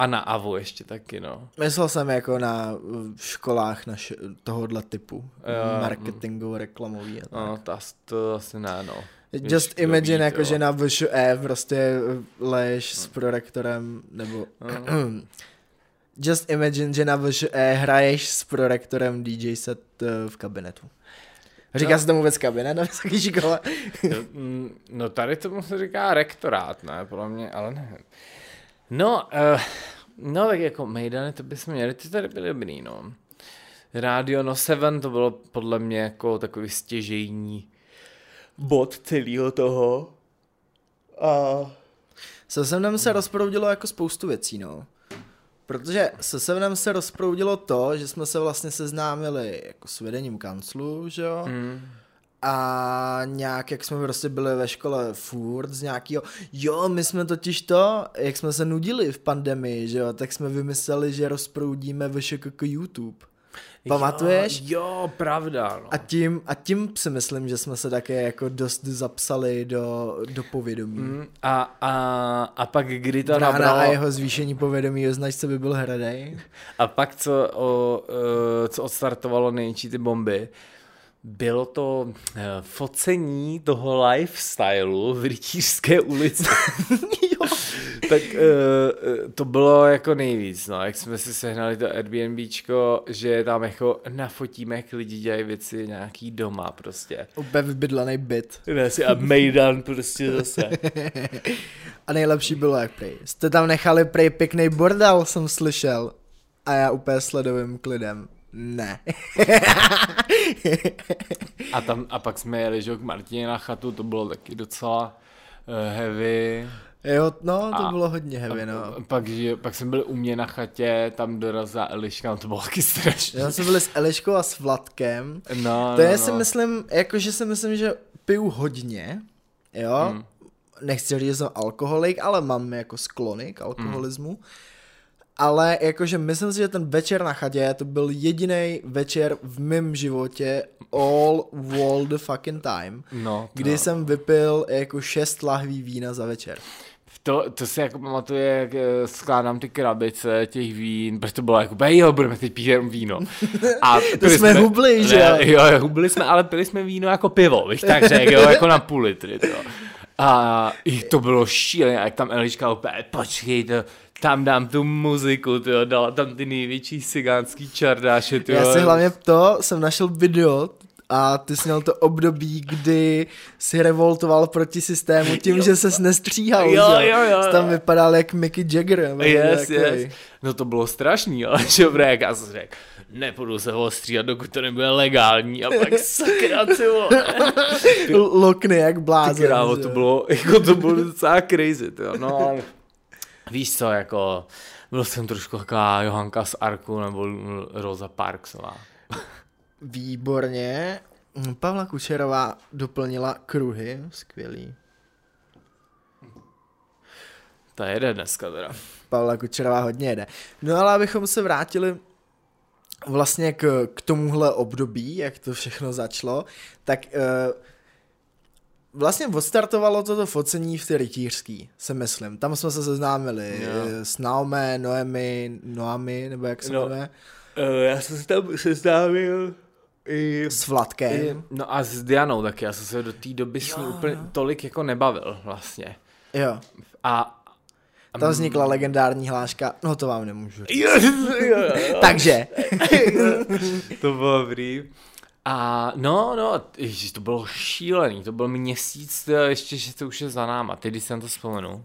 A 0.00 0.06
na 0.06 0.18
AVU 0.18 0.56
ještě 0.56 0.84
taky, 0.84 1.20
no. 1.20 1.48
Myslel 1.58 1.88
jsem 1.88 2.08
jako 2.08 2.38
na 2.38 2.74
školách 3.16 3.86
na 3.86 3.94
š- 3.94 4.16
tohohle 4.44 4.82
typu. 4.82 5.16
Uh, 5.16 5.80
marketingu, 5.80 6.56
reklamový 6.56 7.22
a 7.22 7.24
tak. 7.24 7.32
No, 7.32 7.58
to, 7.62 7.78
to 8.04 8.34
asi 8.34 8.60
ne, 8.60 8.82
no. 8.82 9.04
Just 9.32 9.76
Víš, 9.76 9.84
imagine, 9.84 10.18
ví, 10.18 10.24
jako, 10.24 10.44
že 10.44 10.58
na 10.58 10.70
VŠE 10.70 11.38
prostě 11.42 11.98
leješ 12.40 12.94
s 12.94 13.06
prorektorem, 13.06 14.02
nebo... 14.10 14.38
Uh. 14.38 15.20
Just 16.16 16.50
imagine, 16.50 16.92
že 16.92 17.04
na 17.04 17.16
VŠE 17.16 17.72
hraješ 17.72 18.28
s 18.28 18.44
prorektorem 18.44 19.24
DJ 19.24 19.56
set 19.56 19.80
eh, 20.02 20.06
v 20.28 20.36
kabinetu. 20.36 20.86
Říká 21.74 21.92
no. 21.92 21.98
se 21.98 22.06
tomu 22.06 22.18
vůbec 22.18 22.38
kabinet 22.38 22.76
na 22.76 22.82
vysoké 22.82 23.20
škole? 23.20 23.60
no, 24.10 24.16
mm, 24.32 24.78
no 24.90 25.08
tady 25.08 25.36
tomu 25.36 25.62
se 25.62 25.78
říká 25.78 26.14
rektorát, 26.14 26.82
ne, 26.82 27.04
podle 27.04 27.28
mě, 27.28 27.50
ale 27.50 27.74
ne. 27.74 27.98
No, 28.90 29.28
uh, 29.54 29.60
no 30.18 30.46
tak 30.46 30.60
jako 30.60 30.86
Mejdany, 30.86 31.32
to 31.32 31.42
bychom 31.42 31.74
měli, 31.74 31.94
ty 31.94 32.10
tady 32.10 32.28
byly 32.28 32.48
dobrý, 32.48 32.82
no. 32.82 33.12
Radio 33.94 34.42
No 34.42 34.56
Seven, 34.56 35.00
to 35.00 35.10
bylo 35.10 35.30
podle 35.30 35.78
mě 35.78 36.00
jako 36.00 36.38
takový 36.38 36.68
stěžejní 36.68 37.68
bod 38.58 38.98
celého 38.98 39.50
toho. 39.50 40.14
A... 41.20 41.70
Se 42.48 42.64
Sevenem 42.64 42.98
se 42.98 43.12
rozproudilo 43.12 43.68
jako 43.68 43.86
spoustu 43.86 44.28
věcí, 44.28 44.58
no. 44.58 44.86
Protože 45.66 46.12
se 46.20 46.40
Sevenem 46.40 46.76
se 46.76 46.92
rozproudilo 46.92 47.56
to, 47.56 47.96
že 47.96 48.08
jsme 48.08 48.26
se 48.26 48.38
vlastně 48.38 48.70
seznámili 48.70 49.62
jako 49.66 49.88
s 49.88 50.00
vedením 50.00 50.38
kanclu, 50.38 51.08
že 51.08 51.22
jo? 51.22 51.44
Mm 51.48 51.80
a 52.42 53.22
nějak, 53.24 53.70
jak 53.70 53.84
jsme 53.84 54.02
prostě 54.02 54.28
byli 54.28 54.56
ve 54.56 54.68
škole 54.68 55.08
furt 55.12 55.70
z 55.70 55.82
nějakého, 55.82 56.22
jo, 56.52 56.88
my 56.88 57.04
jsme 57.04 57.24
totiž 57.24 57.62
to, 57.62 58.06
jak 58.16 58.36
jsme 58.36 58.52
se 58.52 58.64
nudili 58.64 59.12
v 59.12 59.18
pandemii, 59.18 59.88
že 59.88 59.98
jo, 59.98 60.12
tak 60.12 60.32
jsme 60.32 60.48
vymysleli, 60.48 61.12
že 61.12 61.28
rozproudíme 61.28 62.08
VŠKK 62.08 62.62
YouTube. 62.62 63.30
Pamatuješ? 63.88 64.62
Jo, 64.64 64.80
jo 64.80 65.10
pravda. 65.16 65.80
No. 65.82 65.88
A, 65.90 65.96
tím, 65.96 66.40
a 66.46 66.54
tím 66.54 66.92
si 66.96 67.10
myslím, 67.10 67.48
že 67.48 67.58
jsme 67.58 67.76
se 67.76 67.90
také 67.90 68.22
jako 68.22 68.48
dost 68.48 68.84
zapsali 68.84 69.64
do, 69.64 70.16
do 70.30 70.42
povědomí. 70.42 70.98
Mm, 70.98 71.26
a, 71.42 71.76
a, 71.80 72.52
a 72.56 72.66
pak 72.66 72.86
kdy 72.86 73.24
to 73.24 73.32
Brána 73.32 73.52
nabralo... 73.52 73.78
a 73.78 73.84
jeho 73.84 74.10
zvýšení 74.10 74.54
povědomí 74.54 75.08
o 75.08 75.14
značce 75.14 75.46
by 75.46 75.58
byl 75.58 75.74
hradej. 75.74 76.38
A 76.78 76.86
pak 76.86 77.16
co, 77.16 77.50
o, 77.52 78.02
uh, 78.08 78.68
co 78.68 78.82
odstartovalo 78.82 79.50
nejčí 79.50 79.88
ty 79.90 79.98
bomby, 79.98 80.48
bylo 81.24 81.66
to 81.66 82.12
eh, 82.36 82.42
focení 82.60 83.60
toho 83.60 84.06
lifestylu 84.06 85.14
v 85.14 85.24
Rytířské 85.24 86.00
ulici. 86.00 86.44
tak 88.08 88.22
uh, 88.22 89.30
to 89.34 89.44
bylo 89.44 89.86
jako 89.86 90.14
nejvíc, 90.14 90.68
no, 90.68 90.84
jak 90.84 90.96
jsme 90.96 91.18
si 91.18 91.34
sehnali 91.34 91.76
to 91.76 91.86
Airbnbčko, 91.86 93.04
že 93.08 93.44
tam 93.44 93.62
jako 93.62 94.00
nafotíme, 94.08 94.76
jak 94.76 94.92
lidi 94.92 95.18
dělají 95.18 95.44
věci 95.44 95.86
nějaký 95.86 96.30
doma 96.30 96.72
prostě. 96.72 97.26
Úplně 97.36 97.62
vybydlený 97.62 98.18
byt. 98.18 98.60
Ne, 98.66 98.90
si 98.90 99.04
a 99.04 99.14
Mejdan 99.14 99.82
prostě 99.82 100.32
zase. 100.32 100.62
a 102.06 102.12
nejlepší 102.12 102.54
bylo 102.54 102.76
jak 102.76 102.90
prej. 102.92 103.18
Jste 103.24 103.50
tam 103.50 103.66
nechali 103.66 104.04
prej 104.04 104.30
pěkný 104.30 104.68
bordel, 104.68 105.24
jsem 105.24 105.48
slyšel. 105.48 106.12
A 106.66 106.74
já 106.74 106.90
úplně 106.90 107.20
sledovým 107.20 107.78
klidem. 107.78 108.28
Ne. 108.52 109.00
a, 111.72 111.80
tam, 111.80 112.06
a 112.10 112.18
pak 112.18 112.38
jsme 112.38 112.60
jeli, 112.60 112.82
že 112.82 112.96
k 112.96 113.00
Martině 113.00 113.46
na 113.46 113.58
chatu, 113.58 113.92
to 113.92 114.02
bylo 114.02 114.28
taky 114.28 114.54
docela 114.54 115.18
uh, 115.66 115.96
heavy. 115.96 116.68
Jo, 117.04 117.32
no, 117.42 117.70
to 117.76 117.84
a, 117.84 117.90
bylo 117.90 118.08
hodně 118.08 118.38
heavy, 118.38 118.66
no. 118.66 118.74
Pak, 119.06 119.28
že, 119.28 119.56
pak 119.56 119.74
jsme 119.74 119.90
byli 119.90 120.04
u 120.04 120.16
mě 120.16 120.36
na 120.36 120.46
chatě, 120.46 121.12
tam 121.16 121.40
dorazila 121.40 121.88
Eliška, 121.90 122.30
no 122.30 122.36
to 122.36 122.48
bylo 122.48 122.60
taky 122.60 122.82
strašné. 122.82 123.40
Já 123.40 123.50
jsme 123.50 123.64
byli 123.64 123.80
s 123.80 123.90
Eliškou 123.94 124.32
a 124.32 124.42
s 124.42 124.58
Vladkem. 124.58 125.42
No, 125.54 125.92
to 125.96 126.02
no, 126.02 126.08
je 126.08 126.12
no. 126.12 126.24
si 126.24 126.32
myslím, 126.32 126.84
jakože 126.90 127.32
si 127.32 127.44
myslím, 127.44 127.76
že 127.76 127.94
piju 128.24 128.50
hodně, 128.50 129.20
jo. 129.72 130.08
Hmm. 130.10 130.24
Nechci 130.82 131.18
říct, 131.18 131.28
že 131.28 131.34
jsem 131.34 131.48
alkoholik, 131.54 132.18
ale 132.18 132.40
mám 132.40 132.72
jako 132.72 132.96
sklony 132.96 133.52
k 133.52 133.60
alkoholismu. 133.60 134.28
Hmm 134.28 134.44
ale 135.40 135.78
jakože 135.80 136.18
myslím 136.18 136.52
si, 136.52 136.58
že 136.58 136.68
ten 136.68 136.90
večer 136.90 137.22
na 137.22 137.32
chatě 137.32 137.74
to 137.74 137.84
byl 137.84 138.08
jediný 138.10 138.80
večer 138.84 139.36
v 139.42 139.60
mém 139.60 139.96
životě 139.96 140.62
all 140.92 141.44
all 141.82 142.06
the 142.06 142.18
fucking 142.18 142.62
time, 142.62 143.02
no, 143.12 143.48
kdy 143.54 143.70
no. 143.70 143.78
jsem 143.78 144.04
vypil 144.04 144.66
jako 144.68 145.00
šest 145.00 145.42
lahví 145.42 145.82
vína 145.82 146.14
za 146.14 146.26
večer. 146.26 146.58
To, 147.22 147.50
to 147.50 147.66
si 147.66 147.80
jako 147.80 147.98
pamatuje, 147.98 148.46
jak 148.46 148.74
eh, 148.74 149.06
skládám 149.06 149.58
ty 149.58 149.68
krabice 149.68 150.46
těch 150.46 150.74
vín, 150.74 151.20
protože 151.20 151.34
to 151.34 151.42
bylo 151.42 151.60
jako, 151.60 151.76
jo, 151.86 152.12
budeme 152.12 152.36
teď 152.36 152.52
pít 152.52 152.66
jenom 152.66 152.88
víno. 152.88 153.18
A 153.82 154.00
to 154.00 154.26
jsme, 154.26 154.38
jsme 154.38 154.52
hubli, 154.52 155.04
že 155.04 155.18
ne, 155.18 155.38
jo? 155.40 155.64
Jo, 155.66 155.78
hubli 155.78 156.08
jsme, 156.08 156.24
ale 156.24 156.44
pili 156.44 156.64
jsme 156.64 156.82
víno 156.82 157.08
jako 157.08 157.28
pivo, 157.28 157.68
bych 157.68 157.80
tak 157.80 158.04
řekl, 158.04 158.32
jo, 158.32 158.40
jako 158.40 158.66
na 158.66 158.78
půl 158.78 159.02
litry, 159.02 159.38
to. 159.38 159.46
A 160.18 160.72
to 161.10 161.20
bylo 161.20 161.46
šílené, 161.46 161.94
jak 161.94 162.14
tam 162.14 162.30
Eliška 162.32 162.68
opět, 162.68 163.06
počkejte, 163.10 163.84
tam 164.20 164.44
dám 164.44 164.68
tu 164.68 164.84
muziku, 164.84 165.58
tyjo, 165.58 165.84
dala 165.84 166.10
tam 166.10 166.36
ty 166.36 166.46
největší 166.46 167.00
cigánský 167.00 167.70
čardáše, 167.70 168.40
tyjo. 168.40 168.58
Já 168.58 168.72
si 168.72 168.80
hlavně 168.80 169.10
to, 169.10 169.58
jsem 169.60 169.80
našel 169.80 170.08
video, 170.08 170.70
a 171.10 171.38
ty 171.38 171.56
jsi 171.56 171.68
měl 171.68 171.82
to 171.82 171.94
období, 171.94 172.60
kdy 172.60 173.26
si 173.58 173.82
revoltoval 173.82 174.46
proti 174.46 174.80
systému 174.80 175.36
tím, 175.36 175.56
jo. 175.56 175.62
že 175.62 175.76
ses 175.76 175.98
nestříhal, 175.98 176.68
jo, 176.68 176.94
že? 177.00 177.08
Jo, 177.08 177.18
jo, 177.30 177.42
Jsi 177.42 177.50
tam 177.50 177.68
vypadal 177.68 178.16
jak 178.16 178.32
Mickey 178.32 178.64
Jagger. 178.72 179.16
Yes, 179.22 179.70
yes. 179.70 180.12
No 180.42 180.54
to 180.54 180.64
bylo 180.64 180.86
strašný, 180.86 181.44
ale 181.44 181.58
že 181.68 181.86
jak 181.98 182.20
já 182.20 182.34
jsem 182.34 182.52
řekl, 182.52 182.76
nepůjdu 183.10 183.58
se 183.58 183.72
ho 183.72 183.90
stříhat, 183.90 184.26
dokud 184.26 184.50
to 184.50 184.60
nebude 184.60 184.90
legální 184.90 185.64
a 185.64 185.70
pak 185.78 185.98
sakra, 185.98 186.66
Lokny 188.14 188.76
jak 188.76 189.00
blázen. 189.00 189.46
Krávo, 189.46 189.76
to 189.76 189.88
bylo, 189.88 190.26
jako 190.28 190.60
to 190.60 190.74
bylo 190.74 190.94
docela 190.94 191.40
crazy, 191.40 191.90
tyjo. 191.90 192.16
no 192.16 192.36
ale 192.36 192.62
víš 193.50 193.76
co, 193.76 193.90
jako 193.90 194.46
byl 194.90 195.04
jsem 195.04 195.26
trošku 195.26 195.58
taková 195.58 196.02
Johanka 196.02 196.44
z 196.44 196.56
Arku 196.60 197.00
nebo 197.00 197.26
Rosa 197.72 198.08
Parksová. 198.08 198.76
Výborně. 199.82 201.00
Pavla 201.60 201.86
Kučerová 201.86 202.58
doplnila 202.72 203.34
kruhy, 203.34 204.00
skvělý. 204.10 204.74
To 207.74 207.82
jede 207.82 208.14
dneska 208.14 208.50
teda. 208.50 208.70
Pavla 209.08 209.36
Kučerová 209.36 209.80
hodně 209.80 210.08
jede. 210.08 210.26
No 210.62 210.76
ale 210.76 210.92
abychom 210.92 211.26
se 211.26 211.42
vrátili 211.42 211.96
vlastně 213.06 213.52
k, 213.52 213.88
k 213.94 214.02
tomuhle 214.02 214.54
období, 214.54 215.16
jak 215.16 215.38
to 215.38 215.52
všechno 215.52 215.92
začalo, 215.92 216.44
tak 216.84 217.06
uh, 217.14 217.62
vlastně 218.92 219.26
odstartovalo 219.26 220.02
toto 220.02 220.26
focení 220.26 220.78
v 220.78 220.86
té 220.86 220.98
rytířský, 220.98 221.70
se 221.78 221.94
myslím. 221.94 222.38
Tam 222.38 222.56
jsme 222.56 222.70
se 222.70 222.82
seznámili 222.82 223.60
jo. 223.62 223.70
s 224.02 224.18
Naome, 224.18 224.78
Noemi, 224.78 225.58
Noami, 225.62 226.26
nebo 226.28 226.46
jak 226.46 226.62
se 226.62 226.72
no, 226.72 226.82
jmenuje. 226.82 227.08
Uh, 227.58 227.84
já 227.84 228.00
jsem 228.00 228.16
se 228.16 228.26
tam 228.26 228.58
seznámil 228.58 229.54
i, 230.08 230.46
s 230.50 230.66
Vladkem. 230.68 231.12
I, 231.12 231.36
no 231.50 231.74
a 231.74 231.84
s 231.84 232.02
Dianou 232.02 232.42
taky, 232.42 232.64
já 232.64 232.72
jsem 232.72 232.86
se 232.86 233.02
do 233.02 233.12
té 233.12 233.28
doby 233.28 233.60
s 233.60 233.76
ní 233.76 233.86
úplně 233.86 234.12
jo. 234.12 234.20
tolik 234.32 234.64
jako 234.64 234.82
nebavil 234.82 235.40
vlastně. 235.44 235.96
Jo. 236.34 236.60
A 237.04 237.36
tam 238.18 238.30
vznikla 238.30 238.64
legendární 238.64 239.28
hláška, 239.28 239.74
no 239.84 239.96
to 239.96 240.06
vám 240.06 240.24
nemůžu 240.24 240.64
říct. 240.64 240.78
Jo, 240.78 240.90
jo, 241.40 241.58
jo. 241.58 241.98
Takže. 242.00 242.46
to 244.00 244.12
bylo 244.12 244.38
dobrý. 244.38 244.90
A 245.44 245.92
no, 245.96 246.36
no, 246.36 246.62
ježiš, 246.78 247.12
to 247.12 247.20
bylo 247.20 247.46
šílený, 247.46 248.22
to 248.22 248.32
byl 248.32 248.48
měsíc, 248.48 249.28
ještě, 249.46 249.76
že 249.76 249.94
to 249.94 250.06
už 250.06 250.20
je 250.20 250.30
za 250.30 250.46
náma, 250.46 250.76
teď 250.76 250.92
když 250.92 251.04
jsem 251.04 251.20
to 251.20 251.26
vzpomenu. 251.26 251.84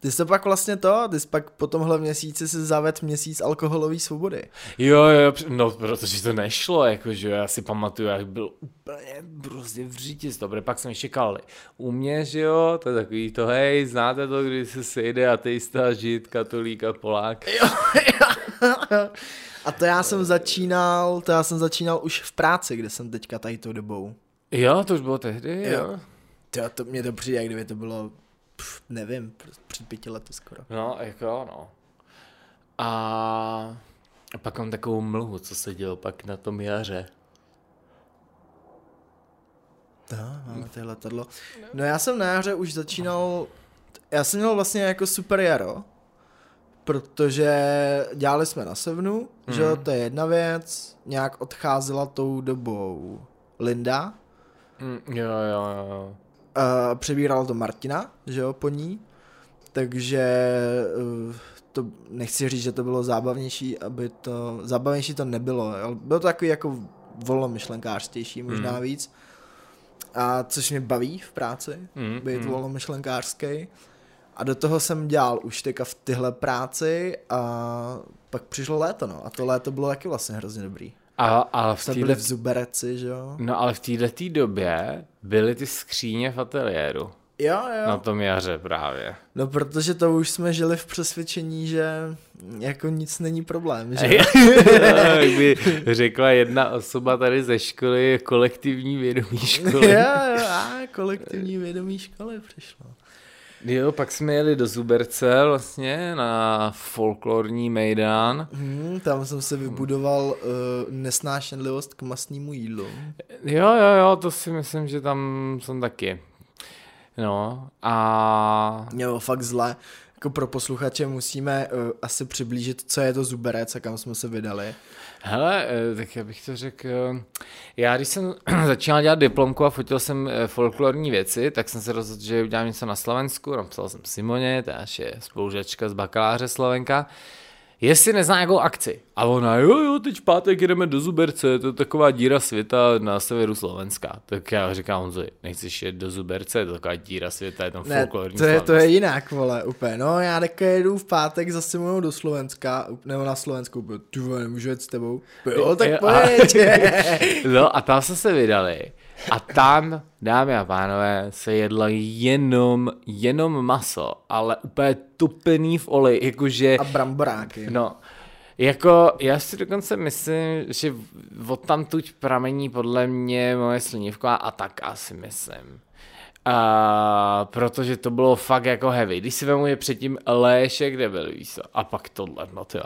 Ty 0.00 0.12
jsi 0.12 0.24
pak 0.24 0.44
vlastně 0.44 0.76
to, 0.76 1.08
ty 1.10 1.20
jsi 1.20 1.28
pak 1.28 1.50
po 1.50 1.66
tomhle 1.66 1.98
měsíci 1.98 2.48
si 2.48 2.64
zaved 2.64 3.02
měsíc 3.02 3.40
alkoholové 3.40 3.98
svobody. 3.98 4.42
Jo, 4.78 5.02
jo, 5.04 5.32
no, 5.48 5.70
protože 5.70 6.22
to 6.22 6.32
nešlo, 6.32 6.84
jakože 6.84 7.28
já 7.28 7.48
si 7.48 7.62
pamatuju, 7.62 8.08
jak 8.08 8.26
byl 8.26 8.50
úplně 8.60 9.24
prostě 9.42 9.84
v 9.84 9.92
říti 9.92 10.30
dobré, 10.40 10.60
pak 10.60 10.78
jsme 10.78 10.94
kalili. 10.94 11.40
U 11.76 11.92
mě, 11.92 12.24
že 12.24 12.40
jo, 12.40 12.80
to 12.82 12.88
je 12.88 12.94
takový 12.94 13.32
to, 13.32 13.46
hej, 13.46 13.86
znáte 13.86 14.28
to, 14.28 14.42
když 14.42 14.68
se 14.68 14.84
sejde 14.84 15.28
ateista, 15.28 15.92
žid, 15.92 16.28
katolík 16.28 16.84
a 16.84 16.92
polák. 16.92 17.46
Jo, 17.46 17.68
jo. 18.90 19.08
A 19.68 19.72
to 19.72 19.84
já 19.84 20.02
jsem 20.02 20.24
začínal, 20.24 21.20
to 21.20 21.32
já 21.32 21.42
jsem 21.42 21.58
začínal 21.58 22.00
už 22.02 22.22
v 22.22 22.32
práci, 22.32 22.76
kde 22.76 22.90
jsem 22.90 23.10
teďka 23.10 23.38
tady 23.38 23.58
tou 23.58 23.72
dobou. 23.72 24.14
Jo, 24.50 24.84
to 24.84 24.94
už 24.94 25.00
bylo 25.00 25.18
tehdy, 25.18 25.62
jo. 25.62 25.80
jo. 25.80 26.00
To, 26.50 26.68
to 26.68 26.84
mě 26.84 27.02
to 27.02 27.12
přijde, 27.12 27.38
jak 27.38 27.46
kdyby 27.46 27.64
to 27.64 27.74
bylo 27.74 28.10
pff, 28.56 28.82
nevím, 28.88 29.34
před 29.66 29.88
pěti 29.88 30.10
lety 30.10 30.32
skoro. 30.32 30.64
No, 30.70 30.96
jako 31.00 31.24
no. 31.26 31.70
A, 32.78 32.86
a 34.34 34.38
pak 34.38 34.58
mám 34.58 34.70
takovou 34.70 35.00
mlhu, 35.00 35.38
co 35.38 35.54
se 35.54 35.74
dělo 35.74 35.96
pak 35.96 36.24
na 36.24 36.36
tom 36.36 36.60
jaře. 36.60 37.06
No, 40.12 40.42
máme 40.46 40.68
tady 40.68 40.86
letadlo. 40.86 41.26
No 41.74 41.84
já 41.84 41.98
jsem 41.98 42.18
na 42.18 42.26
jaře 42.26 42.54
už 42.54 42.74
začínal, 42.74 43.46
já 44.10 44.24
jsem 44.24 44.40
měl 44.40 44.54
vlastně 44.54 44.82
jako 44.82 45.06
super 45.06 45.40
jaro, 45.40 45.84
protože 46.88 47.52
dělali 48.14 48.46
jsme 48.46 48.64
na 48.64 48.74
Sevnu, 48.74 49.28
mm. 49.46 49.54
že 49.54 49.76
to 49.82 49.90
je 49.90 49.96
jedna 49.96 50.26
věc, 50.26 50.96
nějak 51.06 51.40
odcházela 51.40 52.06
tou 52.06 52.40
dobou 52.40 53.20
Linda. 53.58 54.14
Mm, 54.80 55.16
jo, 55.16 55.30
jo, 55.52 55.62
jo. 55.88 56.16
Uh, 56.56 56.98
přebíral 56.98 57.46
to 57.46 57.54
Martina, 57.54 58.12
že 58.26 58.40
jo, 58.40 58.52
po 58.52 58.68
ní. 58.68 59.00
Takže 59.72 60.50
uh, 61.28 61.34
to 61.72 61.86
nechci 62.10 62.48
říct, 62.48 62.62
že 62.62 62.72
to 62.72 62.84
bylo 62.84 63.02
zábavnější, 63.02 63.78
aby 63.78 64.08
to, 64.08 64.60
zábavnější 64.62 65.14
to 65.14 65.24
nebylo, 65.24 65.74
ale 65.84 65.94
bylo 65.94 66.20
to 66.20 66.26
takový 66.26 66.48
jako 66.48 66.78
volnomyšlenkářstější 67.14 68.42
možná 68.42 68.72
mm. 68.72 68.80
víc. 68.80 69.12
A 70.14 70.42
což 70.42 70.70
mě 70.70 70.80
baví 70.80 71.18
v 71.18 71.32
práci, 71.32 71.88
mm, 71.94 72.20
být 72.24 72.40
mm. 72.40 72.48
volnomyšlenkářský. 72.48 73.68
A 74.38 74.44
do 74.44 74.54
toho 74.54 74.80
jsem 74.80 75.08
dělal 75.08 75.40
už 75.42 75.62
teďka 75.62 75.84
v 75.84 75.94
tyhle 75.94 76.32
práci 76.32 77.18
a 77.30 77.98
pak 78.30 78.42
přišlo 78.42 78.78
léto, 78.78 79.06
no. 79.06 79.26
A 79.26 79.30
to 79.30 79.46
léto 79.46 79.70
bylo 79.70 79.88
taky 79.88 80.08
vlastně 80.08 80.36
hrozně 80.36 80.62
dobrý. 80.62 80.92
A, 81.18 81.38
ale 81.38 81.76
v 81.76 81.84
týhle... 81.84 82.00
byli 82.00 82.14
v 82.14 82.20
Zubereci, 82.20 82.98
že 82.98 83.08
jo? 83.08 83.36
No 83.38 83.60
ale 83.60 83.74
v 83.74 83.80
této 83.80 84.24
době 84.28 85.04
byly 85.22 85.54
ty 85.54 85.66
skříně 85.66 86.30
v 86.30 86.40
ateliéru. 86.40 87.10
Jo, 87.38 87.60
jo. 87.80 87.86
Na 87.86 87.98
tom 87.98 88.20
jaře 88.20 88.58
právě. 88.58 89.14
No 89.34 89.46
protože 89.46 89.94
to 89.94 90.12
už 90.12 90.30
jsme 90.30 90.52
žili 90.52 90.76
v 90.76 90.86
přesvědčení, 90.86 91.66
že 91.66 91.86
jako 92.58 92.88
nic 92.88 93.18
není 93.18 93.44
problém, 93.44 93.96
že? 93.96 94.06
Jak 95.20 95.30
by 95.38 95.56
řekla 95.86 96.30
jedna 96.30 96.70
osoba 96.70 97.16
tady 97.16 97.42
ze 97.42 97.58
školy, 97.58 98.20
kolektivní 98.24 98.96
vědomí 98.96 99.38
školy. 99.38 99.90
jo, 99.90 100.36
jo, 100.38 100.44
a 100.48 100.72
kolektivní 100.94 101.56
vědomí 101.56 101.98
školy 101.98 102.40
přišlo. 102.48 102.86
Jo, 103.64 103.92
pak 103.92 104.12
jsme 104.12 104.34
jeli 104.34 104.56
do 104.56 104.66
Zuberce 104.66 105.44
vlastně 105.44 106.14
na 106.14 106.70
folklorní 106.76 107.70
mejdán. 107.70 108.48
Hmm, 108.52 109.00
tam 109.00 109.26
jsem 109.26 109.42
se 109.42 109.56
vybudoval 109.56 110.24
uh, 110.24 110.34
nesnášenlivost 110.90 111.94
k 111.94 112.02
masnému 112.02 112.52
jídlu. 112.52 112.86
Jo, 113.44 113.66
jo, 113.66 113.94
jo, 114.00 114.16
to 114.16 114.30
si 114.30 114.50
myslím, 114.50 114.88
že 114.88 115.00
tam 115.00 115.58
jsem 115.62 115.80
taky. 115.80 116.20
No 117.18 117.68
a... 117.82 118.88
Jo, 118.96 119.18
fakt 119.18 119.42
zle. 119.42 119.76
Jako 120.14 120.30
pro 120.30 120.46
posluchače 120.46 121.06
musíme 121.06 121.68
uh, 121.68 121.90
asi 122.02 122.24
přiblížit, 122.24 122.82
co 122.86 123.00
je 123.00 123.12
to 123.12 123.24
Zuberec 123.24 123.76
a 123.76 123.80
kam 123.80 123.98
jsme 123.98 124.14
se 124.14 124.28
vydali. 124.28 124.74
Hele, 125.22 125.66
eh, 125.66 125.94
tak 125.96 126.16
já 126.16 126.24
bych 126.24 126.44
to 126.44 126.56
řekl, 126.56 126.88
eh, 126.88 127.22
já 127.76 127.96
když 127.96 128.08
jsem 128.08 128.34
začínal 128.66 129.02
dělat 129.02 129.18
diplomku 129.18 129.64
a 129.64 129.70
fotil 129.70 129.98
jsem 129.98 130.28
eh, 130.28 130.46
folklorní 130.46 131.10
věci, 131.10 131.50
tak 131.50 131.68
jsem 131.68 131.80
se 131.80 131.92
rozhodl, 131.92 132.22
že 132.22 132.42
udělám 132.42 132.66
něco 132.66 132.86
na 132.86 132.96
Slovensku, 132.96 133.56
napsal 133.56 133.88
jsem 133.88 134.00
Simoně, 134.04 134.62
to 134.62 134.70
je 134.98 135.14
spolužačka 135.18 135.88
z 135.88 135.92
bakaláře 135.92 136.48
Slovenka, 136.48 137.06
jestli 137.80 138.12
nezná 138.12 138.34
nějakou 138.34 138.58
akci. 138.60 139.00
A 139.16 139.24
ona, 139.24 139.56
jo, 139.56 139.78
jo, 139.78 139.98
teď 140.04 140.18
v 140.18 140.22
pátek 140.22 140.60
jdeme 140.60 140.86
do 140.86 141.00
Zuberce, 141.00 141.58
to 141.58 141.66
je 141.66 141.72
taková 141.72 142.10
díra 142.10 142.40
světa 142.40 142.76
na 142.98 143.20
severu 143.20 143.54
Slovenska. 143.54 144.20
Tak 144.26 144.52
já 144.52 144.74
říkám 144.74 145.00
Honzo, 145.02 145.22
nechceš 145.42 145.82
jít 145.82 145.94
do 145.94 146.10
Zuberce, 146.10 146.58
je 146.58 146.66
to 146.66 146.72
taková 146.72 146.94
díra 146.94 147.30
světa, 147.30 147.64
je 147.64 147.70
tam 147.70 147.84
Ne, 147.88 147.96
folklorní 148.00 148.38
to 148.38 148.44
je, 148.44 148.60
to 148.60 148.72
je 148.72 148.78
slavnost. 148.80 148.88
jinak, 148.94 149.30
vole, 149.30 149.64
úplně. 149.64 149.98
No, 149.98 150.20
já 150.20 150.40
teďka 150.40 150.64
jedu 150.64 150.98
v 150.98 151.04
pátek 151.04 151.50
za 151.50 151.60
Simonou 151.60 152.00
do 152.00 152.12
Slovenska, 152.12 152.88
nebo 153.04 153.24
na 153.24 153.34
Slovensku, 153.34 153.86
ty 154.10 154.20
vole, 154.20 154.40
nemůžu 154.40 154.68
jet 154.68 154.82
s 154.82 154.86
tebou. 154.86 155.20
Jo, 155.56 155.76
tak 155.76 155.88
pojď. 156.00 156.56
No 157.48 157.76
a 157.76 157.80
tam 157.80 158.02
jsme 158.02 158.16
se 158.16 158.32
vydali. 158.32 158.80
A 159.30 159.40
tam, 159.40 160.02
dámy 160.22 160.56
a 160.56 160.64
pánové, 160.64 161.26
se 161.30 161.52
jedlo 161.52 161.84
jenom, 161.88 162.90
jenom 163.06 163.66
maso, 163.66 164.12
ale 164.28 164.56
úplně 164.56 164.96
tupený 165.16 165.78
v 165.78 165.88
oleji, 165.88 166.26
jakože, 166.26 166.76
A 166.78 166.84
bramboráky. 166.84 167.66
no, 167.70 167.96
jako, 168.58 169.12
já 169.20 169.38
si 169.38 169.56
dokonce 169.56 169.96
myslím, 169.96 170.64
že 170.68 170.94
od 171.48 171.60
tam 171.66 171.84
tuď 171.84 172.12
pramení 172.12 172.68
podle 172.70 173.06
mě 173.06 173.56
moje 173.56 173.80
slinivková 173.80 174.34
a 174.34 174.50
tak 174.50 174.80
asi 174.82 175.14
myslím. 175.14 175.80
A, 176.44 177.48
protože 177.50 177.96
to 177.96 178.10
bylo 178.10 178.36
fakt 178.36 178.64
jako 178.64 178.90
heavy. 178.90 179.20
Když 179.20 179.34
si 179.34 179.46
vemu 179.46 179.66
je 179.66 179.76
předtím 179.76 180.18
léšek, 180.26 180.94
kde 180.94 181.08
byl, 181.08 181.30
víš 181.32 181.54
co, 181.54 181.62
a 181.74 181.84
pak 181.84 182.08
tohle, 182.08 182.48
no 182.54 182.64
to 182.64 182.78
jo. 182.78 182.84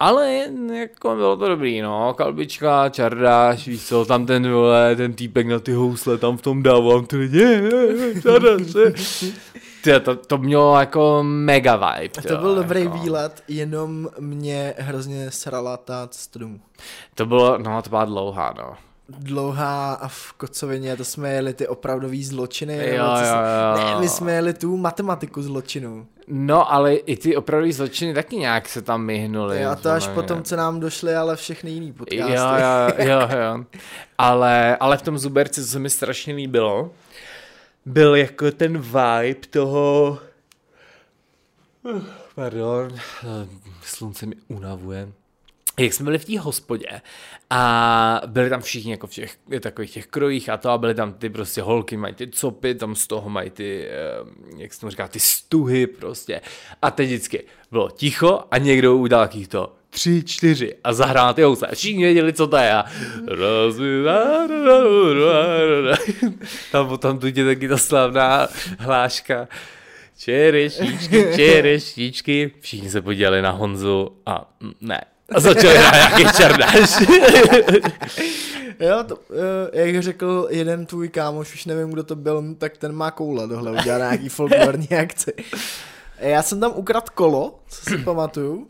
Ale 0.00 0.48
jako 0.72 1.14
bylo 1.14 1.36
to 1.36 1.48
dobrý, 1.48 1.80
no, 1.80 2.14
kalbička, 2.14 2.88
čardáš, 2.88 3.66
víš 3.66 3.86
co, 3.86 4.04
tam 4.04 4.26
ten 4.26 4.52
vole, 4.52 4.96
ten 4.96 5.12
týpek 5.12 5.46
na 5.46 5.58
ty 5.58 5.72
housle, 5.72 6.18
tam 6.18 6.36
v 6.36 6.42
tom 6.42 6.62
dávám, 6.62 7.06
ty 7.06 7.16
lidi, 7.16 7.62
čardáš. 8.22 9.24
Ty, 9.84 10.00
to, 10.00 10.16
to 10.16 10.38
mělo 10.38 10.80
jako 10.80 11.20
mega 11.22 11.76
vibe. 11.76 12.12
A 12.18 12.22
ty 12.22 12.28
to 12.28 12.36
byl 12.36 12.54
dobrý 12.54 12.82
jako. 12.84 12.98
výlet, 12.98 13.42
jenom 13.48 14.08
mě 14.18 14.74
hrozně 14.78 15.30
srala 15.30 15.76
ta 15.76 16.08
domů. 16.36 16.60
To 17.14 17.26
bylo, 17.26 17.58
no, 17.58 17.82
to 17.82 17.90
byla 17.90 18.04
dlouhá, 18.04 18.54
no. 18.58 18.74
Dlouhá 19.18 19.92
a 19.92 20.08
v 20.08 20.32
kocovině, 20.32 20.96
to 20.96 21.04
jsme 21.04 21.32
jeli 21.32 21.54
ty 21.54 21.68
opravdový 21.68 22.24
zločiny. 22.24 22.76
Jo, 22.76 23.04
jo, 23.04 23.36
jo. 23.76 23.84
Ne, 23.84 24.00
my 24.00 24.08
jsme 24.08 24.32
jeli 24.32 24.54
tu 24.54 24.76
matematiku 24.76 25.42
zločinu. 25.42 26.06
No, 26.32 26.72
ale 26.72 26.94
i 26.94 27.16
ty 27.16 27.36
opravdu 27.36 27.72
zločiny 27.72 28.14
taky 28.14 28.36
nějak 28.36 28.68
se 28.68 28.82
tam 28.82 29.02
myhnuly. 29.02 29.64
A 29.64 29.76
to 29.76 29.90
až 29.90 30.06
mě. 30.06 30.14
potom, 30.14 30.42
co 30.42 30.56
nám 30.56 30.80
došly, 30.80 31.14
ale 31.14 31.36
všechny 31.36 31.70
jiný 31.70 31.92
podcasty. 31.92 32.32
Jo, 32.32 32.46
jo, 32.98 33.06
jo, 33.10 33.28
jo. 33.38 33.64
Ale, 34.18 34.76
ale 34.76 34.96
v 34.96 35.02
tom 35.02 35.18
Zuberci, 35.18 35.62
co 35.62 35.68
se 35.68 35.78
mi 35.78 35.90
strašně 35.90 36.34
líbilo, 36.34 36.90
byl 37.86 38.16
jako 38.16 38.50
ten 38.50 38.78
vibe 38.78 39.46
toho... 39.50 40.18
Pardon, 42.34 42.88
eh, 42.94 43.48
slunce 43.82 44.26
mi 44.26 44.34
unavuje. 44.48 45.08
Jak 45.80 45.92
jsme 45.92 46.04
byli 46.04 46.18
v 46.18 46.24
té 46.24 46.38
hospodě 46.38 47.00
a 47.50 48.22
byli 48.26 48.50
tam 48.50 48.60
všichni 48.62 48.90
jako 48.90 49.06
v 49.06 49.10
těch 49.10 49.36
takových 49.60 49.90
těch 49.90 50.06
krojích 50.06 50.48
a 50.48 50.56
to 50.56 50.70
a 50.70 50.78
byly 50.78 50.94
tam 50.94 51.12
ty 51.12 51.30
prostě 51.30 51.62
holky, 51.62 51.96
mají 51.96 52.14
ty 52.14 52.28
copy, 52.28 52.74
tam 52.74 52.94
z 52.94 53.06
toho 53.06 53.30
mají 53.30 53.50
ty, 53.50 53.86
eh, 53.88 53.92
jak 54.56 54.74
se 54.74 54.80
tomu 54.80 54.90
říká, 54.90 55.08
ty 55.08 55.20
stuhy 55.20 55.86
prostě. 55.86 56.40
A 56.82 56.90
teď 56.90 57.06
vždycky 57.06 57.44
bylo 57.70 57.90
ticho 57.90 58.44
a 58.50 58.58
někdo 58.58 58.96
udělal 58.96 59.24
takových 59.24 59.48
to 59.48 59.72
tři, 59.90 60.22
čtyři 60.24 60.74
a 60.84 60.92
zahrál 60.92 61.34
ty 61.34 61.42
housle. 61.42 61.68
A 61.68 61.74
Všichni 61.74 62.04
věděli, 62.04 62.32
co 62.32 62.46
to 62.46 62.56
je. 62.56 62.72
A 62.72 62.84
tam 66.72 66.88
potom 66.88 67.18
tu 67.18 67.26
je 67.26 67.44
taky 67.44 67.68
ta 67.68 67.78
slavná 67.78 68.48
hláška. 68.78 69.48
Čereštičky, 70.18 71.26
čereštičky. 71.36 72.50
Všichni 72.60 72.90
se 72.90 73.02
podívali 73.02 73.42
na 73.42 73.50
Honzu 73.50 74.16
a 74.26 74.54
ne. 74.80 75.00
A 75.34 75.40
začali 75.40 75.78
na 75.78 75.90
nějaký 75.90 76.36
čardáš. 76.36 76.90
Jo, 78.80 79.04
to, 79.08 79.18
eh, 79.72 79.80
jak 79.86 80.02
řekl 80.02 80.46
jeden 80.50 80.86
tvůj 80.86 81.08
kámoš, 81.08 81.54
už 81.54 81.64
nevím, 81.66 81.90
kdo 81.90 82.02
to 82.04 82.16
byl, 82.16 82.44
tak 82.58 82.76
ten 82.76 82.92
má 82.92 83.10
koule 83.10 83.48
tohle, 83.48 83.72
udělal 83.72 83.98
nějaký 84.00 84.28
folklorní 84.28 84.88
akci. 85.00 85.32
Já 86.18 86.42
jsem 86.42 86.60
tam 86.60 86.72
ukradl 86.74 87.06
kolo, 87.14 87.58
co 87.68 87.90
si 87.90 87.98
pamatuju. 87.98 88.66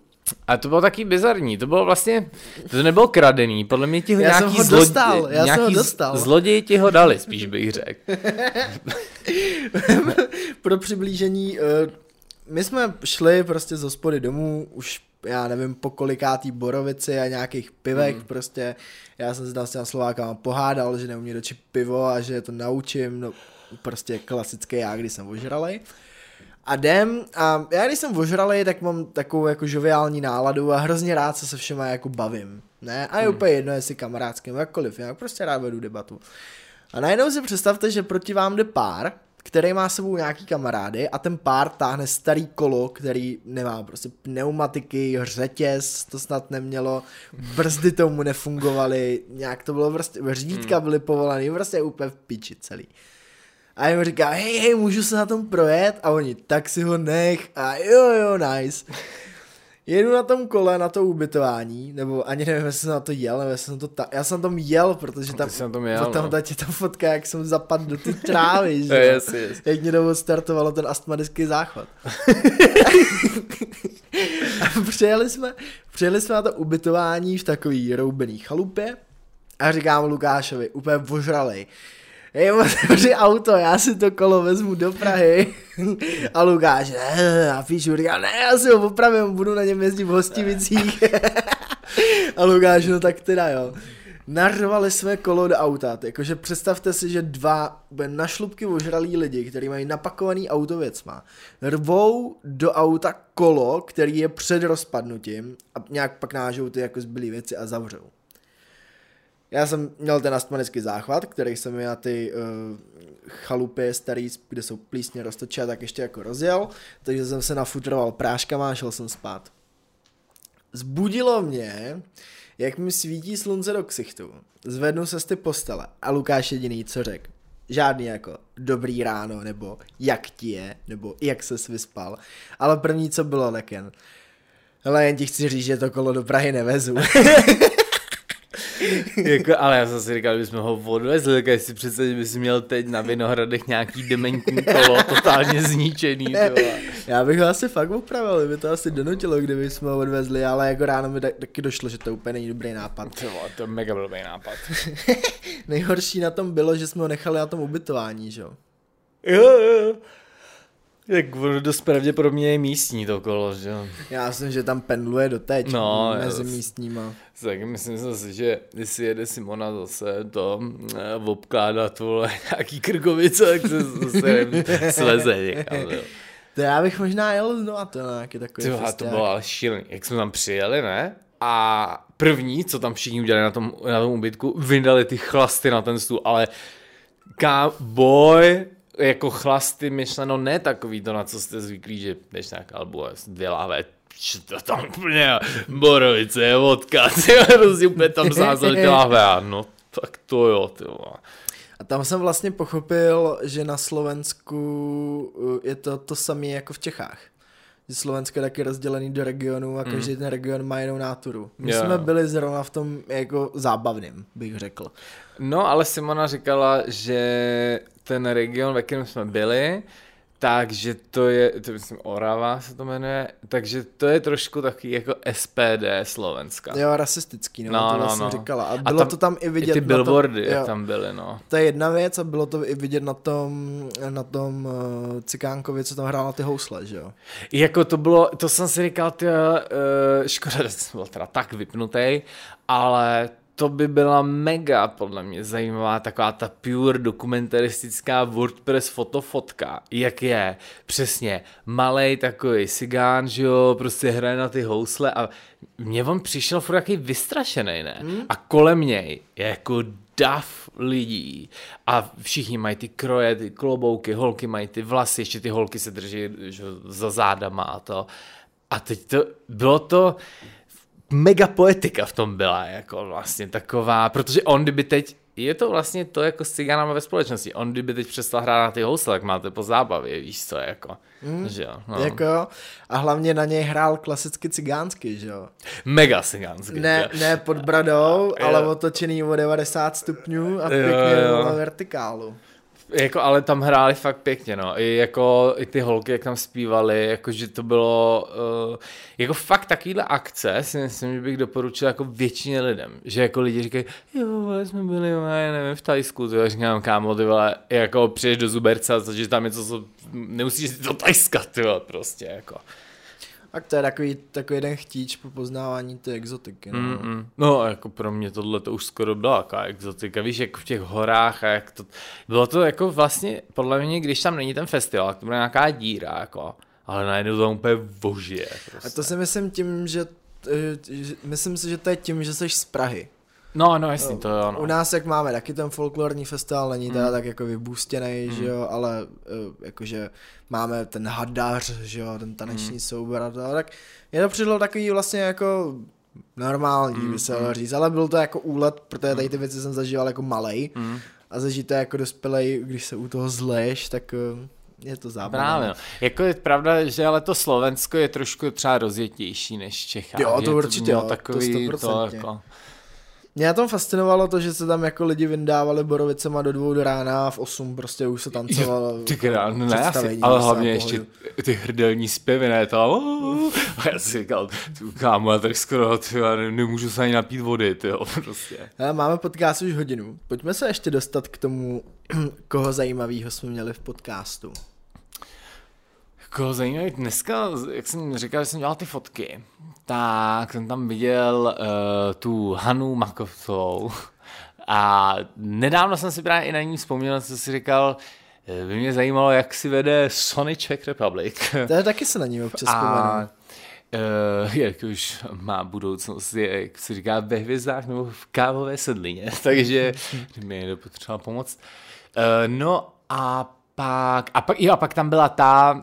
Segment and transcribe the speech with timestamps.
[0.48, 2.30] A to bylo taky bizarní, to bylo vlastně,
[2.70, 5.44] to nebylo kradený, podle mě ti ho Já jsem nějaký, ho zlo- dostal, já jsem
[5.44, 6.16] nějaký ho z- dostal.
[6.16, 8.00] zloději ti ho dali, spíš bych řekl.
[10.62, 11.62] Pro přiblížení, eh,
[12.48, 17.70] my jsme šli prostě z hospody domů, už já nevím po kolikátý borovici a nějakých
[17.70, 18.24] pivech Hmm.
[18.24, 18.76] prostě.
[19.18, 22.52] Já jsem se tam s těma Slovákama pohádal, že neumí dočit pivo a že to
[22.52, 23.32] naučím, no
[23.82, 25.80] prostě klasické já, když jsem ožralej.
[26.64, 31.14] A jdem a já když jsem ožralej, tak mám takovou jako žoviální náladu a hrozně
[31.14, 32.62] rád se se všema jako bavím.
[32.82, 33.06] Ne?
[33.06, 33.34] A je Hmm.
[33.34, 36.20] úplně jedno, jestli kamarádským, jakkoliv, já prostě rád vedu debatu.
[36.94, 39.12] A najednou si představte, že proti vám jde pár,
[39.42, 44.08] který má s sebou nějaký kamarády a ten pár táhne starý kolo, který nemá prostě
[44.22, 47.02] pneumatiky, řetěz, to snad nemělo,
[47.56, 52.88] brzdy tomu nefungovaly, nějak to bylo prostě, řídítka byly povolaný, prostě úplně v piči celý.
[53.76, 56.00] A jim říká, hej, hej, můžu se na tom projet?
[56.02, 57.50] A oni, tak si ho nech.
[57.56, 58.84] A jo, jo, nice.
[59.86, 63.38] Jedu na tom kole, na to ubytování, nebo ani nevím, jestli jsem na to jel,
[63.38, 64.06] nebo jestli jsem to ta...
[64.12, 66.36] Já jsem tam jel, protože tam, jsi na tom jel, tam no.
[66.36, 68.94] je ta fotka, jak jsem zapadl do ty trávy, že?
[68.94, 69.62] Yes, yes.
[69.64, 71.88] Jak mě domů startovalo ten astmatický záchvat.
[74.62, 75.54] a přijeli jsme,
[75.92, 78.96] přijeli jsme na to ubytování v takový roubený chalupě
[79.58, 81.66] a říkám Lukášovi, úplně ožralej,
[82.34, 85.54] Hej, otevři auto, já si to kolo vezmu do Prahy.
[86.34, 90.04] A Lukáš, ne, a píšu, říká, ne, já si ho opravím, budu na něm jezdit
[90.04, 91.04] v Hostivicích.
[92.36, 93.74] A Lukáš, no tak teda jo.
[94.26, 99.44] Narvali jsme kolo do auta, jakože představte si, že dva úplně na šlubky ožralí lidi,
[99.44, 101.24] kteří mají napakovaný auto věcma,
[101.62, 107.30] rvou do auta kolo, který je před rozpadnutím a nějak pak nážou ty jako zbylý
[107.30, 108.10] věci a zavřou.
[109.50, 112.78] Já jsem měl ten astmatický záchvat, který jsem mi na ty uh,
[113.28, 116.68] chalupy starý, kde jsou plísně roztočí, tak ještě jako rozjel,
[117.02, 119.52] takže jsem se nafutroval práškama a šel jsem spát.
[120.72, 122.02] Zbudilo mě,
[122.58, 124.34] jak mi svítí slunce do ksichtu.
[124.64, 127.30] Zvednu se z ty postele a Lukáš jediný, co řekl.
[127.68, 132.18] Žádný jako dobrý ráno, nebo jak ti je, nebo jak se vyspal.
[132.58, 133.92] Ale první, co bylo, leken.
[134.84, 136.94] Ale jen ti chci říct, že to kolo do Prahy nevezu.
[139.16, 142.36] jako, ale já jsem si říkal, že bychom ho odvezli, tak si přece, že bys
[142.36, 146.26] měl teď na Vinohradech nějaký dementní kolo, totálně zničený.
[146.26, 146.72] vole.
[147.06, 150.68] Já bych ho asi fakt opravil, by to asi donutilo, kdyby jsme ho odvezli, ale
[150.68, 153.20] jako ráno mi tak, taky došlo, že to úplně není dobrý nápad.
[153.20, 153.26] To,
[153.56, 154.54] to je mega blbý nápad.
[155.68, 158.52] Nejhorší na tom bylo, že jsme ho nechali na tom ubytování, že jo.
[159.26, 159.94] Jo, jo.
[161.10, 163.86] Tak ono dost pravděpodobně je místní to kolo, že jo.
[164.10, 166.50] Já myslím, že tam pendluje doteď No, mezi jas.
[166.52, 167.14] místníma.
[167.42, 170.60] Tak myslím zase, že když jede Simona zase to
[170.96, 175.78] eh, obkládat vole nějaký krkovice, tak se zase sleze někam.
[175.90, 176.00] jo.
[176.54, 179.42] To já bych možná jel znova to na nějaký takový Tyjo, a to bylo ale
[179.42, 179.84] šílený.
[179.88, 181.16] Jak jsme tam přijeli, ne?
[181.40, 185.82] A první, co tam všichni udělali na tom, na tom ubytku, vyndali ty chlasty na
[185.82, 186.48] ten stůl, ale
[187.80, 188.64] boj,
[189.00, 193.10] jako chlasty myšleno ne takový to, na co jste zvyklí, že jdeš na kalbu a
[193.26, 193.84] dvě láhve,
[194.46, 195.38] to tam úplně,
[195.68, 200.84] borovice, vodka, ty prostě úplně tam zázeli ty láhve a no, tak to jo, ty.
[201.78, 206.78] A tam jsem vlastně pochopil, že na Slovensku uh, je to to samé jako v
[206.78, 207.18] Čechách.
[207.90, 211.50] Že Slovensko je taky rozdělený do regionů a každý ten region má jinou náturu.
[211.58, 211.70] My Mhm.
[211.74, 211.80] Jo.
[211.84, 214.86] jsme byli zrovna v tom jako zábavným, bych řekl.
[215.38, 219.82] No, ale Simona říkala, že ten region, ve kterém jsme byli,
[220.42, 225.14] takže to je, to myslím Orava se to jmenuje, takže to je trošku takový jako
[225.32, 226.72] SPD Slovenska.
[226.78, 228.30] Jo, rasistický, no, No, to no, vlastně no.
[228.30, 228.64] říkala.
[228.64, 229.70] A A bylo tam to tam i vidět.
[229.70, 231.40] I ty billboardy, tom, jo, tam byly, no.
[231.48, 235.84] To je jedna věc a bylo to i vidět na tom, na tom uh, Cikánkovi,
[235.84, 237.12] co tam hrál na ty housle, že jo.
[237.52, 239.32] Jako to bylo, to jsem si říkal, ty, uh,
[240.26, 242.22] škoda, že jsem byl teda tak vypnutý,
[242.68, 243.30] ale
[243.60, 250.56] to by byla mega, podle mě, zajímavá taková ta pure dokumentaristická WordPress fotofotka, jak je,
[250.86, 255.28] přesně, malej takový cigán, že jo, prostě hraje na ty housle a
[255.78, 257.96] mně on přišel furt jaký vystrašený, ne?
[258.00, 258.22] Hmm?
[258.28, 259.82] A kolem něj je jako
[260.16, 261.50] dav lidí
[261.86, 265.90] a všichni mají ty kroje, ty klobouky, holky mají ty vlasy, ještě ty holky se
[265.90, 268.06] drží že, za zádama a to.
[268.70, 270.16] A teď to, bylo to,
[271.10, 276.04] mega poetika v tom byla, jako vlastně taková, protože on kdyby teď, je to vlastně
[276.04, 279.22] to jako s cigánama ve společnosti, on kdyby teď přestal hrát na ty housle, tak
[279.22, 281.48] máte po zábavě, víš co, jako, mm.
[281.48, 282.04] že jo, no.
[282.04, 282.48] Jako jo.
[282.88, 285.48] A hlavně na něj hrál klasicky cigánsky, že jo.
[285.84, 286.80] mega cigánský.
[286.80, 288.46] Ne, ne pod bradou, Jo.
[288.46, 291.44] ale otočený o 90 stupňů a Jo, pěkně jo.
[291.44, 292.36] na vertikálu.
[292.92, 294.80] Jako, ale tam hráli fakt pěkně, no.
[294.80, 298.28] I jako, i ty holky, jak tam zpívali, jako, že to bylo,
[298.70, 298.76] uh,
[299.18, 302.92] jako fakt takovýhle akce si myslím, že bych doporučil jako většině lidem.
[303.04, 303.84] Že jako lidi říkají,
[304.14, 308.08] jo, vole, jsme byli, já nevím, v Tajsku, to já říkám, kámo, ty vole, jako
[308.08, 312.56] přijdeš do Zuberca, takže tam něco, co nemusíš do Tajska, ty vole, prostě, jako.
[313.52, 316.70] Tak to je takový, takový jeden chtíč po poznávání té exotiky.
[316.72, 316.78] No.
[316.78, 317.26] Mm, mm.
[317.38, 320.80] No, jako pro mě tohle to už skoro byla taková exotika, víš, jako v těch
[320.80, 321.86] horách a jak to,
[322.28, 325.70] bylo to jako vlastně, podle mě, když tam není ten festival, tak to bude nějaká
[325.70, 326.54] díra, jako,
[326.86, 328.48] ale najednou to úplně vožije.
[328.70, 328.88] Prostě.
[328.88, 330.06] A to si myslím tím, že
[330.48, 333.08] eh, že- myslím si, že to je tím, že jsi z Prahy.
[333.54, 334.60] No, no, jasný, to jo, no.
[334.60, 338.68] U nás, jak máme taky ten folklorní festival, není teda tak jako vybůstěný, že jo,
[338.70, 340.10] ale eh, jakože
[340.50, 343.70] máme ten hadař, že jo, ten taneční soubor a to, tak
[344.12, 345.74] je to přišlo takový vlastně jako
[346.36, 349.72] normální, by se dalo říct, ale byl to jako úlet, protože tady ty věci jsem
[349.72, 350.70] zažíval jako malej
[351.30, 354.48] a zažít to jako dospělej, když se u toho zleješ, tak eh,
[354.82, 355.38] je to zábavné.
[355.38, 355.74] Právě, no.
[356.00, 360.18] Jako je pravda, že ale to Slovensko je trošku třeba rozjetější než Čechá.
[360.20, 362.14] Jo, to Je určitě, mělo jo, to takový to, 100%.
[362.14, 362.40] jako,
[363.34, 366.84] Mě na tom fascinovalo to, že se tam jako lidi vyndávali borovicema do dvou do
[366.84, 368.98] rána a v osm prostě už se tancovalo.
[369.04, 371.06] Ty král, no ne, asi, ale hlavně na ještě
[371.44, 372.80] ty hrdelní zpěvy, ne, to
[373.78, 377.12] a já si říkal, tu kámo, já tady skoro, ty, já ne- nemůžu se ani
[377.12, 378.56] napít vody, ty jo, prostě.
[378.78, 380.18] Hele, máme podcast už hodinu.
[380.28, 381.82] Pojďme se ještě dostat k tomu,
[382.48, 384.52] koho zajímavého jsme měli v podcastu.
[386.30, 389.44] Jako zajímavý, dneska, jak jsem říkal, že jsem dělal ty fotky,
[389.84, 391.66] tak jsem tam viděl uh,
[392.18, 393.92] tu Hanu Makovcovou
[394.66, 397.96] a nedávno jsem si právě i na ní vzpomněl, co si říkal,
[398.46, 401.54] eh, by mě zajímalo, jak si vede Sony Czech Republic.
[401.68, 403.28] To je taky se na ní občas A
[404.44, 409.30] uh, jak už má budoucnost, je, jak se říká, ve hvězdách nebo v kávové sedlině,
[409.42, 409.92] takže
[410.44, 411.60] mi někdo potřeboval pomoct.
[412.16, 415.82] Uh, no a pak, a pak, jo, a pak tam byla ta,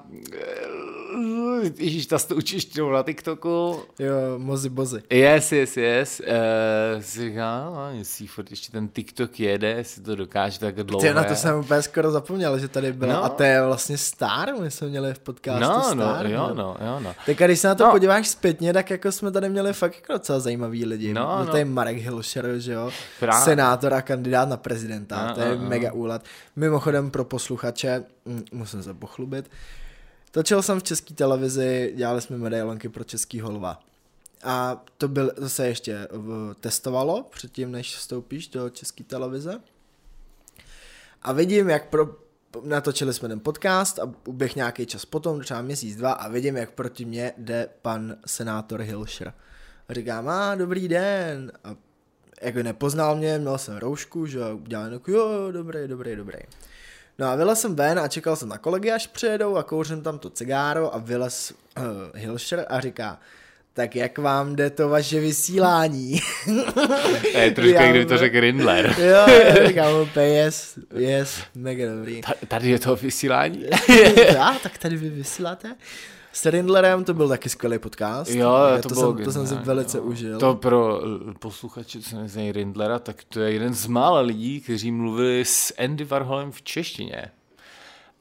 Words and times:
ježíš, 1.77 2.05
ta 2.05 2.19
s 2.19 2.25
tou 2.25 2.41
češtinou 2.41 2.91
na 2.91 3.03
TikToku, 3.03 3.79
Jo, 3.99 4.13
mozi 4.37 4.69
bozy. 4.69 5.01
Yes, 5.09 5.51
yes, 5.51 5.77
yes. 5.77 6.19
Uh, 6.27 7.01
si 7.01 7.19
říkal, 7.29 7.73
no, 7.75 7.97
jestli 7.97 8.27
furt 8.27 8.49
ještě 8.49 8.71
ten 8.71 8.87
TikTok 8.87 9.39
jede, 9.39 9.67
jestli 9.67 10.01
to 10.01 10.15
dokáže 10.15 10.59
tak 10.59 10.75
dlouho. 10.83 11.01
Ty, 11.01 11.13
na 11.13 11.23
to 11.23 11.35
jsem 11.35 11.59
úplně 11.59 11.81
skoro 11.81 12.11
zapomněl, 12.11 12.59
že 12.59 12.67
tady 12.67 12.93
byla. 12.93 13.13
No. 13.13 13.23
A 13.23 13.29
to 13.29 13.43
je 13.43 13.63
vlastně 13.65 13.97
Star, 13.97 14.53
my 14.61 14.71
jsme 14.71 14.87
měli 14.87 15.13
v 15.13 15.19
podcastu 15.19 15.61
No, 15.63 15.83
Star. 15.83 15.95
no, 16.25 16.29
jo, 16.29 16.51
no, 16.53 16.77
jo, 16.85 16.99
no. 16.99 17.13
Tak 17.25 17.37
když 17.37 17.59
se 17.59 17.67
na 17.67 17.75
to 17.75 17.83
No. 17.85 17.91
podíváš 17.91 18.27
zpětně, 18.27 18.73
tak 18.73 18.89
jako 18.89 19.11
jsme 19.11 19.31
tady 19.31 19.49
měli 19.49 19.73
fakt 19.73 19.95
jako 19.95 20.13
docela 20.13 20.39
zajímavý 20.39 20.85
lidi. 20.85 21.13
No, 21.13 21.35
Byl 21.35 21.45
no. 21.45 21.51
tady 21.51 21.65
Marek 21.65 21.97
Hilšer, 21.97 22.57
že 22.57 22.71
jo, 22.73 22.91
Právě. 23.19 23.45
senátor 23.45 23.93
a 23.93 24.01
kandidát 24.01 24.49
na 24.49 24.57
prezidenta, 24.57 25.15
A, 25.17 25.33
to 25.33 25.41
je 25.41 25.47
a, 25.49 25.53
a. 25.53 25.55
mega 25.55 25.91
úlet. 25.93 26.21
Mimochodem 26.55 27.11
pro 27.11 27.25
posluchače, 27.25 28.03
mm, 28.25 28.43
musím 28.51 28.83
se 28.83 28.93
pochlubit, 28.93 29.49
Točil 30.31 30.61
jsem 30.61 30.79
v 30.79 30.83
české 30.83 31.13
televizi, 31.13 31.93
dělali 31.95 32.21
jsme 32.21 32.37
medailonky 32.37 32.89
pro 32.89 33.03
český 33.03 33.41
holva. 33.41 33.79
A 34.43 34.83
to, 34.97 35.07
byl, 35.07 35.31
to 35.31 35.49
se 35.49 35.67
ještě 35.67 36.07
v, 36.11 36.55
testovalo 36.59 37.23
předtím, 37.23 37.71
než 37.71 37.95
vstoupíš 37.95 38.47
do 38.47 38.69
české 38.69 39.03
televize. 39.03 39.59
A 41.21 41.31
vidím, 41.31 41.69
jak 41.69 41.89
pro, 41.89 42.15
natočili 42.63 43.13
jsme 43.13 43.27
ten 43.27 43.39
podcast 43.39 43.99
a 43.99 44.11
uběh 44.25 44.55
nějaký 44.55 44.85
čas 44.85 45.05
potom, 45.05 45.41
třeba 45.41 45.61
měsíc, 45.61 45.95
dva 45.95 46.11
a 46.11 46.27
vidím, 46.27 46.57
jak 46.57 46.71
proti 46.71 47.05
mě 47.05 47.33
jde 47.37 47.69
pan 47.81 48.15
senátor 48.25 48.81
Hilšer. 48.81 49.33
A 49.89 49.93
říkám, 49.93 50.29
a 50.29 50.55
dobrý 50.55 50.87
den. 50.87 51.51
A 51.63 51.75
jako 52.41 52.63
nepoznal 52.63 53.15
mě, 53.15 53.39
měl 53.39 53.57
jsem 53.57 53.77
roušku, 53.77 54.25
že 54.25 54.39
udělal 54.53 54.93
jako, 54.93 55.11
jo, 55.11 55.29
jo, 55.29 55.51
dobrý, 55.51 55.87
dobrý, 55.87 56.15
dobrý. 56.15 56.39
No 57.19 57.27
a 57.27 57.35
vylez 57.35 57.61
jsem 57.61 57.75
ven 57.75 57.99
a 57.99 58.07
čekal 58.07 58.35
jsem 58.35 58.49
na 58.49 58.57
kolegy, 58.57 58.91
až 58.91 59.07
přijedou 59.07 59.55
a 59.55 59.63
kouřím 59.63 60.01
tam 60.01 60.19
to 60.19 60.29
cigáro 60.29 60.95
a 60.95 60.97
vylez 60.97 61.53
uh, 61.77 61.83
Hilšer 62.13 62.65
a 62.69 62.79
říká, 62.79 63.19
tak 63.73 63.95
jak 63.95 64.17
vám 64.17 64.55
jde 64.55 64.69
to 64.69 64.89
vaše 64.89 65.19
vysílání? 65.19 66.21
To 67.31 67.37
je 67.37 67.51
trošku, 67.51 67.83
kdyby 67.89 68.05
to 68.05 68.17
řekl 68.17 68.39
Rindler. 68.39 68.95
jo, 68.99 69.33
jo, 69.33 69.67
říkám 69.67 70.01
úplně 70.01 70.27
yes, 70.27 70.79
yes, 70.95 71.39
mega 71.55 71.85
dobrý. 71.95 72.21
Tady 72.47 72.69
je 72.69 72.79
to 72.79 72.95
vysílání? 72.95 73.65
Já, 74.33 74.57
tak 74.63 74.77
tady 74.77 74.97
vy 74.97 75.09
vysíláte? 75.09 75.75
S 76.37 76.45
Rindlerem 76.45 77.03
to 77.03 77.13
byl 77.13 77.29
taky 77.29 77.49
skvělý 77.49 77.79
podcast. 77.79 78.31
Jo, 78.31 78.51
to, 78.81 78.81
to, 78.81 78.89
to, 78.89 78.95
bylo 78.95 79.15
jsem, 79.15 79.25
to 79.25 79.31
jsem 79.31 79.47
si 79.47 79.55
velice 79.55 79.97
jo. 79.97 80.03
užil. 80.03 80.39
To 80.39 80.55
pro 80.55 81.01
l- 81.03 81.33
posluchače, 81.39 82.01
co 82.01 82.15
neznají 82.17 82.51
Rindlera, 82.51 82.99
tak 82.99 83.23
to 83.23 83.39
je 83.39 83.51
jeden 83.51 83.73
z 83.73 83.87
mála 83.87 84.19
lidí, 84.19 84.61
kteří 84.61 84.91
mluvili 84.91 85.45
s 85.45 85.73
Andy 85.83 86.03
Warholem 86.03 86.51
v 86.51 86.61
češtině. 86.61 87.31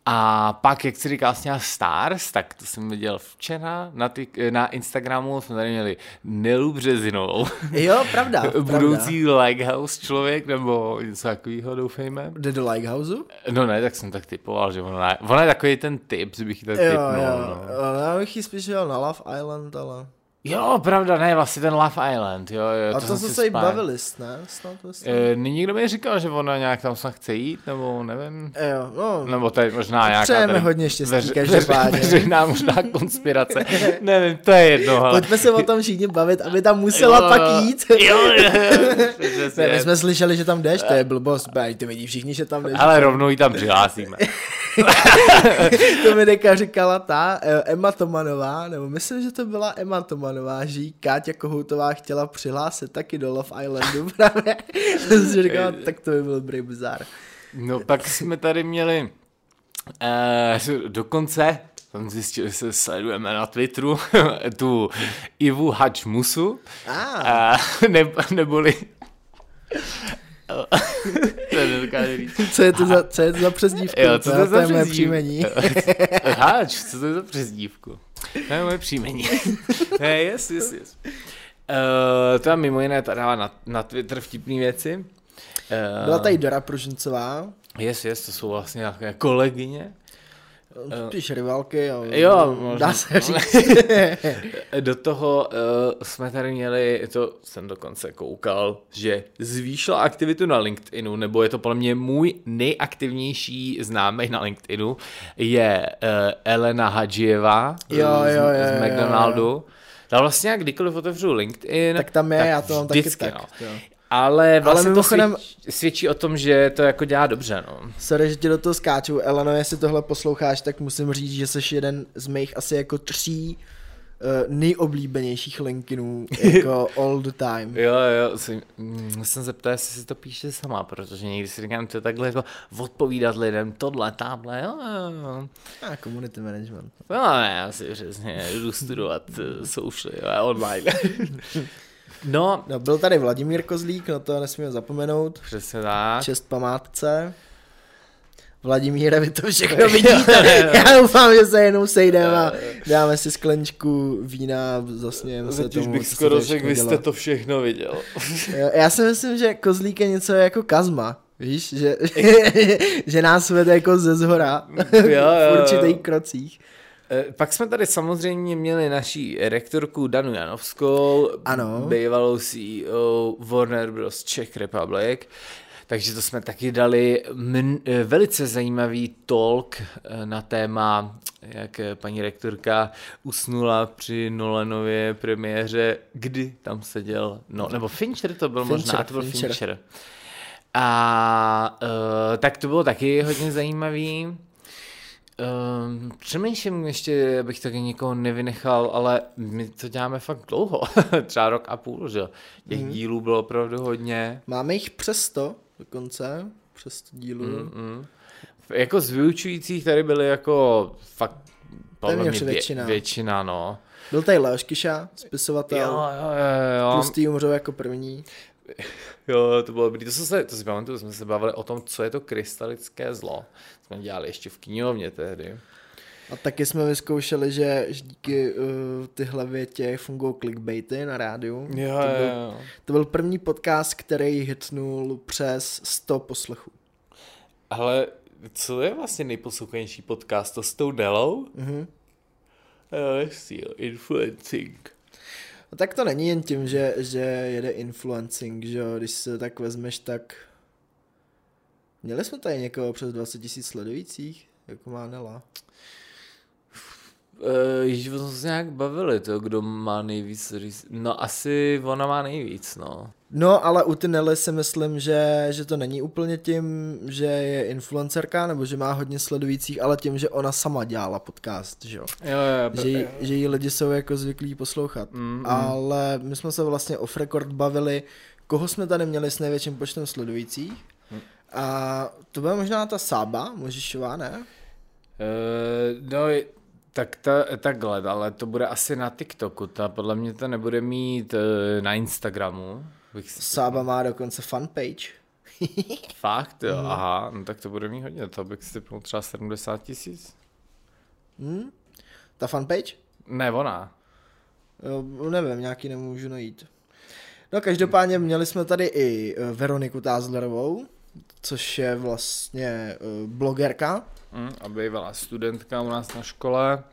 A 0.08 0.52
pak, 0.52 0.84
jak 0.84 0.96
si 0.96 1.08
říkal, 1.08 1.34
sněl 1.34 1.58
Stars, 1.60 2.32
tak 2.32 2.54
to 2.54 2.64
jsem 2.64 2.90
viděl 2.90 3.18
včera 3.18 3.90
na, 3.94 4.08
ty, 4.08 4.28
na 4.50 4.66
Instagramu, 4.66 5.40
jsme 5.40 5.56
tady 5.56 5.70
měli 5.70 5.96
Nelu 6.24 6.72
Březinovou, 6.72 7.46
Jo, 7.72 8.04
pravda, 8.12 8.40
pravda. 8.50 8.60
budoucí 8.78 9.26
Lighthouse 9.28 10.00
člověk, 10.00 10.46
nebo 10.46 11.00
něco 11.02 11.28
takového, 11.28 11.74
doufejme. 11.74 12.32
Jde 12.38 12.52
do 12.52 12.70
Lighthouseu? 12.70 13.24
No 13.50 13.66
ne, 13.66 13.82
tak 13.82 13.94
jsem 13.94 14.10
tak 14.10 14.26
typoval, 14.26 14.72
že 14.72 14.82
ona, 14.82 15.08
je- 15.10 15.16
ona 15.28 15.42
je 15.42 15.48
takový 15.48 15.76
ten 15.76 15.98
typ, 15.98 16.36
že 16.36 16.44
bych 16.44 16.62
ji 16.62 16.66
tak 16.66 16.78
Jo, 16.78 16.90
typnul. 16.90 17.22
jo. 17.24 17.60
No. 17.94 18.00
Já 18.00 18.18
bych 18.18 18.36
ji 18.36 18.42
spíš 18.42 18.66
na 18.68 18.82
Love 18.82 19.20
Island, 19.38 19.76
ale... 19.76 20.06
Jo, 20.50 20.80
pravda, 20.84 21.18
ne, 21.18 21.34
vlastně 21.34 21.62
ten 21.62 21.74
Love 21.74 22.12
Island, 22.14 22.50
jo, 22.50 22.60
jo. 22.60 22.96
A 22.96 23.00
to, 23.00 23.06
jsem 23.06 23.18
jsme 23.18 23.28
se 23.28 23.46
spál. 23.46 23.62
bavili, 23.62 23.92
ne? 24.18 24.38
Snad 24.48 24.72
myslím. 24.84 25.14
E, 25.14 25.36
někdo 25.36 25.74
mi 25.74 25.88
říkal, 25.88 26.18
že 26.18 26.30
ona 26.30 26.58
nějak 26.58 26.82
tam 26.82 26.96
snad 26.96 27.14
chce 27.14 27.34
jít, 27.34 27.60
nebo 27.66 28.02
nevím. 28.02 28.52
Jo, 28.70 28.90
no, 28.96 29.26
Nebo 29.26 29.50
to 29.50 29.60
je 29.60 29.70
možná 29.70 30.08
nějaká... 30.08 30.22
Přejeme 30.22 30.46
tady 30.46 30.58
hodně 30.64 30.90
štěstí, 30.90 31.14
veř- 31.14 31.32
každopádně. 31.34 31.98
Veřejná 32.00 32.46
možná 32.46 32.74
konspirace. 32.92 33.64
nevím, 34.00 34.36
to 34.36 34.50
je 34.50 34.64
jedno. 34.70 35.04
ale- 35.04 35.20
pojďme 35.20 35.38
se 35.38 35.50
o 35.50 35.62
tom 35.62 35.82
všichni 35.82 36.06
bavit, 36.06 36.40
aby 36.40 36.62
tam 36.62 36.78
musela 36.80 37.18
Jo, 37.22 37.28
pak 37.28 37.62
jít. 37.62 37.84
Jo, 38.00 38.16
jo, 38.18 38.50
Ne, 39.56 39.66
my 39.68 39.74
jo. 39.74 39.80
jsme 39.82 39.96
slyšeli, 39.96 40.36
že 40.36 40.44
tam 40.44 40.62
jdeš, 40.62 40.82
to 40.82 40.92
je 40.94 41.04
blbost, 41.04 41.48
ty 41.76 41.86
vidí 41.86 42.06
všichni, 42.06 42.34
že 42.34 42.44
tam 42.44 42.62
jdeš. 42.62 42.72
Ale 42.78 43.00
rovnou 43.00 43.28
ji 43.28 43.36
tam 43.36 43.52
přihlásíme. 43.52 44.16
To 46.02 46.14
mi 46.14 46.26
deka 46.26 46.54
říkala 46.54 46.98
ta 46.98 47.38
eh, 47.42 47.62
Emma 47.66 47.92
Tomanová, 47.92 48.68
nebo 48.68 48.88
myslím, 48.90 49.22
že 49.22 49.30
to 49.32 49.44
byla 49.46 49.74
Emma 49.76 50.00
Tomanová, 50.00 50.64
že 50.64 50.80
Káťa 51.00 51.32
Kohoutová 51.32 51.92
chtěla 51.94 52.26
přihlásit 52.26 52.92
taky 52.92 53.18
do 53.18 53.34
Love 53.34 53.64
Islandu 53.64 54.08
právě. 54.16 54.56
jsem 54.98 55.26
si 55.26 55.42
říkala, 55.42 55.72
tak 55.84 56.00
to 56.00 56.10
by 56.10 56.22
byl 56.22 56.34
dobrý 56.34 56.62
bizar. 56.62 56.98
No 57.54 57.80
pak 57.80 58.08
jsme 58.08 58.36
tady 58.36 58.64
měli 58.64 59.10
eh, 60.02 60.60
dokonce, 60.88 61.58
jsem 61.90 62.10
zjistil, 62.10 62.46
že 62.46 62.52
se 62.52 62.72
sledujeme 62.72 63.34
na 63.34 63.46
Twitteru, 63.46 63.98
tu 64.56 64.90
Ivu 65.38 65.70
Hačmusu, 65.70 66.60
Ah. 66.88 67.56
eh, 67.84 67.88
ne, 67.88 68.04
neboli. 68.30 68.74
Co 72.52 72.62
je 72.62 72.72
to 72.72 72.86
za, 72.86 73.04
co 73.04 73.22
je 73.22 73.32
to 73.32 73.38
za 73.38 73.50
přezdívku? 73.50 74.00
Jo, 74.00 74.18
co 74.18 74.30
to 74.30 74.38
je 74.38 74.46
za 74.46 74.60
je 74.60 74.66
moje 74.66 74.84
příjmení. 74.84 75.44
Háč, 76.38 76.84
co 76.84 77.00
to 77.00 77.06
je 77.06 77.14
za 77.14 77.22
přezdívku? 77.22 77.98
To 78.48 78.54
je 78.54 78.64
moje 78.64 78.78
příjmení. 78.78 79.28
ne, 80.00 80.22
yes, 80.22 80.50
yes, 80.50 80.72
yes. 80.72 80.96
Uh, 81.04 82.38
to 82.40 82.50
je 82.50 82.56
mimo 82.56 82.80
jiné 82.80 83.02
ta 83.02 83.14
dává 83.14 83.36
na, 83.36 83.54
na 83.66 83.82
Twitter 83.82 84.20
vtipný 84.20 84.58
věci. 84.58 84.96
Uh, 84.96 86.04
Byla 86.04 86.18
tady 86.18 86.38
Dora 86.38 86.60
Pružnicová, 86.60 87.48
Yes, 87.78 88.04
yes, 88.04 88.26
to 88.26 88.32
jsou 88.32 88.48
vlastně 88.48 88.78
nějaké 88.78 89.12
kolegyně. 89.12 89.92
Spíš 91.08 91.30
rivalky, 91.30 91.90
ale 91.90 92.06
Eh, 92.10 92.20
Jo, 92.20 92.56
možná. 92.60 92.86
dá 92.86 92.92
se 92.92 93.20
říct. 93.20 93.56
Do 94.80 94.94
toho 94.94 95.48
uh, 95.52 95.54
jsme 96.02 96.30
tady 96.30 96.52
měli, 96.52 97.02
to 97.12 97.32
jsem 97.44 97.68
dokonce 97.68 98.12
koukal, 98.12 98.78
že 98.92 99.24
zvýšila 99.38 100.00
aktivitu 100.02 100.46
na 100.46 100.58
LinkedInu, 100.58 101.16
nebo 101.16 101.42
je 101.42 101.48
to 101.48 101.58
podle 101.58 101.74
mě 101.74 101.94
můj 101.94 102.34
nejaktivnější 102.46 103.78
známý 103.82 104.28
na 104.28 104.40
LinkedInu, 104.42 104.96
je 105.36 105.86
uh, 106.02 106.08
Elena 106.44 106.88
Hadžieva 106.88 107.76
Jo, 107.90 107.98
jo, 107.98 108.22
z, 108.24 108.34
jo, 108.34 108.42
z 108.64 108.80
jo, 108.80 108.86
McDonaldu. 108.86 109.64
Ta 110.08 110.20
vlastně, 110.20 110.50
jak 110.50 110.60
kdykoliv 110.60 110.94
otevřu 110.94 111.32
LinkedIn, 111.32 111.96
Tak 111.96 112.10
tam 112.10 112.32
je, 112.32 112.38
já 112.38 112.62
to 112.62 112.74
mám 112.74 112.86
taky 112.88 113.10
tak, 113.16 113.34
No. 113.34 113.40
jo. 113.60 113.68
Ale 114.10 114.60
vlastně 114.60 114.84
to 114.84 114.90
mimochodem- 114.90 115.36
svědčí, 115.36 115.72
svědčí 115.72 116.08
o 116.08 116.14
tom, 116.14 116.36
že 116.36 116.70
to 116.70 116.82
jako 116.82 117.04
dělá 117.04 117.26
dobře, 117.26 117.64
no. 117.66 117.80
Sorry, 117.98 118.28
že 118.30 118.36
ti 118.36 118.48
do 118.48 118.58
toho 118.58 118.74
skáču. 118.74 119.20
Eleno, 119.20 119.50
jestli 119.52 119.76
tohle 119.76 120.02
posloucháš, 120.02 120.60
tak 120.60 120.80
musím 120.80 121.12
říct, 121.12 121.32
že 121.32 121.46
jsi 121.46 121.74
jeden 121.74 122.06
z 122.14 122.26
mých 122.26 122.56
asi 122.56 122.76
jako 122.76 122.98
tří 122.98 123.56
uh, 124.20 124.54
nejoblíbenějších 124.54 125.60
linkinů 125.60 126.26
jako 126.42 126.88
all 126.96 127.20
the 127.20 127.32
time. 127.32 127.76
Jo, 127.76 127.94
jo, 127.94 128.38
si, 128.38 128.62
mm, 128.78 129.24
jsem 129.24 129.42
zeptal, 129.42 129.72
jestli 129.72 130.00
si 130.00 130.06
to 130.06 130.14
píše 130.14 130.52
sama, 130.52 130.84
protože 130.84 131.26
někdy 131.26 131.48
si 131.48 131.62
říkám, 131.62 131.86
to 131.86 131.96
je 131.96 132.00
takhle 132.00 132.26
jako 132.26 132.44
odpovídat 132.78 133.36
lidem, 133.36 133.72
tohle, 133.72 134.12
tamhle, 134.12 134.62
jo, 134.64 134.78
jo. 135.22 135.48
A 135.92 135.96
community 135.96 136.40
management. 136.40 136.92
No 137.10 137.16
ne, 137.40 137.54
já 137.58 137.72
si 137.72 137.84
přesně 137.84 138.46
jdu 138.52 138.72
studovat 138.72 139.22
uh, 139.30 139.64
social, 139.64 140.14
jo, 140.36 140.44
online. 140.46 140.92
no, 142.24 142.64
No, 142.68 142.78
byl 142.78 142.98
tady 142.98 143.18
Vladimír 143.18 143.62
Kozlík, 143.62 144.08
no 144.08 144.20
to 144.20 144.40
nesmíme 144.40 144.70
zapomenout. 144.70 145.38
přesně 145.38 145.82
tak. 145.82 146.22
Čest 146.24 146.48
památce. 146.48 147.34
Vladimíre, 148.62 149.20
vy 149.20 149.30
to 149.30 149.50
všechno 149.50 149.88
vidíte. 149.92 150.70
Já 150.74 151.00
doufám, 151.00 151.34
že 151.34 151.46
se 151.46 151.62
jenom 151.62 151.86
sejdeme 151.86 152.36
a 152.36 152.52
dáme 152.86 153.16
si 153.16 153.30
skleničku 153.30 154.18
vína 154.22 154.76
a 154.76 154.84
zasnějeme 154.86 155.52
se 155.52 155.68
tomu, 155.68 155.92
bych 155.92 156.06
skoro 156.08 156.40
řekl, 156.40 156.66
vy 156.66 156.76
jste 156.76 156.98
to 156.98 157.12
všechno 157.12 157.60
viděl. 157.60 157.94
Já 158.74 158.90
si 158.90 159.02
myslím, 159.02 159.38
že 159.38 159.54
kozlík 159.54 160.00
je 160.00 160.08
něco 160.08 160.32
jako 160.34 160.62
kazma. 160.62 161.20
Víš, 161.40 161.74
že, 161.74 161.96
že 163.06 163.22
nás 163.22 163.50
vede 163.50 163.74
jako 163.74 163.98
ze 163.98 164.14
zhora 164.16 164.66
Jo, 164.92 165.02
jo, 165.08 165.56
v 165.56 165.60
určitých 165.60 165.96
krocích. 166.02 166.58
Eh, 167.10 167.24
Pak 167.36 167.52
jsme 167.52 167.66
tady 167.66 167.86
samozřejmě 167.86 168.56
měli 168.56 168.88
naší 168.88 169.38
rektorku 169.40 170.06
Danu 170.06 170.34
Janovskou, 170.34 171.30
Ano. 171.44 171.80
bývalou 171.88 172.38
CEO 172.38 173.36
Warner 173.38 173.90
Bros. 173.90 174.24
Czech 174.24 174.56
Republic, 174.56 175.20
takže 175.86 176.14
to 176.14 176.22
jsme 176.22 176.40
taky 176.40 176.72
dali 176.72 177.22
mn- 177.32 177.80
eh, 177.84 178.04
velice 178.04 178.46
zajímavý 178.46 179.14
talk 179.26 179.76
eh, 179.80 180.26
na 180.26 180.42
téma, 180.42 181.18
jak 181.42 181.80
paní 181.94 182.22
rektorka 182.22 182.90
usnula 183.22 183.86
při 183.86 184.30
Nolanově 184.30 185.14
premiéře, 185.14 185.98
kdy 186.12 186.54
tam 186.62 186.82
seděl, 186.82 187.40
no, 187.48 187.68
nebo 187.72 187.88
Fincher 187.88 188.34
to 188.34 188.48
byl 188.48 188.64
Fincher, 188.64 188.86
možná, 188.86 189.04
to 189.04 189.12
byl 189.12 189.22
Fincher. 189.22 189.40
Fincher. 189.40 189.68
Fincher. 189.68 189.78
A 190.74 191.78
uh, 191.82 191.88
tak 192.38 192.56
to 192.58 192.68
bylo 192.68 192.84
taky 192.84 193.22
hodně 193.22 193.52
zajímavý. 193.52 194.36
Um, 195.38 196.10
přemýšlím 196.18 196.86
ještě, 196.86 197.38
abych 197.40 197.60
taky 197.60 197.80
nikoho 197.80 198.14
nevynechal, 198.14 198.90
ale 198.92 199.20
my 199.36 199.68
to 199.68 199.88
děláme 199.88 200.18
fakt 200.18 200.46
dlouho, 200.48 200.80
třeba 201.26 201.48
rok 201.48 201.64
a 201.68 201.76
půl, 201.76 202.08
že. 202.08 202.20
Těch 202.68 202.80
mm. 202.80 202.88
dílů 202.88 203.20
bylo 203.20 203.38
opravdu 203.38 203.82
hodně. 203.82 204.42
Máme 204.46 204.74
jich 204.74 204.90
přes 204.90 205.22
100 205.22 205.54
dokonce, 205.78 206.46
přes 206.72 206.94
100 206.94 207.16
dílů. 207.16 207.44
Mm. 207.44 207.58
Mm. 207.74 208.06
Jako 208.70 209.00
z 209.00 209.10
vyučujících 209.10 209.84
tady 209.84 210.02
byly 210.02 210.28
jako 210.28 210.92
fakt 211.14 211.38
podle 212.00 212.16
mě 212.16 212.30
vě- 212.30 212.44
většina. 212.44 212.84
většina, 212.84 213.42
no. 213.42 213.78
Byl 214.10 214.22
tady 214.22 214.38
Leoš 214.38 214.62
Kiša, 214.62 215.08
spisovatel. 215.16 215.78
Jo, 215.78 215.94
jo, 215.94 216.30
jo, 216.30 216.80
jo. 216.80 216.92
Tlustý 216.92 217.28
umřel 217.28 217.52
jako 217.52 217.72
první. 217.72 218.24
Jo, 219.28 219.62
to 219.66 219.72
bylo 219.72 219.84
dobrý. 219.84 220.04
To, 220.04 220.12
jsme 220.12 220.26
se, 220.26 220.44
to 220.44 220.56
si 220.56 220.64
pamatuju, 220.64 220.98
jsme 220.98 221.12
se 221.12 221.24
bavili 221.24 221.52
o 221.52 221.62
tom, 221.62 221.82
co 221.82 222.02
je 222.02 222.10
to 222.10 222.20
krystalické 222.20 223.14
zlo. 223.14 223.44
Jsme 223.86 223.98
dělali 223.98 224.28
ještě 224.28 224.50
v 224.50 224.58
knihovně 224.58 225.10
tehdy. 225.10 225.58
A 226.30 226.36
taky 226.36 226.66
jsme 226.66 226.86
vyzkoušeli, 226.86 227.52
že 227.52 227.86
díky 227.90 228.52
uh, 228.52 228.66
tyhle 229.14 229.46
větě 229.46 229.96
fungují 229.96 230.34
clickbaity 230.40 231.06
na 231.06 231.16
rádiu. 231.16 231.68
Jo, 231.74 231.98
to, 232.00 232.18
byl, 232.18 232.26
jo. 232.26 232.60
to 232.84 232.92
byl 232.92 233.04
první 233.04 233.38
podcast, 233.38 233.94
který 233.94 234.40
hitnul 234.40 235.20
přes 235.26 235.80
100 235.84 236.18
poslechů. 236.18 236.70
Ale 237.70 238.06
co 238.52 238.82
je 238.82 238.94
vlastně 238.94 239.24
nejposlouchanější 239.24 240.02
podcast? 240.02 240.54
To 240.54 240.62
s 240.62 240.74
tou 240.74 240.90
Delou? 240.90 241.46
Mhm. 241.54 241.86
Jo, 242.92 243.28
jo, 243.50 243.74
influencing. 243.76 244.95
No 245.72 245.78
tak 245.78 245.94
to 245.94 246.04
není 246.04 246.28
jen 246.28 246.42
tím, 246.42 246.68
že, 246.68 246.94
že 246.96 247.18
jede 247.18 247.70
influencing, 247.70 248.64
že 248.64 248.78
jo, 248.78 248.98
když 248.98 249.10
se 249.10 249.38
tak 249.38 249.60
vezmeš, 249.60 249.98
tak 249.98 250.36
měli 252.02 252.24
jsme 252.24 252.38
tady 252.38 252.60
někoho 252.60 252.92
přes 252.92 253.12
20 253.12 253.38
tisíc 253.38 253.66
sledujících, 253.66 254.48
jako 254.68 254.90
má 254.90 255.06
Nela. 255.06 255.42
Uh, 257.40 257.82
již 257.82 258.06
jsme 258.06 258.18
se 258.18 258.46
nějak 258.46 258.70
bavili, 258.70 259.20
to, 259.20 259.38
kdo 259.38 259.62
má 259.62 260.02
nejvíc, 260.02 260.54
no 260.90 261.22
asi 261.22 261.80
ona 261.84 262.06
má 262.06 262.22
nejvíc, 262.22 262.76
no. 262.76 263.10
No, 263.30 263.66
ale 263.66 263.84
u 263.84 263.94
ty 263.94 264.08
Nelly 264.08 264.36
si 264.36 264.52
myslím, 264.52 265.00
že, 265.00 265.46
že 265.50 265.64
to 265.64 265.76
není 265.76 266.02
úplně 266.02 266.38
tím, 266.38 266.98
že 267.06 267.24
je 267.24 267.66
influencerka, 267.66 268.46
nebo 268.46 268.64
že 268.64 268.76
má 268.76 268.92
hodně 268.92 269.18
sledujících, 269.18 269.82
ale 269.82 269.96
tím, 269.96 270.18
že 270.18 270.28
ona 270.28 270.52
sama 270.52 270.84
dělala 270.84 271.18
podcast, 271.18 271.84
že 271.84 271.98
jo. 271.98 272.06
Jo, 272.24 272.38
jo, 272.38 272.82
že, 272.82 272.90
jo. 272.90 273.08
že 273.20 273.34
jí 273.34 273.48
lidi 273.48 273.70
jsou 273.70 273.90
jako 273.90 274.16
zvyklí 274.16 274.54
poslouchat. 274.54 275.12
Mm, 275.12 275.38
mm. 275.38 275.46
Ale 275.46 276.20
my 276.22 276.36
jsme 276.36 276.52
se 276.52 276.62
vlastně 276.62 276.98
off 276.98 277.16
record 277.16 277.52
bavili, 277.52 278.02
koho 278.46 278.68
jsme 278.68 278.86
tady 278.86 279.06
měli 279.06 279.30
s 279.30 279.38
největším 279.38 279.76
počtem 279.76 280.06
sledujících. 280.06 280.84
Mm. 281.10 281.20
A 281.52 282.08
to 282.32 282.40
byla 282.40 282.56
možná 282.56 282.86
ta 282.86 282.98
Sába, 282.98 283.52
Možišová, 283.56 284.16
ne? 284.16 284.30
Uh, 284.30 286.10
no, 286.12 286.18
tak 286.96 287.16
ta, 287.16 287.44
takhle, 287.56 288.02
ale 288.02 288.30
to 288.30 288.46
bude 288.46 288.66
asi 288.66 288.96
na 288.96 289.10
TikToku, 289.10 289.66
ta 289.66 289.88
podle 289.88 290.16
mě 290.16 290.32
to 290.32 290.48
nebude 290.48 290.80
mít 290.80 291.34
uh, 291.34 291.40
na 291.80 291.94
Instagramu. 291.94 292.86
Bych 293.14 293.30
si... 293.30 293.42
Sába 293.42 293.82
má 293.82 294.02
dokonce 294.02 294.42
fanpage. 294.42 295.08
Fakt, 296.14 296.62
jo, 296.62 296.76
mm. 296.80 296.86
aha, 296.86 297.30
no 297.34 297.44
tak 297.44 297.60
to 297.60 297.70
bude 297.70 297.88
mít 297.88 298.02
hodně, 298.02 298.28
to 298.28 298.44
bych 298.44 298.62
si 298.62 298.72
typnul 298.72 299.00
třeba 299.00 299.22
70 299.22 299.82
tisíc. 299.82 300.36
Hmm? 301.38 301.70
Ta 302.36 302.46
fanpage? 302.46 302.94
Ne, 303.26 303.52
ona. 303.52 303.92
Jo, 304.82 305.30
nevím, 305.30 305.60
nějaký 305.60 305.88
nemůžu 305.88 306.28
najít. 306.28 306.66
No 307.52 307.60
každopádně 307.60 308.18
měli 308.18 308.46
jsme 308.46 308.64
tady 308.64 308.84
i 308.86 309.34
eh, 309.38 309.52
Veroniku 309.52 310.00
Tázlerovou, 310.00 310.86
což 311.42 311.78
je 311.78 311.96
vlastně 311.96 312.96
uh, 313.00 313.30
blogerka. 313.30 314.04
Mm, 314.32 314.50
a 314.60 314.68
bývala 314.68 315.12
studentka 315.12 315.80
u 315.80 315.88
nás 315.88 316.14
na 316.14 316.22
škole. 316.22 316.84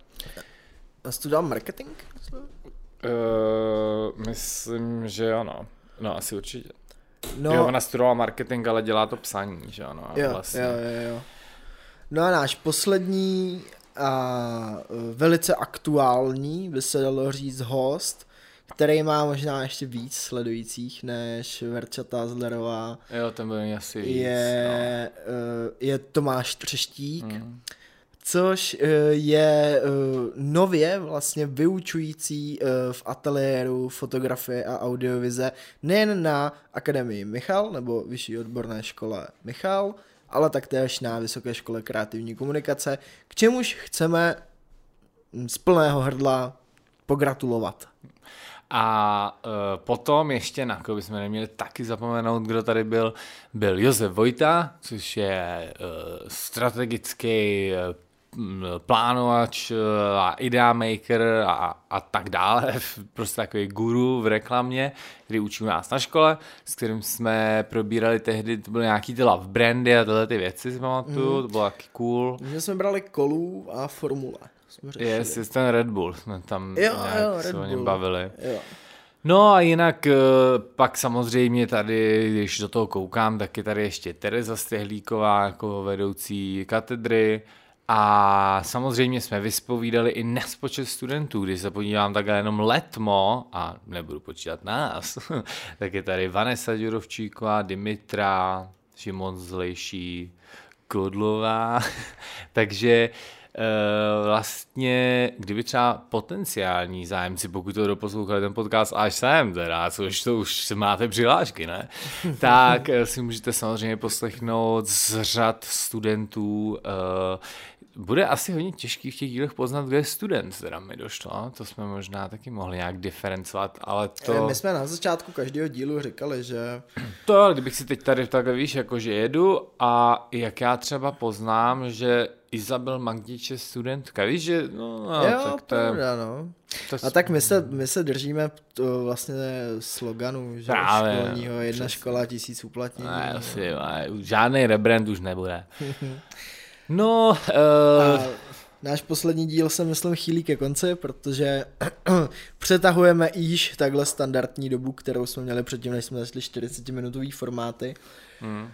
A 1.04 1.12
studoval 1.12 1.44
marketing? 1.44 1.90
Uh, 2.34 4.26
myslím, 4.28 5.08
že 5.08 5.34
ano. 5.34 5.68
No, 6.00 6.18
asi 6.18 6.36
určitě. 6.36 6.70
No, 7.38 7.54
jo, 7.54 7.66
ona 7.66 7.82
studovala 7.82 8.14
marketing, 8.14 8.68
ale 8.68 8.82
dělá 8.82 9.06
to 9.06 9.18
psaní, 9.18 9.62
že 9.68 9.84
ano. 9.84 10.12
Jo, 10.16 10.30
vlastně. 10.30 10.62
jo, 10.62 10.70
jo, 10.70 11.10
jo. 11.10 11.22
No 12.12 12.24
a 12.24 12.32
náš 12.32 12.56
poslední 12.56 13.64
a 13.96 14.78
velice 15.14 15.56
aktuální, 15.56 16.70
by 16.70 16.82
se 16.82 17.02
dalo 17.02 17.32
říct, 17.32 17.62
host, 17.62 18.28
který 18.76 19.04
má 19.04 19.26
možná 19.26 19.64
ještě 19.64 19.86
víc 19.86 20.14
sledujících 20.14 21.04
než 21.04 21.62
Verča 21.62 22.04
Tázlerová. 22.04 22.98
Jo, 23.10 23.32
ten 23.32 23.48
byl 23.48 23.78
asi 23.78 24.02
víc. 24.02 24.16
Je, 24.16 25.10
no. 25.28 25.72
je 25.80 26.00
Tomáš 26.00 26.56
Třeštík. 26.56 27.26
Mm 27.26 27.62
což 28.24 28.78
eh, 28.80 28.88
je 29.12 29.82
eh, 29.82 29.90
nově 30.36 31.00
vlastně 31.00 31.46
vyučující 31.46 32.60
eh, 32.62 32.66
v 32.92 33.04
ateliéru 33.06 33.90
fotografie 33.90 34.66
a 34.66 34.80
audiovize 34.80 35.52
nejen 35.84 36.24
na 36.24 36.54
Akademii 36.74 37.26
Michal 37.26 37.72
nebo 37.72 38.04
Vyšší 38.04 38.38
odborné 38.38 38.84
škole 38.84 39.28
Michal, 39.44 39.96
ale 40.30 40.50
taktéž 40.50 41.00
na 41.00 41.20
Vysoké 41.20 41.54
škole 41.54 41.82
kreativní 41.82 42.36
komunikace, 42.36 42.98
k 43.28 43.36
čemuž 43.36 43.78
chceme 43.80 44.36
z 45.48 45.58
plného 45.58 46.00
hrdla 46.00 46.58
pogratulovat. 47.06 47.88
A 48.76 49.40
uh, 49.46 49.52
potom 49.84 50.32
ještě 50.32 50.66
na 50.66 50.84
koho 50.84 50.96
bychom 50.96 51.16
neměli 51.16 51.48
taky 51.48 51.86
zapomenout, 51.86 52.44
kdo 52.44 52.64
tady 52.64 52.84
byl, 52.84 53.14
byl 53.54 53.80
Josef 53.80 54.12
Vojta, 54.12 54.74
což 54.82 55.18
je 55.18 55.74
uh, 55.80 56.28
strategický 56.28 57.72
uh, 57.72 57.96
plánovač 58.78 59.72
a 60.20 60.34
idea 60.34 60.74
maker 60.74 61.22
a, 61.48 61.84
a 61.90 62.02
tak 62.02 62.30
dále, 62.30 62.74
prostě 63.14 63.36
takový 63.36 63.68
guru 63.68 64.22
v 64.22 64.28
reklamě, 64.28 64.92
který 65.24 65.40
učí 65.40 65.64
nás 65.64 65.90
na 65.90 66.00
škole, 66.00 66.38
s 66.66 66.76
kterým 66.76 67.02
jsme 67.02 67.66
probírali 67.70 68.20
tehdy, 68.20 68.58
to 68.58 68.72
byly 68.72 68.84
nějaký 68.84 69.16
ty 69.16 69.24
love 69.24 69.48
brandy 69.48 69.98
a 69.98 70.06
tyhle 70.06 70.28
ty 70.28 70.38
věci, 70.38 70.72
si 70.72 70.80
pamatuju, 70.80 71.36
mm. 71.36 71.42
to 71.42 71.48
bylo 71.48 71.64
taky 71.64 71.86
cool. 71.92 72.38
My 72.42 72.62
jsme 72.62 72.76
brali 72.76 73.02
kolů 73.02 73.68
a 73.74 73.88
formule. 73.88 74.40
Yes, 75.00 75.38
yes, 75.38 75.50
ten 75.50 75.70
Red 75.70 75.88
Bull 75.88 76.14
jsme 76.14 76.42
tam 76.42 76.78
jo, 76.78 76.94
jo, 77.22 77.34
Red 77.38 77.46
se 77.46 77.58
o 77.58 77.66
něm 77.66 77.84
bavili. 77.84 78.32
Jo. 78.42 78.60
No 79.24 79.54
a 79.54 79.62
jinak 79.62 80.08
eh, 80.08 80.16
pak 80.76 80.98
samozřejmě 80.98 81.68
tady, 81.68 82.30
když 82.32 82.60
do 82.60 82.70
toho 82.70 82.88
koukám, 82.88 83.38
tak 83.38 83.58
je 83.58 83.64
tady 83.64 83.82
ještě 83.82 84.14
Tereza 84.14 84.56
Stehlíková 84.56 85.46
jako 85.46 85.84
vedoucí 85.84 86.66
katedry, 86.68 87.42
a 87.88 88.62
samozřejmě 88.64 89.22
jsme 89.22 89.40
vyspovídali 89.40 90.12
i 90.12 90.24
nespočet 90.24 90.86
studentů, 90.86 91.46
když 91.46 91.62
se 91.62 91.72
podívám 91.72 92.14
takhle 92.14 92.38
jenom 92.38 92.60
letmo, 92.60 93.48
a 93.52 93.76
nebudu 93.88 94.20
počítat 94.20 94.64
nás, 94.64 95.18
tak 95.80 95.94
je 95.94 96.04
tady 96.04 96.28
Vanessa 96.28 96.76
Ďurovčíková, 96.76 97.62
Dimitra, 97.62 98.70
Šimon 98.96 99.38
Zlejší, 99.38 100.32
Kodlová, 100.88 101.80
takže 102.54 103.10
Uh, 103.10 103.43
vlastně, 104.24 105.32
kdyby 105.40 105.64
třeba 105.64 106.06
potenciální 106.10 107.06
zájemci, 107.06 107.48
pokud 107.48 107.76
to 107.76 107.88
doposlouchali 107.88 108.42
ten 108.42 108.54
podcast 108.54 108.94
až 108.96 109.14
sem, 109.14 109.54
teda, 109.54 109.92
což 109.92 110.24
to 110.24 110.38
už 110.38 110.72
máte 110.76 111.08
přihlášky, 111.08 111.68
ne? 111.68 111.90
tak 112.40 112.90
uh, 112.90 113.04
si 113.04 113.22
můžete 113.22 113.54
samozřejmě 113.54 113.98
poslechnout 113.98 114.88
z 114.88 115.22
řad 115.22 115.64
studentů 115.64 116.70
uh, 116.86 117.40
bude 117.96 118.26
asi 118.26 118.52
hodně 118.52 118.72
těžký 118.72 119.12
v 119.12 119.16
těch 119.16 119.30
dílech 119.30 119.54
poznat, 119.54 119.86
kde 119.88 119.98
je 119.98 120.04
student, 120.04 120.60
teda 120.60 120.80
mi 120.80 120.96
došlo. 120.96 121.52
To 121.58 121.66
jsme 121.66 121.86
možná 121.86 122.28
taky 122.28 122.50
mohli 122.50 122.78
nějak 122.78 122.98
diferencovat, 123.00 123.80
ale 123.82 124.10
to... 124.26 124.48
My 124.48 124.56
jsme 124.56 124.74
na 124.74 124.88
začátku 124.88 125.32
každého 125.32 125.68
dílu 125.68 126.02
říkali, 126.02 126.44
že... 126.44 126.82
To 127.26 127.42
ale 127.42 127.54
kdybych 127.54 127.76
si 127.76 127.86
teď 127.86 128.04
tady 128.04 128.28
takhle 128.28 128.54
víš, 128.54 128.76
jako 128.76 129.00
že 129.00 129.14
jedu 129.14 129.68
a 129.80 130.28
jak 130.32 130.62
já 130.62 130.78
třeba 130.78 131.12
poznám, 131.12 131.90
že 131.90 132.28
Izabel 132.52 133.00
Magdič 133.00 133.52
je 133.52 133.58
studentka, 133.58 134.26
víš, 134.26 134.42
že 134.42 134.64
no, 134.72 135.04
no 135.04 135.24
jo, 135.26 135.40
tak 135.44 135.62
to 135.62 135.76
pravda, 135.76 136.16
no. 136.16 136.50
To 136.90 136.98
a 137.04 137.10
tak 137.10 137.30
my 137.30 137.42
se, 137.42 137.66
my 137.70 137.88
se 137.88 138.04
držíme 138.04 138.52
to 138.74 139.04
vlastně 139.04 139.36
sloganu, 139.80 140.54
že 140.60 140.72
Právě, 140.72 141.22
školního 141.22 141.62
jedna 141.62 141.86
přesný. 141.86 142.00
škola 142.00 142.26
tisíc 142.26 142.64
uplatnění. 142.64 143.10
Ne, 143.10 143.34
asi, 143.34 143.60
ne, 143.60 144.08
žádný 144.20 144.68
rebrand 144.68 145.10
už 145.10 145.20
nebude. 145.20 145.66
No, 146.90 147.30
uh... 147.30 148.24
náš 148.84 149.02
poslední 149.02 149.48
díl 149.48 149.70
se 149.70 149.84
myslím 149.84 150.16
chýlí 150.16 150.44
ke 150.44 150.56
konci, 150.56 150.96
protože 150.96 151.66
přetahujeme 152.58 153.30
již 153.36 153.74
takhle 153.78 154.06
standardní 154.06 154.70
dobu, 154.70 154.92
kterou 154.92 155.26
jsme 155.26 155.44
měli 155.44 155.64
předtím, 155.64 155.92
než 155.92 156.06
jsme 156.06 156.20
začali 156.20 156.42
40 156.42 156.90
minutový 156.90 157.32
formáty. 157.32 157.94
Hmm. 158.40 158.64
Uh, 158.64 158.70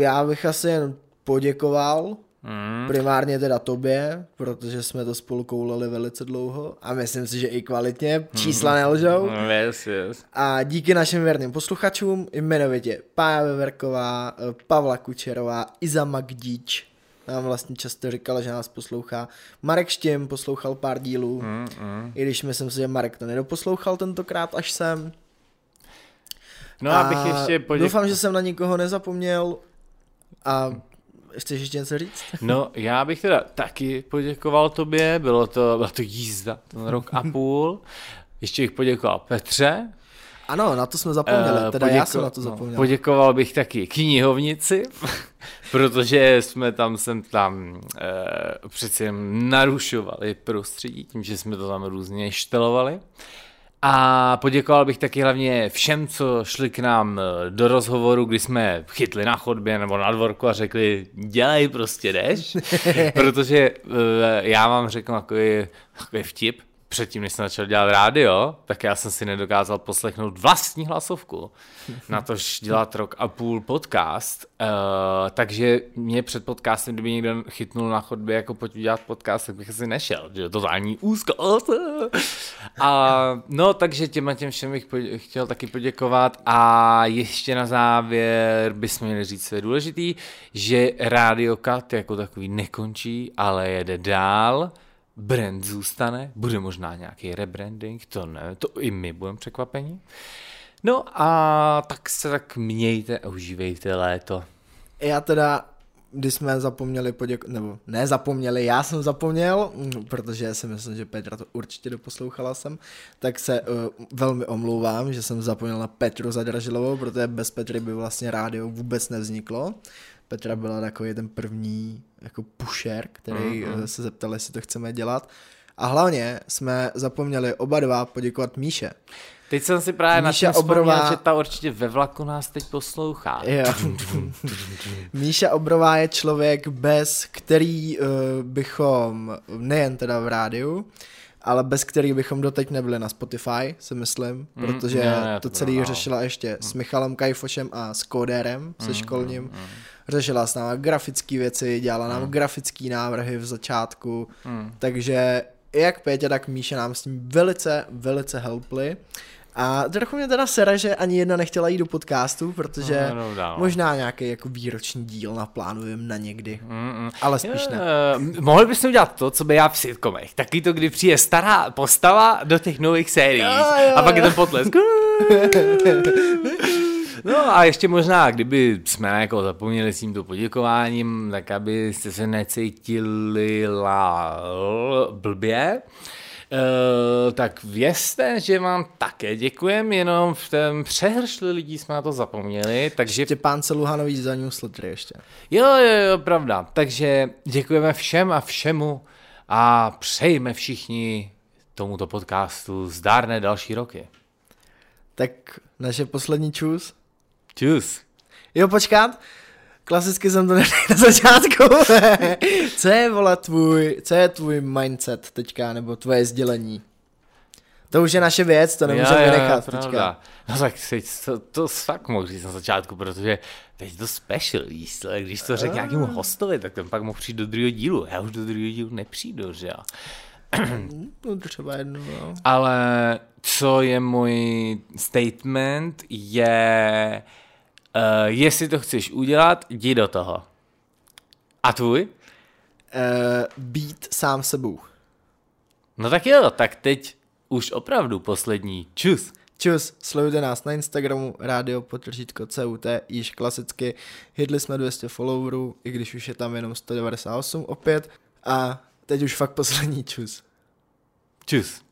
já 0.00 0.24
bych 0.24 0.46
asi 0.46 0.68
jen 0.68 0.96
poděkoval 1.24 2.16
Mm. 2.44 2.88
Primárně 2.88 3.38
teda 3.38 3.58
tobě, 3.58 4.26
protože 4.36 4.82
jsme 4.82 5.04
to 5.04 5.14
spolu 5.14 5.44
koulali 5.44 5.88
velice 5.88 6.24
dlouho 6.24 6.76
a 6.82 6.94
myslím 6.94 7.26
si, 7.26 7.38
že 7.38 7.46
i 7.46 7.62
kvalitně, 7.62 8.28
čísla 8.36 8.70
mm. 8.72 8.76
nelžou. 8.76 9.30
Mm, 9.30 9.50
yes, 9.50 9.86
yes. 9.86 10.24
A 10.32 10.62
díky 10.62 10.94
našim 10.94 11.24
věrným 11.24 11.52
posluchačům, 11.52 12.28
jmenovitě 12.32 13.02
Pája 13.14 13.42
Veverková, 13.42 14.36
Pavla 14.66 14.96
Kučerová, 14.96 15.66
Iza 15.80 16.04
Magdič, 16.04 16.86
nám 17.28 17.44
vlastně 17.44 17.76
často 17.76 18.10
říkala, 18.10 18.40
že 18.40 18.50
nás 18.50 18.68
poslouchá. 18.68 19.28
Marek 19.62 19.88
Štěm 19.88 20.28
poslouchal 20.28 20.74
pár 20.74 20.98
dílů, 20.98 21.42
mm, 21.42 21.66
mm. 21.80 22.12
i 22.14 22.22
když 22.22 22.42
myslím 22.42 22.70
si, 22.70 22.76
že 22.76 22.88
Marek 22.88 23.16
to 23.16 23.26
nedoposlouchal 23.26 23.96
tentokrát 23.96 24.54
až 24.54 24.72
sem. 24.72 25.12
No 26.82 26.90
a 26.90 27.00
abych 27.00 27.34
ještě 27.34 27.58
poděk... 27.58 27.82
Doufám, 27.82 28.08
že 28.08 28.16
jsem 28.16 28.32
na 28.32 28.40
nikoho 28.40 28.76
nezapomněl 28.76 29.56
a 30.44 30.72
Chceš 31.38 31.60
ještě 31.60 31.78
něco 31.78 31.98
říct? 31.98 32.22
No, 32.40 32.70
já 32.74 33.04
bych 33.04 33.22
teda 33.22 33.40
taky 33.54 34.02
poděkoval 34.02 34.70
tobě, 34.70 35.18
bylo 35.18 35.46
to, 35.46 35.74
byla 35.76 35.88
to 35.88 36.02
jízda, 36.02 36.58
ten 36.68 36.86
rok 36.86 37.10
a 37.12 37.22
půl. 37.22 37.80
Ještě 38.40 38.62
bych 38.62 38.70
poděkoval 38.70 39.18
Petře. 39.18 39.88
Ano, 40.48 40.76
na 40.76 40.86
to 40.86 40.98
jsme 40.98 41.14
zapomněli, 41.14 41.64
uh, 41.64 41.70
teda 41.70 41.86
poděko- 41.86 41.96
já 41.96 42.06
jsem 42.06 42.22
na 42.22 42.30
to 42.30 42.40
no, 42.40 42.44
zapomněl. 42.44 42.70
No, 42.72 42.76
poděkoval 42.76 43.34
bych 43.34 43.52
taky 43.52 43.86
knihovnici, 43.86 44.82
protože 45.70 46.42
jsme 46.42 46.72
tam 46.72 46.96
sem 46.96 47.22
tam 47.22 47.70
uh, 47.72 48.68
přeci 48.68 49.04
jen 49.04 49.48
narušovali 49.48 50.34
prostředí 50.34 51.04
tím, 51.04 51.22
že 51.22 51.38
jsme 51.38 51.56
to 51.56 51.68
tam 51.68 51.84
různě 51.84 52.32
štelovali. 52.32 53.00
A 53.86 54.36
poděkoval 54.36 54.84
bych 54.84 54.98
taky 54.98 55.22
hlavně 55.22 55.68
všem, 55.68 56.08
co 56.08 56.44
šli 56.44 56.70
k 56.70 56.78
nám 56.78 57.20
eh, 57.20 57.50
do 57.50 57.68
rozhovoru, 57.68 58.24
kdy 58.24 58.38
jsme 58.38 58.84
chytli 58.90 59.24
na 59.24 59.36
chodbě 59.36 59.78
nebo 59.78 59.98
na 59.98 60.12
dvorku 60.12 60.48
a 60.48 60.52
řekli, 60.52 61.06
dělej 61.14 61.68
prostě, 61.68 62.12
jdeš. 62.12 62.56
Protože 63.14 63.70
uh, 63.70 63.92
já 64.40 64.68
vám 64.68 64.88
řeknu 64.88 65.14
takový, 65.14 65.66
takový 65.98 66.22
vtip, 66.22 66.60
předtím, 66.88 67.22
než 67.22 67.32
jsem 67.32 67.44
začal 67.44 67.66
dělat 67.66 67.90
rádio, 67.90 68.56
tak 68.64 68.84
já 68.84 68.96
jsem 68.96 69.10
si 69.10 69.24
nedokázal 69.24 69.78
poslechnout 69.78 70.38
vlastní 70.38 70.86
hlasovku. 70.86 71.50
Na 72.08 72.20
tož 72.20 72.60
dělat 72.60 72.94
rok 72.94 73.14
a 73.18 73.28
půl 73.28 73.60
podcast. 73.60 74.46
Uh, 74.60 74.66
takže 75.30 75.80
mě 75.96 76.22
před 76.22 76.44
podcastem, 76.44 76.94
kdyby 76.94 77.12
někdo 77.12 77.44
chytnul 77.50 77.88
na 77.88 78.00
chodbě, 78.00 78.36
jako 78.36 78.54
pojď 78.54 78.72
dělat 78.72 79.00
podcast, 79.06 79.46
tak 79.46 79.54
bych 79.56 79.70
asi 79.70 79.86
nešel. 79.86 80.30
Že 80.34 80.48
totální 80.48 80.98
úzkost. 81.00 81.70
A 82.80 83.42
no, 83.48 83.74
takže 83.74 84.08
těma 84.08 84.34
těm 84.34 84.50
všem 84.50 84.72
bych 84.72 84.86
podě- 84.86 85.18
chtěl 85.18 85.46
taky 85.46 85.66
poděkovat. 85.66 86.42
A 86.46 87.06
ještě 87.06 87.54
na 87.54 87.66
závěr 87.66 88.72
bychom 88.72 89.08
měli 89.08 89.24
říct, 89.24 89.48
co 89.48 89.54
je 89.54 89.60
důležitý, 89.60 90.14
že 90.54 90.90
Radio 90.98 91.56
Cut 91.56 91.92
jako 91.92 92.16
takový 92.16 92.48
nekončí, 92.48 93.32
ale 93.36 93.68
jede 93.70 93.98
dál 93.98 94.72
brand 95.16 95.64
zůstane, 95.64 96.32
bude 96.34 96.58
možná 96.58 96.96
nějaký 96.96 97.34
rebranding, 97.34 98.06
to 98.06 98.26
ne, 98.26 98.56
to 98.58 98.80
i 98.80 98.90
my 98.90 99.12
budeme 99.12 99.38
překvapení. 99.38 100.00
No 100.82 101.04
a 101.22 101.82
tak 101.86 102.08
se 102.08 102.30
tak 102.30 102.56
mějte 102.56 103.18
a 103.18 103.28
užívejte 103.28 103.94
léto. 103.94 104.44
Já 105.00 105.20
teda, 105.20 105.68
když 106.12 106.34
jsme 106.34 106.60
zapomněli 106.60 107.12
poděkovat, 107.12 107.54
nebo 107.54 107.78
ne 107.86 108.06
zapomněli, 108.06 108.64
já 108.64 108.82
jsem 108.82 109.02
zapomněl, 109.02 109.72
protože 110.08 110.54
si 110.54 110.66
myslím, 110.66 110.96
že 110.96 111.04
Petra 111.04 111.36
to 111.36 111.44
určitě 111.52 111.90
doposlouchala 111.90 112.54
jsem, 112.54 112.78
tak 113.18 113.38
se 113.38 113.60
uh, 113.60 113.66
velmi 114.12 114.46
omlouvám, 114.46 115.12
že 115.12 115.22
jsem 115.22 115.42
zapomněl 115.42 115.78
na 115.78 115.86
Petru 115.86 116.32
Zadražilovou, 116.32 116.96
protože 116.96 117.26
bez 117.26 117.50
Petry 117.50 117.80
by 117.80 117.94
vlastně 117.94 118.30
rádio 118.30 118.68
vůbec 118.68 119.08
nevzniklo. 119.08 119.74
Petra 120.34 120.56
byla 120.56 120.80
takový 120.80 121.14
ten 121.14 121.28
první 121.28 122.02
jako 122.22 122.42
pusher, 122.42 123.08
který 123.12 123.64
mm-hmm. 123.64 123.84
se 123.84 124.02
zeptal, 124.02 124.34
jestli 124.34 124.52
to 124.52 124.60
chceme 124.60 124.92
dělat. 124.92 125.28
A 125.76 125.86
hlavně 125.86 126.40
jsme 126.48 126.90
zapomněli 126.94 127.54
oba 127.54 127.80
dva 127.80 128.04
poděkovat 128.04 128.56
Míše. 128.56 128.90
Teď 129.50 129.62
jsem 129.62 129.80
si 129.80 129.92
právě 129.92 130.28
Míša 130.28 130.46
na 130.46 130.56
Obrová... 130.56 131.10
Že 131.10 131.16
ta 131.16 131.34
určitě 131.34 131.70
ve 131.70 131.88
vlaku 131.88 132.24
nás 132.24 132.50
teď 132.50 132.64
poslouchá. 132.70 133.42
Jo. 133.44 133.74
Míša 135.12 135.50
Obrová 135.50 135.96
je 135.96 136.08
člověk, 136.08 136.68
bez 136.68 137.26
který 137.30 137.98
uh, 137.98 138.06
bychom, 138.42 139.38
nejen 139.48 139.96
teda 139.96 140.20
v 140.20 140.28
rádiu, 140.28 140.86
ale 141.42 141.64
bez 141.64 141.84
který 141.84 142.12
bychom 142.12 142.40
doteď 142.40 142.70
nebyli 142.70 142.98
na 142.98 143.08
Spotify, 143.08 143.74
si 143.78 143.94
myslím, 143.94 144.46
Mm, 144.56 144.66
protože 144.66 144.98
ne, 144.98 145.20
ne, 145.20 145.40
to 145.40 145.48
to 145.48 145.56
celý 145.56 145.78
no. 145.78 145.84
řešila 145.84 146.22
ještě 146.22 146.58
s 146.60 146.74
Michalem 146.74 147.16
Kajfošem 147.16 147.68
a 147.72 147.94
s 147.94 148.02
Kódérem, 148.02 148.74
se 148.80 148.94
školním. 148.94 149.50
Řešila 150.08 150.46
s 150.46 150.54
náma 150.54 150.74
grafické 150.74 151.38
věci, 151.38 151.80
dělala 151.80 152.08
nám 152.08 152.30
grafické 152.30 152.88
návrhy 152.88 153.36
v 153.36 153.46
začátku, 153.46 154.28
takže 154.78 155.42
jak 155.72 156.00
Pétě, 156.00 156.28
tak 156.28 156.48
Míša 156.48 156.76
nám 156.76 156.94
s 156.94 157.02
tím 157.02 157.28
velice, 157.28 157.84
velice 157.90 158.38
helpli. 158.38 158.96
A 159.56 159.84
trochu 159.92 160.16
mě 160.16 160.28
teda 160.28 160.46
sere, 160.46 160.78
že 160.78 160.94
ani 160.94 161.18
jedna 161.18 161.36
nechtěla 161.36 161.68
jít 161.68 161.78
do 161.78 161.86
podcastu, 161.86 162.52
protože 162.52 163.06
No, 163.08 163.14
no, 163.14 163.34
no. 163.34 163.54
možná 163.58 163.96
nějaký 163.96 164.28
jako 164.28 164.48
výroční 164.48 165.04
díl 165.04 165.34
naplánujeme 165.34 166.02
na 166.02 166.16
někdy. 166.16 166.60
Mm-mm. 166.68 167.10
Ale 167.22 167.38
spíš 167.38 167.68
ne. 167.68 167.80
Eh, 167.80 168.40
mohli 168.40 168.66
bychom 168.66 168.90
udělat 168.90 169.14
to, 169.16 169.30
co 169.30 169.44
by 169.44 169.54
já 169.54 169.68
v 169.68 169.78
sitcomech. 169.78 170.34
Taky 170.34 170.60
to, 170.60 170.72
kdy 170.72 170.90
přijde 170.90 171.18
stará 171.18 171.70
postava 171.70 172.40
do 172.44 172.58
těch 172.58 172.78
nových 172.78 173.10
sérií. 173.10 173.40
Jo, 173.42 173.64
jo, 173.88 173.96
a 173.96 174.02
pak 174.02 174.16
je 174.16 174.20
jo. 174.22 174.26
ten 174.26 174.34
potlesk. 174.34 174.72
No 177.24 177.56
a 177.56 177.64
ještě 177.64 177.88
možná, 177.88 178.30
kdyby 178.30 178.80
jsme 178.84 179.20
jako 179.20 179.42
zapomněli 179.42 179.92
s 179.92 180.00
tímto 180.00 180.24
poděkováním, 180.24 181.28
tak 181.30 181.50
abyste 181.50 182.12
se 182.12 182.26
necítili 182.26 183.68
la, 183.68 184.40
blbě, 185.10 185.82
Uh, 186.52 187.32
tak 187.32 187.64
vězte, 187.64 188.40
že 188.40 188.58
vám 188.58 188.86
také 188.98 189.36
děkujem, 189.36 189.92
jenom 189.92 190.34
v 190.34 190.50
tom 190.50 190.84
přehršli 190.84 191.52
lidí 191.52 191.78
jsme 191.78 191.94
na 191.94 192.02
to 192.02 192.12
zapomněli, 192.12 192.92
takže 192.96 193.24
Štěpán 193.24 193.62
Celuhanový 193.62 194.16
za 194.16 194.34
newsletter 194.34 194.84
ještě. 194.84 195.14
Jo, 195.50 195.66
jo, 195.66 196.10
jo, 196.10 196.18
pravda. 196.18 196.66
Takže 196.72 197.30
děkujeme 197.44 197.92
všem 197.92 198.32
a 198.32 198.40
všemu 198.40 199.04
a 199.48 199.90
přejme 199.90 200.52
všichni 200.52 201.32
tomuto 201.74 202.06
podcastu 202.06 202.86
zdárné 202.90 203.40
další 203.40 203.74
roky. 203.74 204.08
Tak 205.14 205.30
naše 205.78 206.06
poslední 206.06 206.52
čus. 206.52 206.94
Čus. 207.54 208.00
Jo, 208.54 208.68
počkat. 208.68 209.20
Klasicky 209.84 210.30
jsem 210.30 210.48
to 210.48 210.54
neřekl 210.54 210.76
na 210.90 210.96
začátku. 210.96 211.64
co 212.76 212.88
je, 212.88 213.10
vole, 213.10 213.36
tvůj, 213.36 214.00
co 214.02 214.14
je 214.14 214.28
tvůj 214.28 214.60
mindset 214.60 215.30
teďka, 215.30 215.72
nebo 215.72 215.96
tvoje 215.96 216.24
sdělení? 216.24 216.82
To 217.90 218.02
už 218.02 218.12
je 218.12 218.20
naše 218.20 218.44
věc, 218.44 218.76
to 218.76 218.86
nemůžeme 218.86 219.24
vynechat 219.24 219.64
teďka. 219.64 219.80
pravda. 219.80 220.20
No 220.48 220.58
tak 220.58 220.74
to, 221.24 221.38
to 221.38 221.68
fakt 221.68 222.08
mohl 222.08 222.26
říct 222.26 222.44
na 222.44 222.52
začátku, 222.52 222.96
protože 222.96 223.38
teď 223.76 223.92
je 223.92 223.98
to 223.98 224.06
special, 224.06 224.64
víš 224.64 224.98
co? 224.98 225.08
Když 225.20 225.42
to 225.42 225.56
řekl 225.56 225.74
nějakému 225.74 226.06
hostovi, 226.06 226.58
tak 226.58 226.72
ten 226.72 226.88
pak 226.88 227.02
mohl 227.02 227.18
přijít 227.18 227.36
do 227.36 227.46
druhého 227.46 227.70
dílu. 227.70 228.06
Já 228.10 228.20
už 228.20 228.30
do 228.30 228.44
druhého 228.44 228.70
dílu 228.70 228.90
nepřijdu, 228.90 229.52
že 229.52 229.66
jo? 229.66 229.82
No, 231.24 231.36
třeba 231.36 231.76
jedno, 231.76 232.00
no. 232.00 232.34
Ale 232.44 233.20
co 233.42 233.82
je 233.82 234.00
můj 234.00 234.78
statement, 234.96 236.02
je, 236.08 237.22
uh, 237.96 238.02
jestli 238.26 238.68
to 238.68 238.78
chceš 238.78 239.10
udělat, 239.10 239.64
jdi 239.68 239.94
do 239.94 240.08
toho. 240.08 240.42
A 241.62 241.72
tvůj? 241.72 242.02
Uh, 242.02 242.08
být 243.56 244.14
sám 244.14 244.42
sebou. 244.42 244.78
No 245.98 246.10
tak 246.10 246.26
jo, 246.26 246.50
tak 246.50 246.74
teď 246.74 247.16
už 247.48 247.72
opravdu 247.72 248.20
poslední. 248.20 248.86
Čus. 248.94 249.32
Čus, 249.58 249.92
sledujte 250.02 250.40
nás 250.40 250.64
na 250.64 250.72
Instagramu, 250.72 251.34
rádio 251.38 251.80
potržítko 251.80 252.46
CUT, 252.46 252.86
již 253.08 253.30
klasicky, 253.30 253.94
hitli 254.34 254.60
jsme 254.60 254.78
200 254.78 255.08
followerů, 255.08 255.76
i 255.84 255.90
když 255.90 256.14
už 256.14 256.28
je 256.28 256.34
tam 256.34 256.56
jenom 256.56 256.74
198 256.74 257.64
opět, 257.64 258.10
a 258.44 258.82
teď 259.06 259.22
už 259.22 259.36
fakt 259.36 259.52
poslední 259.52 260.04
čus. 260.04 260.42
Čus. 261.46 261.82